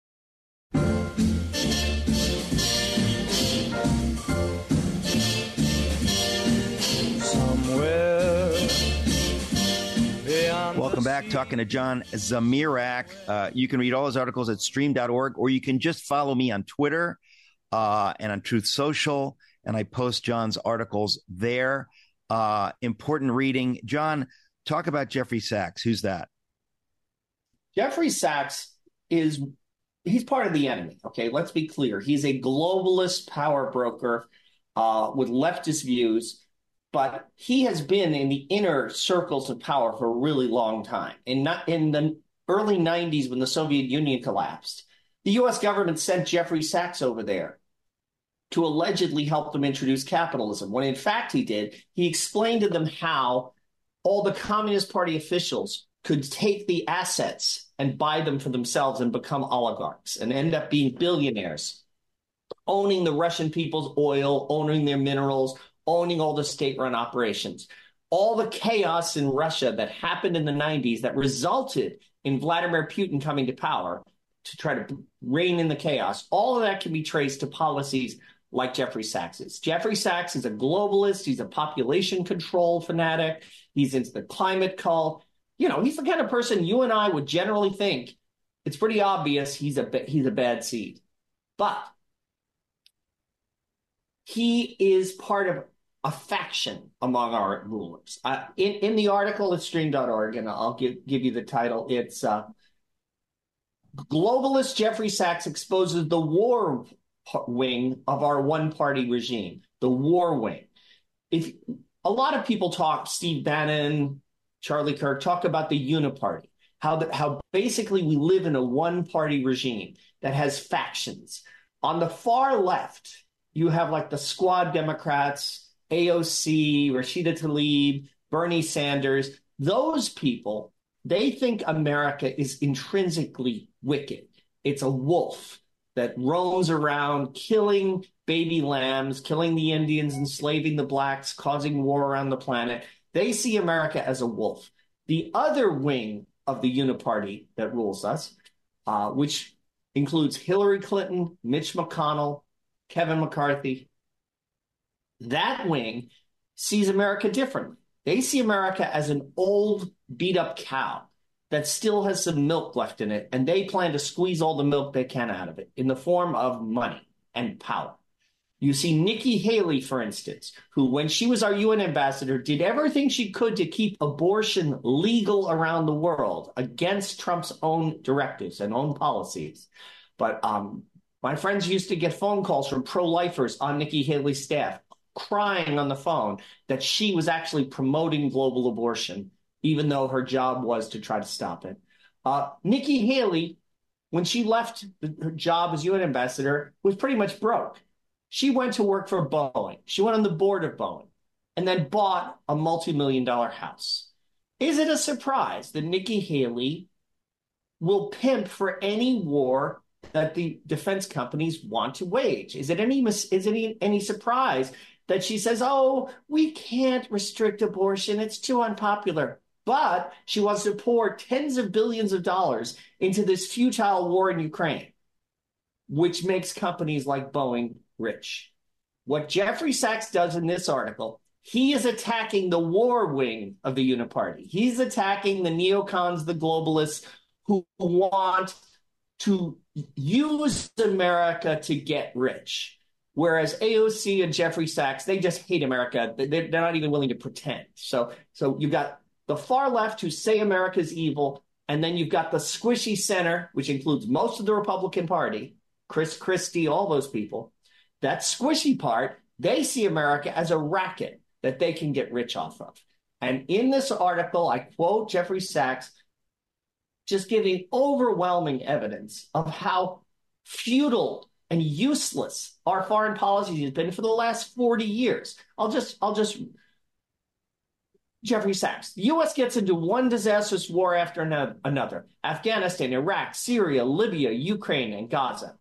Back 11.06 11.30
talking 11.30 11.60
to 11.60 11.66
John 11.66 12.02
Zmirak. 12.14 13.06
Uh, 13.28 13.52
you 13.54 13.68
can 13.68 13.80
read 13.80 13.94
all 13.94 14.08
his 14.08 14.18
articles 14.18 14.50
at 14.50 14.60
stream.org, 14.60 15.38
or 15.38 15.52
you 15.52 15.62
can 15.62 15.78
just 15.78 16.04
follow 16.04 16.34
me 16.34 16.50
on 16.50 16.64
Twitter 16.64 17.20
uh, 17.72 18.14
and 18.20 18.32
on 18.32 18.42
Truth 18.42 18.66
Social, 18.66 19.38
and 19.64 19.78
I 19.78 19.84
post 19.84 20.24
John's 20.24 20.58
articles 20.58 21.22
there. 21.30 21.88
Uh, 22.28 22.72
important 22.82 23.34
reading. 23.34 23.82
John, 23.86 24.26
talk 24.66 24.88
about 24.88 25.10
Jeffrey 25.10 25.40
Sachs. 25.40 25.84
Who's 25.84 26.02
that? 26.02 26.28
Jeffrey 27.76 28.10
Sachs 28.10 28.74
is 29.12 29.40
he's 30.06 30.24
part 30.24 30.48
of 30.48 30.54
the 30.54 30.68
enemy. 30.68 30.98
Okay, 31.06 31.30
let's 31.30 31.52
be 31.52 31.68
clear. 31.68 32.00
He's 32.00 32.26
a 32.26 32.42
globalist 32.42 33.28
power 33.28 33.70
broker 33.70 34.28
uh, 34.76 35.12
with 35.14 35.30
leftist 35.30 35.86
views, 35.86 36.44
but 36.96 37.28
he 37.36 37.64
has 37.64 37.82
been 37.82 38.14
in 38.14 38.30
the 38.30 38.48
inner 38.50 38.88
circles 38.90 39.50
of 39.50 39.60
power 39.60 39.92
for 39.98 40.06
a 40.06 40.18
really 40.18 40.48
long 40.48 40.82
time. 40.82 41.14
In 41.26 41.44
not 41.44 41.68
in 41.68 41.92
the 41.92 42.18
early 42.48 42.78
'90s, 42.78 43.30
when 43.30 43.40
the 43.40 43.46
Soviet 43.46 43.90
Union 43.90 44.24
collapsed, 44.24 44.86
the 45.26 45.32
U.S. 45.32 45.60
government 45.60 46.00
sent 46.00 46.26
Jeffrey 46.26 46.64
Sachs 46.64 47.02
over 47.02 47.22
there 47.22 47.60
to 48.52 48.64
allegedly 48.64 49.26
help 49.26 49.52
them 49.52 49.66
introduce 49.66 50.06
capitalism. 50.06 50.72
When 50.72 50.86
in 50.86 50.96
fact 50.96 51.34
he 51.34 51.44
did, 51.44 51.76
he 51.96 52.08
explained 52.08 52.62
to 52.62 52.70
them 52.70 52.86
how 52.86 53.52
all 54.04 54.24
the 54.24 54.32
Communist 54.32 54.90
Party 54.90 55.18
officials 55.18 55.88
could 56.06 56.24
take 56.24 56.66
the 56.66 56.88
assets 56.88 57.70
and 57.78 57.98
buy 57.98 58.22
them 58.22 58.40
for 58.40 58.48
themselves 58.48 59.02
and 59.02 59.12
become 59.12 59.44
oligarchs 59.44 60.16
and 60.16 60.32
end 60.32 60.54
up 60.54 60.70
being 60.70 60.96
billionaires, 60.96 61.84
owning 62.66 63.04
the 63.04 63.12
Russian 63.12 63.50
people's 63.50 63.94
oil, 63.98 64.48
owning 64.50 64.86
their 64.86 64.98
minerals, 64.98 65.60
owning 65.88 66.22
all 66.22 66.34
the 66.34 66.44
state 66.44 66.78
run 66.78 66.96
operations. 66.96 67.68
All 68.10 68.36
the 68.36 68.48
chaos 68.48 69.18
in 69.18 69.28
Russia 69.28 69.74
that 69.78 69.92
happened 69.92 70.38
in 70.38 70.46
the 70.46 70.52
90s 70.52 71.02
that 71.02 71.16
resulted 71.16 72.00
in 72.24 72.40
Vladimir 72.40 72.88
Putin 72.88 73.22
coming 73.22 73.48
to 73.48 73.54
power 73.54 74.04
to 74.46 74.58
try 74.58 74.76
to 74.76 75.04
rein 75.22 75.60
in 75.60 75.68
the 75.68 75.76
chaos, 75.76 76.28
all 76.30 76.56
of 76.56 76.62
that 76.62 76.82
can 76.82 76.94
be 76.94 77.04
traced 77.04 77.40
to 77.40 77.48
policies 77.48 78.20
like 78.52 78.74
Jeffrey 78.74 79.04
Sachs 79.04 79.42
is. 79.42 79.60
Jeffrey 79.60 79.96
Sachs 79.96 80.36
is 80.36 80.46
a 80.46 80.52
globalist. 80.52 81.26
He's 81.26 81.40
a 81.40 81.46
population 81.46 82.24
control 82.24 82.80
fanatic. 82.80 83.44
He's 83.74 83.94
into 83.94 84.12
the 84.12 84.22
climate 84.22 84.78
cult. 84.78 85.24
You 85.58 85.68
know, 85.68 85.82
he's 85.82 85.98
the 85.98 86.04
kind 86.04 86.22
of 86.22 86.30
person 86.30 86.64
you 86.64 86.84
and 86.84 86.94
I 86.94 87.10
would 87.10 87.26
generally 87.26 87.72
think 87.72 88.16
it's 88.66 88.78
pretty 88.78 89.02
obvious 89.02 89.56
he's 89.56 89.78
a 89.78 89.90
he's 90.08 90.26
a 90.26 90.32
bad 90.32 90.64
seed, 90.64 91.00
but 91.58 91.84
he 94.26 94.64
is 94.80 95.14
part 95.14 95.50
of 95.50 95.64
a 96.06 96.12
faction 96.12 96.92
among 97.02 97.34
our 97.34 97.64
rulers. 97.66 98.20
Uh, 98.24 98.46
in 98.58 98.74
in 98.74 98.96
the 98.96 99.08
article 99.08 99.54
at 99.56 99.62
stream.org, 99.62 100.36
and 100.36 100.48
I'll 100.48 100.76
give 100.76 101.06
give 101.08 101.24
you 101.24 101.32
the 101.32 101.42
title. 101.42 101.88
It's 101.90 102.24
uh, 102.24 102.44
globalist 103.98 104.76
Jeffrey 104.76 105.10
Sachs 105.10 105.48
exposes 105.48 106.08
the 106.08 106.22
war 106.22 106.86
wing 107.48 108.02
of 108.08 108.24
our 108.24 108.40
one 108.40 108.72
party 108.72 109.10
regime, 109.10 109.62
the 109.82 109.90
war 109.90 110.40
wing. 110.40 110.66
If 111.32 111.52
a 112.04 112.12
lot 112.12 112.36
of 112.36 112.46
people 112.46 112.70
talk, 112.70 113.08
Steve 113.08 113.44
Bannon, 113.44 114.22
Charlie 114.62 114.94
Kirk, 114.94 115.22
talk 115.22 115.44
about 115.44 115.70
the 115.70 115.92
uniparty, 115.92 116.50
how 116.78 116.98
the, 116.98 117.12
how 117.12 117.42
basically 117.52 118.04
we 118.04 118.16
live 118.16 118.46
in 118.46 118.56
a 118.56 118.64
one 118.64 119.06
party 119.06 119.44
regime 119.44 119.96
that 120.22 120.36
has 120.36 120.60
factions. 120.60 121.42
On 121.82 122.00
the 122.00 122.10
far 122.10 122.58
left, 122.58 123.24
you 123.54 123.70
have 123.70 123.90
like 123.90 124.12
the 124.12 124.20
Squad 124.20 124.72
Democrats, 124.72 125.65
AOC, 125.92 126.92
Rashida 126.92 127.38
Tlaib, 127.38 128.08
Bernie 128.32 128.62
Sanders. 128.62 129.30
Those 129.60 130.10
people, 130.10 130.74
they 131.04 131.32
think 131.32 131.64
America 131.66 132.40
is 132.40 132.60
intrinsically 132.60 133.70
wicked. 133.82 134.28
It's 134.64 134.82
a 134.82 134.90
wolf 134.90 135.60
that 135.96 136.16
roams 136.18 136.70
around 136.70 137.34
killing 137.34 138.06
baby 138.26 138.62
lambs, 138.62 139.22
killing 139.22 139.56
the 139.56 139.72
Indians, 139.72 140.16
enslaving 140.16 140.76
the 140.76 140.84
blacks, 140.84 141.34
causing 141.34 141.84
war 141.84 142.04
around 142.04 142.30
the 142.30 142.38
planet. 142.38 142.84
They 143.14 143.32
see 143.32 143.58
America 143.58 144.06
as 144.06 144.22
a 144.22 144.28
wolf. 144.28 144.70
The 145.08 145.32
other 145.34 145.72
wing 145.72 146.26
of 146.48 146.62
the 146.62 146.78
uniparty 146.78 147.46
that 147.56 147.74
rules 147.74 148.04
us, 148.04 148.36
uh, 148.88 149.12
which 149.12 149.56
includes 149.94 150.36
Hillary 150.36 150.80
Clinton, 150.80 151.38
Mitch 151.44 151.74
McConnell, 151.74 152.42
Kevin 152.90 153.20
McCarthy, 153.20 153.90
that 155.30 155.68
wing 155.68 156.10
sees 156.56 156.90
America 156.90 157.30
differently. 157.30 157.78
They 158.06 158.22
see 158.22 158.40
America 158.40 158.94
as 158.94 159.10
an 159.10 159.34
old, 159.36 159.90
beat 160.16 160.38
up 160.38 160.58
cow 160.58 161.04
that 161.52 161.68
still 161.68 162.04
has 162.04 162.24
some 162.24 162.48
milk 162.48 162.76
left 162.76 163.02
in 163.02 163.12
it, 163.12 163.30
and 163.32 163.48
they 163.48 163.66
plan 163.66 163.94
to 163.94 164.00
squeeze 164.00 164.42
all 164.42 164.58
the 164.58 164.64
milk 164.64 164.94
they 164.94 165.04
can 165.04 165.30
out 165.30 165.50
of 165.50 165.60
it 165.60 165.72
in 165.76 165.88
the 165.88 165.96
form 165.96 166.36
of 166.36 166.62
money 166.62 167.02
and 167.34 167.60
power. 167.60 167.96
You 168.60 168.74
see 168.74 168.98
Nikki 168.98 169.38
Haley, 169.38 169.82
for 169.82 170.02
instance, 170.02 170.54
who, 170.72 170.86
when 170.90 171.08
she 171.08 171.28
was 171.28 171.44
our 171.44 171.54
UN 171.54 171.82
ambassador, 171.82 172.38
did 172.38 172.62
everything 172.62 173.10
she 173.10 173.32
could 173.32 173.58
to 173.58 173.66
keep 173.66 173.98
abortion 174.00 174.80
legal 174.82 175.52
around 175.52 175.86
the 175.86 175.94
world 175.94 176.52
against 176.56 177.20
Trump's 177.20 177.54
own 177.62 178.02
directives 178.02 178.62
and 178.62 178.74
own 178.74 178.96
policies. 178.96 179.68
But 180.18 180.44
um, 180.44 180.84
my 181.22 181.36
friends 181.36 181.68
used 181.68 181.90
to 181.90 181.96
get 181.96 182.14
phone 182.14 182.44
calls 182.44 182.70
from 182.70 182.84
pro 182.84 183.06
lifers 183.06 183.58
on 183.58 183.78
Nikki 183.78 184.04
Haley's 184.04 184.44
staff 184.44 184.80
crying 185.16 185.80
on 185.80 185.88
the 185.88 185.96
phone 185.96 186.38
that 186.68 186.84
she 186.84 187.16
was 187.16 187.28
actually 187.28 187.66
promoting 187.66 188.30
global 188.30 188.68
abortion 188.68 189.32
even 189.66 189.90
though 189.90 190.08
her 190.08 190.22
job 190.22 190.64
was 190.64 190.90
to 190.90 191.00
try 191.00 191.20
to 191.20 191.26
stop 191.26 191.66
it. 191.66 191.78
Uh, 192.24 192.50
Nikki 192.64 193.08
Haley, 193.08 193.58
when 194.12 194.24
she 194.24 194.44
left 194.44 194.86
her 195.22 195.32
job 195.32 195.74
as 195.74 195.84
UN 195.84 196.02
ambassador, 196.02 196.74
was 196.84 196.96
pretty 196.96 197.16
much 197.16 197.40
broke. 197.40 197.80
She 198.30 198.52
went 198.52 198.74
to 198.74 198.84
work 198.84 199.10
for 199.10 199.28
Boeing. 199.28 199.80
She 199.86 200.04
went 200.04 200.16
on 200.16 200.24
the 200.24 200.30
board 200.30 200.64
of 200.64 200.78
Boeing 200.78 201.08
and 201.58 201.68
then 201.68 201.90
bought 201.90 202.40
a 202.48 202.56
multi 202.56 202.94
million 202.94 203.24
dollar 203.24 203.50
house. 203.50 204.10
Is 204.60 204.78
it 204.78 204.88
a 204.88 204.98
surprise 204.98 205.72
that 205.72 205.84
Nikki 205.84 206.20
Haley 206.20 206.88
will 207.80 208.10
pimp 208.10 208.48
for 208.48 208.78
any 208.84 209.24
war 209.24 209.82
that 210.12 210.36
the 210.36 210.60
defense 210.68 211.08
companies 211.08 211.64
want 211.64 211.96
to 211.96 212.06
wage? 212.06 212.56
Is 212.56 212.70
it 212.70 212.80
any 212.80 213.04
is 213.04 213.26
it 213.32 213.48
any, 213.48 213.78
any 213.82 214.00
surprise 214.00 214.72
that 215.08 215.24
she 215.24 215.38
says, 215.38 215.62
"Oh, 215.62 216.10
we 216.28 216.52
can't 216.52 217.10
restrict 217.12 217.62
abortion; 217.62 218.20
it's 218.20 218.40
too 218.40 218.62
unpopular"? 218.62 219.42
But 219.66 220.14
she 220.26 220.40
wants 220.40 220.64
to 220.64 220.76
pour 220.76 221.16
tens 221.16 221.58
of 221.58 221.72
billions 221.72 222.14
of 222.14 222.24
dollars 222.24 222.78
into 223.00 223.26
this 223.26 223.52
futile 223.52 224.10
war 224.10 224.30
in 224.30 224.40
Ukraine, 224.40 224.94
which 225.90 226.24
makes 226.24 226.54
companies 226.54 227.08
like 227.08 227.32
Boeing 227.32 227.76
rich. 227.98 228.52
What 229.06 229.30
Jeffrey 229.30 229.74
Sachs 229.74 230.12
does 230.12 230.36
in 230.36 230.46
this 230.46 230.70
article, 230.70 231.20
he 231.42 231.74
is 231.74 231.86
attacking 231.86 232.50
the 232.50 232.60
war 232.60 233.14
wing 233.14 233.56
of 233.64 233.76
the 233.76 233.92
Uniparty. 233.92 234.48
He's 234.48 234.80
attacking 234.80 235.44
the 235.44 235.52
neocons, 235.52 236.26
the 236.26 236.34
globalists 236.34 237.06
who 237.46 237.66
want 237.78 238.56
to 239.20 239.58
use 239.96 240.72
America 240.84 241.60
to 241.64 241.76
get 241.76 242.12
rich. 242.16 242.80
Whereas 243.16 243.58
AOC 243.60 244.24
and 244.24 244.34
Jeffrey 244.34 244.68
Sachs, 244.68 245.06
they 245.06 245.20
just 245.20 245.48
hate 245.48 245.64
America. 245.64 246.14
They're 246.18 246.50
not 246.50 246.76
even 246.76 246.92
willing 246.92 247.10
to 247.10 247.16
pretend. 247.16 247.66
So, 247.74 248.12
so 248.34 248.58
you've 248.60 248.72
got 248.72 249.00
the 249.28 249.38
far 249.38 249.70
left 249.70 250.02
who 250.02 250.10
say 250.12 250.40
America's 250.40 250.94
evil, 250.94 251.44
and 251.70 251.82
then 251.82 251.96
you've 251.96 252.10
got 252.10 252.32
the 252.32 252.38
squishy 252.38 252.98
center, 252.98 253.50
which 253.54 253.70
includes 253.70 254.06
most 254.06 254.42
of 254.42 254.46
the 254.46 254.54
Republican 254.54 255.08
Party, 255.08 255.56
Chris 255.88 256.18
Christie, 256.18 256.68
all 256.68 256.90
those 256.90 257.08
people. 257.08 257.54
That 258.02 258.20
squishy 258.20 258.78
part, 258.78 259.20
they 259.40 259.64
see 259.64 259.86
America 259.86 260.38
as 260.38 260.52
a 260.52 260.58
racket 260.58 261.22
that 261.42 261.58
they 261.58 261.72
can 261.72 261.94
get 261.94 262.12
rich 262.12 262.36
off 262.36 262.60
of. 262.60 262.76
And 263.22 263.46
in 263.48 263.70
this 263.70 263.92
article, 263.92 264.50
I 264.50 264.60
quote 264.60 265.10
Jeffrey 265.10 265.40
Sachs, 265.40 265.90
just 267.08 267.30
giving 267.30 267.68
overwhelming 267.72 268.66
evidence 268.66 269.30
of 269.34 269.50
how 269.50 270.02
futile 270.44 271.30
and 271.50 271.62
useless 271.62 272.58
our 272.66 272.84
foreign 272.84 273.16
policy 273.16 273.62
has 273.64 273.72
been 273.72 273.92
for 273.92 274.02
the 274.02 274.08
last 274.08 274.56
40 274.56 274.84
years. 274.86 275.38
I'll 275.58 275.72
just 275.72 275.98
I'll 276.02 276.16
just 276.16 276.38
Jeffrey 278.24 278.56
Sachs. 278.56 278.94
The 278.94 279.04
U.S. 279.04 279.36
gets 279.36 279.56
into 279.56 279.76
one 279.76 280.10
disastrous 280.10 280.68
war 280.68 280.96
after 280.96 281.22
another 281.64 282.08
Afghanistan, 282.24 282.92
Iraq, 282.92 283.36
Syria, 283.36 283.86
Libya, 283.86 284.32
Ukraine, 284.32 284.94
and 284.94 285.10
Gaza. 285.10 285.56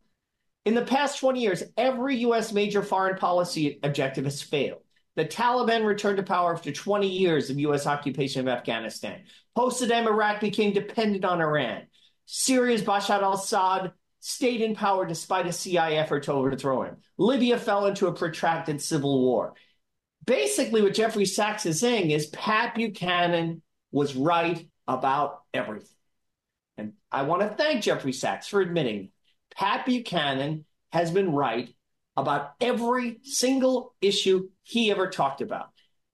In 0.64 0.74
the 0.74 0.84
past 0.84 1.20
20 1.20 1.42
years, 1.42 1.62
every 1.76 2.16
U.S. 2.18 2.52
major 2.54 2.82
foreign 2.82 3.18
policy 3.18 3.78
objective 3.82 4.24
has 4.24 4.40
failed. 4.40 4.80
The 5.14 5.26
Taliban 5.26 5.84
returned 5.84 6.16
to 6.16 6.22
power 6.22 6.54
after 6.54 6.72
20 6.72 7.06
years 7.06 7.50
of 7.50 7.60
U.S. 7.60 7.86
occupation 7.86 8.40
of 8.40 8.48
Afghanistan. 8.48 9.24
Post 9.54 9.82
Saddam, 9.82 10.06
Iraq 10.06 10.40
became 10.40 10.72
dependent 10.72 11.24
on 11.26 11.42
Iran. 11.42 11.82
Syria's 12.24 12.82
Bashar 12.82 13.22
al 13.22 13.34
Assad 13.34 13.92
stayed 14.24 14.60
in 14.60 14.74
power 14.74 15.06
despite 15.06 15.46
a 15.46 15.52
CIA 15.52 15.96
effort 15.96 16.24
to 16.24 16.32
overthrow 16.32 16.82
him. 16.82 16.96
Libya 17.18 17.58
fell 17.58 17.86
into 17.86 18.06
a 18.06 18.12
protracted 18.12 18.80
civil 18.80 19.20
war 19.20 19.54
basically 20.26 20.82
what 20.82 20.94
Jeffrey 20.94 21.26
Sachs 21.26 21.66
is 21.66 21.80
saying 21.80 22.10
is 22.10 22.26
Pat 22.26 22.74
Buchanan 22.74 23.62
was 23.90 24.14
right 24.14 24.68
about 24.86 25.40
everything. 25.52 25.88
And 26.76 26.92
I 27.10 27.22
want 27.22 27.42
to 27.42 27.48
thank 27.48 27.82
Jeffrey 27.82 28.12
Sachs 28.12 28.48
for 28.48 28.60
admitting 28.60 29.10
Pat 29.54 29.86
Buchanan 29.86 30.64
has 30.92 31.10
been 31.10 31.32
right 31.32 31.70
about 32.16 32.52
every 32.60 33.20
single 33.22 33.94
issue 34.00 34.48
he 34.62 34.90
ever 34.90 35.08
talked 35.08 35.40
about. 35.40 35.68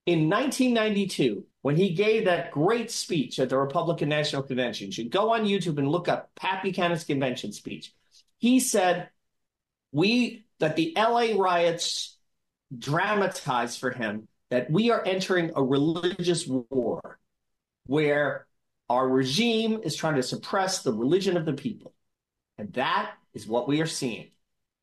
In 0.05 0.29
1992, 0.29 1.45
when 1.61 1.75
he 1.75 1.93
gave 1.93 2.25
that 2.25 2.51
great 2.51 2.89
speech 2.89 3.39
at 3.39 3.49
the 3.49 3.57
Republican 3.57 4.09
National 4.09 4.41
Convention, 4.41 4.87
you 4.87 4.93
should 4.93 5.11
go 5.11 5.33
on 5.33 5.45
YouTube 5.45 5.77
and 5.77 5.87
look 5.87 6.07
up 6.07 6.31
Pat 6.35 6.63
Buchanan's 6.63 7.03
convention 7.03 7.51
speech. 7.51 7.93
He 8.41 8.59
said, 8.59 9.09
"We 9.93 10.45
that 10.59 10.75
the 10.75 10.93
LA 10.97 11.41
riots 11.41 12.17
dramatized 12.77 13.79
for 13.79 13.91
him 13.91 14.27
that 14.49 14.69
we 14.69 14.91
are 14.91 15.03
entering 15.05 15.51
a 15.55 15.63
religious 15.63 16.45
war 16.47 17.19
where 17.85 18.47
our 18.89 19.07
regime 19.07 19.79
is 19.83 19.95
trying 19.95 20.15
to 20.15 20.23
suppress 20.23 20.83
the 20.83 20.91
religion 20.91 21.37
of 21.37 21.45
the 21.45 21.53
people. 21.53 21.93
And 22.57 22.73
that 22.73 23.13
is 23.33 23.47
what 23.47 23.67
we 23.67 23.79
are 23.79 23.87
seeing. 23.87 24.31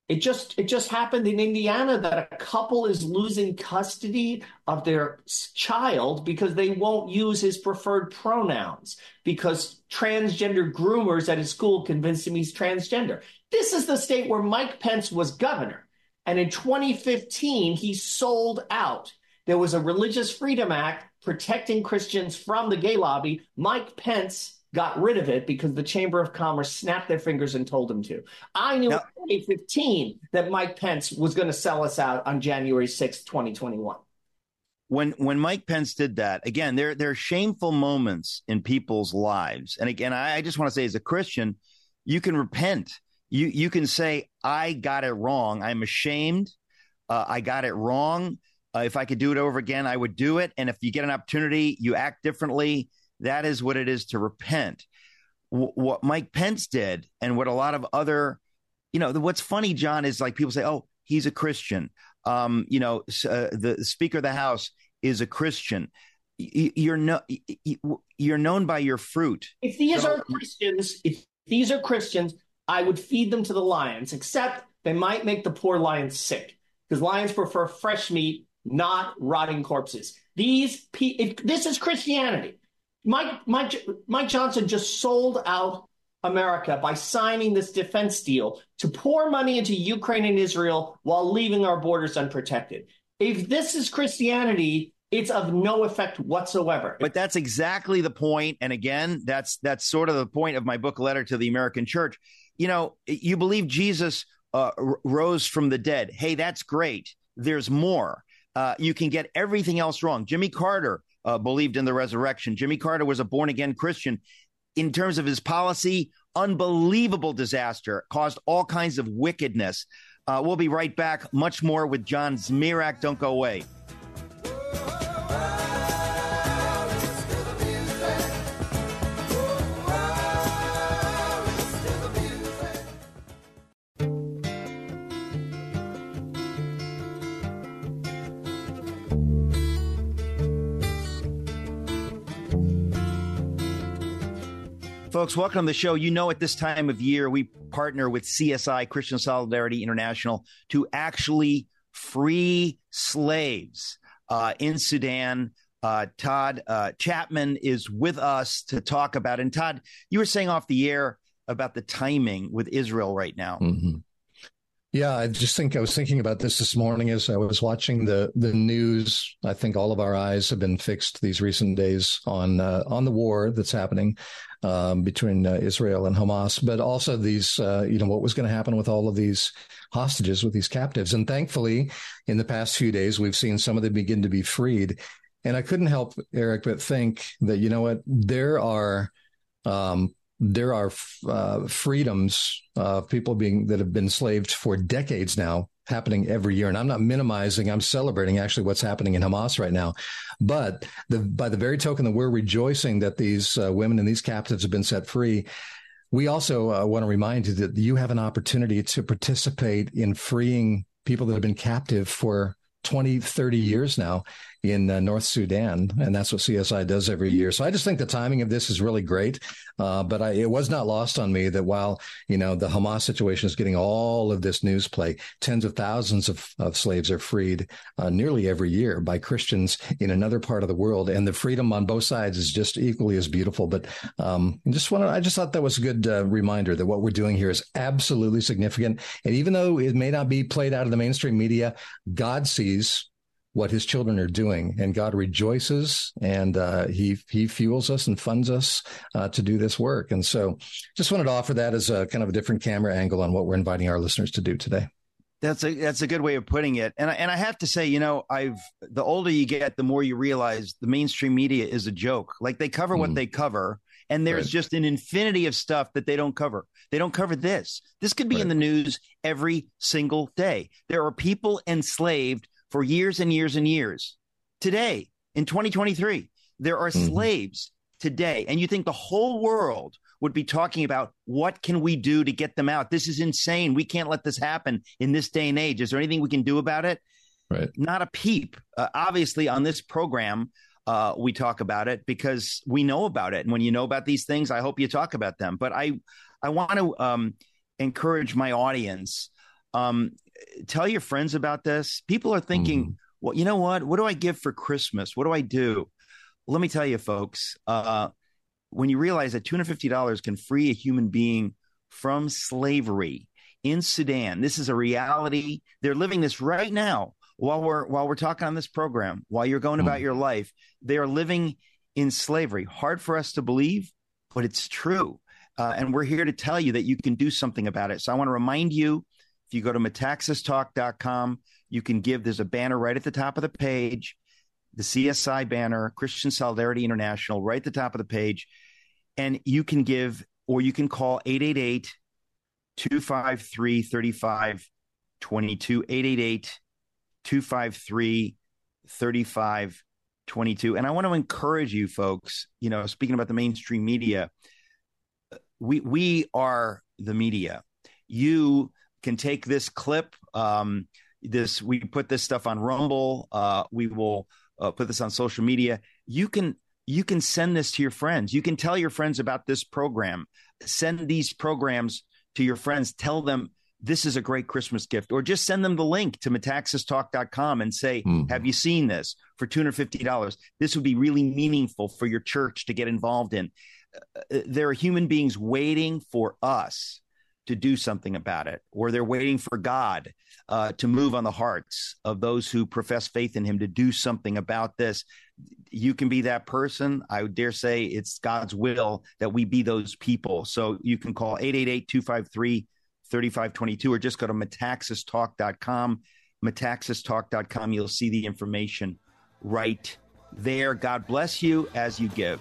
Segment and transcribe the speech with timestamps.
[0.09, 5.21] It just it just happened in Indiana that a couple is losing custody of their
[5.53, 12.27] child because they won't use his preferred pronouns because transgender groomers at his school convinced
[12.27, 13.21] him he's transgender.
[13.51, 15.87] This is the state where Mike Pence was governor.
[16.27, 19.13] And in 2015, he sold out.
[19.47, 23.41] There was a Religious Freedom Act protecting Christians from the gay lobby.
[23.57, 27.67] Mike Pence got rid of it because the Chamber of Commerce snapped their fingers and
[27.67, 28.23] told him to.
[28.55, 32.41] I knew now, in 2015 that Mike Pence was going to sell us out on
[32.41, 33.97] January 6th, 2021.
[34.89, 39.77] When when Mike Pence did that, again, there there are shameful moments in people's lives.
[39.79, 41.57] And again, I, I just want to say as a Christian,
[42.05, 42.93] you can repent.
[43.31, 45.63] You you can say, I got it wrong.
[45.63, 46.51] I'm ashamed.
[47.09, 48.39] Uh, I got it wrong.
[48.75, 50.53] Uh, if I could do it over again, I would do it.
[50.57, 54.19] And if you get an opportunity, you act differently that is what it is to
[54.19, 54.85] repent.
[55.51, 58.39] W- what Mike Pence did, and what a lot of other,
[58.93, 61.91] you know, what's funny, John, is like people say, "Oh, he's a Christian."
[62.25, 62.99] Um, you know,
[63.29, 64.71] uh, the Speaker of the House
[65.03, 65.91] is a Christian.
[66.39, 67.21] You're no,
[68.17, 69.49] you're known by your fruit.
[69.61, 72.35] If these so, are Christians, if these are Christians,
[72.69, 74.13] I would feed them to the lions.
[74.13, 76.57] Except they might make the poor lions sick
[76.89, 80.15] because lions prefer fresh meat, not rotting corpses.
[80.37, 82.59] These, if, this is Christianity.
[83.05, 85.89] Mike, Mike, Mike Johnson just sold out
[86.23, 91.65] America by signing this defense deal to pour money into Ukraine and Israel while leaving
[91.65, 92.89] our borders unprotected.
[93.19, 96.97] If this is Christianity, it's of no effect whatsoever.
[97.01, 98.59] But that's exactly the point.
[98.61, 101.87] And again, that's that's sort of the point of my book, Letter to the American
[101.87, 102.19] Church.
[102.59, 104.73] You know, you believe Jesus uh,
[105.05, 106.11] rose from the dead.
[106.11, 107.15] Hey, that's great.
[107.37, 108.25] There's more.
[108.55, 110.27] Uh, you can get everything else wrong.
[110.27, 112.57] Jimmy Carter uh, believed in the resurrection.
[112.57, 114.21] Jimmy Carter was a born again Christian.
[114.77, 119.87] In terms of his policy, unbelievable disaster, caused all kinds of wickedness.
[120.27, 121.33] Uh, we'll be right back.
[121.33, 123.01] Much more with John Zmirak.
[123.01, 123.65] Don't go away.
[145.19, 145.95] Folks, welcome to the show.
[145.95, 150.87] You know, at this time of year, we partner with CSI, Christian Solidarity International, to
[150.93, 153.99] actually free slaves
[154.29, 155.51] uh, in Sudan.
[155.83, 159.41] Uh, Todd uh, Chapman is with us to talk about.
[159.41, 163.59] And Todd, you were saying off the air about the timing with Israel right now.
[163.61, 163.97] Mm-hmm.
[164.93, 168.07] Yeah, I just think I was thinking about this this morning as I was watching
[168.07, 169.37] the the news.
[169.45, 173.05] I think all of our eyes have been fixed these recent days on uh, on
[173.05, 174.17] the war that's happening
[174.63, 178.49] um, between uh, Israel and Hamas, but also these uh, you know what was going
[178.49, 179.53] to happen with all of these
[179.93, 181.13] hostages, with these captives.
[181.13, 181.91] And thankfully,
[182.27, 185.01] in the past few days, we've seen some of them begin to be freed.
[185.45, 189.13] And I couldn't help Eric but think that you know what there are
[189.67, 190.93] um, there are
[191.27, 196.69] uh, freedoms of people being that have been enslaved for decades now happening every year.
[196.69, 199.95] And I'm not minimizing, I'm celebrating actually what's happening in Hamas right now.
[200.41, 204.21] But the, by the very token that we're rejoicing that these uh, women and these
[204.21, 205.47] captives have been set free,
[206.11, 210.15] we also uh, want to remind you that you have an opportunity to participate in
[210.15, 214.25] freeing people that have been captive for 20, 30 years now
[214.63, 217.53] in uh, North Sudan, and that's what CSI does every year.
[217.53, 219.39] So I just think the timing of this is really great.
[219.79, 223.03] Uh, but I, it was not lost on me that while you know the Hamas
[223.03, 227.19] situation is getting all of this news play, tens of thousands of, of slaves are
[227.19, 231.33] freed uh, nearly every year by Christians in another part of the world, and the
[231.33, 233.67] freedom on both sides is just equally as beautiful.
[233.69, 233.87] But
[234.19, 237.11] um, just wanted, I just thought that was a good uh, reminder that what we're
[237.11, 240.91] doing here is absolutely significant, and even though it may not be played out of
[240.91, 241.77] the mainstream media,
[242.13, 243.08] God sees
[243.59, 248.19] what his children are doing, and God rejoices, and uh, he he fuels us and
[248.19, 248.83] funds us
[249.15, 250.13] uh, to do this work.
[250.13, 250.59] And so,
[250.97, 253.47] just wanted to offer that as a kind of a different camera angle on what
[253.47, 254.87] we're inviting our listeners to do today.
[255.41, 256.93] That's a that's a good way of putting it.
[256.97, 259.83] And I, and I have to say, you know, I've the older you get, the
[259.85, 262.35] more you realize the mainstream media is a joke.
[262.41, 263.15] Like they cover what Mm.
[263.15, 263.79] they cover,
[264.11, 264.53] and there's Right.
[264.53, 266.65] just an infinity of stuff that they don't cover.
[266.91, 267.83] They don't cover this.
[268.01, 270.71] This could be in the news every single day.
[270.89, 274.17] There are people enslaved for years and years and years.
[274.61, 277.07] Today, in 2023, there are Mhm.
[277.07, 281.95] slaves today, and you think the whole world would be talking about what can we
[281.95, 282.91] do to get them out?
[282.91, 283.75] This is insane.
[283.75, 285.81] We can't let this happen in this day and age.
[285.81, 287.01] Is there anything we can do about it?
[287.51, 287.71] Right.
[287.77, 288.57] Not a peep.
[288.77, 290.51] Uh, obviously, on this program,
[290.87, 293.45] uh, we talk about it because we know about it.
[293.45, 295.57] And when you know about these things, I hope you talk about them.
[295.57, 296.01] But I,
[296.43, 297.35] I want to um,
[297.79, 299.31] encourage my audience.
[299.73, 300.13] Um,
[300.67, 302.03] tell your friends about this.
[302.09, 302.95] People are thinking, Mhm.
[303.21, 303.83] well, you know what?
[303.83, 305.17] What do I give for Christmas?
[305.17, 305.89] What do I do?
[306.47, 307.57] Let me tell you, folks.
[307.67, 308.09] Uh,
[308.71, 311.55] when you realize that $250 can free a human being
[311.91, 313.29] from slavery
[313.63, 315.61] in Sudan, this is a reality.
[315.83, 319.25] They're living this right now while we're while we're talking on this program.
[319.29, 320.03] While you're going about Mm.
[320.03, 321.57] your life, they are living
[321.95, 322.65] in slavery.
[322.65, 323.91] Hard for us to believe,
[324.35, 325.21] but it's true.
[325.57, 328.01] Uh, and we're here to tell you that you can do something about it.
[328.01, 329.05] So I want to remind you
[329.49, 331.39] if you go to metaxastalk.com,
[331.71, 332.23] you can give.
[332.23, 334.17] There's a banner right at the top of the page,
[334.75, 338.47] the CSI banner, Christian Solidarity International, right at the top of the page.
[339.17, 341.95] And you can give, or you can call 888
[342.77, 345.85] 253 3522.
[345.89, 346.61] 888
[347.25, 348.37] 253
[348.87, 350.77] 3522.
[350.77, 354.31] And I want to encourage you folks, you know, speaking about the mainstream media,
[355.59, 357.63] we we are the media.
[358.07, 358.73] You
[359.09, 360.15] can take this clip.
[360.35, 360.87] Um,
[361.23, 363.29] this we put this stuff on Rumble.
[363.33, 364.27] Uh, we will
[364.61, 365.81] uh, put this on social media.
[366.07, 366.57] You can
[366.87, 368.33] you can send this to your friends.
[368.33, 370.27] You can tell your friends about this program.
[370.63, 372.05] Send these programs
[372.37, 372.93] to your friends.
[372.93, 373.51] Tell them
[373.81, 377.73] this is a great Christmas gift, or just send them the link to metaxastalk.com and
[377.73, 378.29] say, Mhm.
[378.31, 380.37] "Have you seen this for two hundred fifty dollars?
[380.61, 383.51] This would be really meaningful for your church to get involved in."
[383.97, 387.01] Uh, there are human beings waiting for us
[387.49, 390.13] to do something about it, or they're waiting for God
[390.49, 393.91] uh, to move on the hearts of those who profess faith in Him to do
[393.91, 395.05] something about this.
[395.71, 397.03] You can be that person.
[397.11, 400.45] I would dare say it's God's will that we be those people.
[400.45, 402.67] So you can call 888 253
[403.11, 406.01] 3522 or just go to metaxastalk.com.
[406.45, 407.73] Metaxastalk.com.
[407.73, 408.99] You'll see the information
[409.43, 409.97] right
[410.33, 410.75] there.
[410.75, 412.41] God bless you as you give.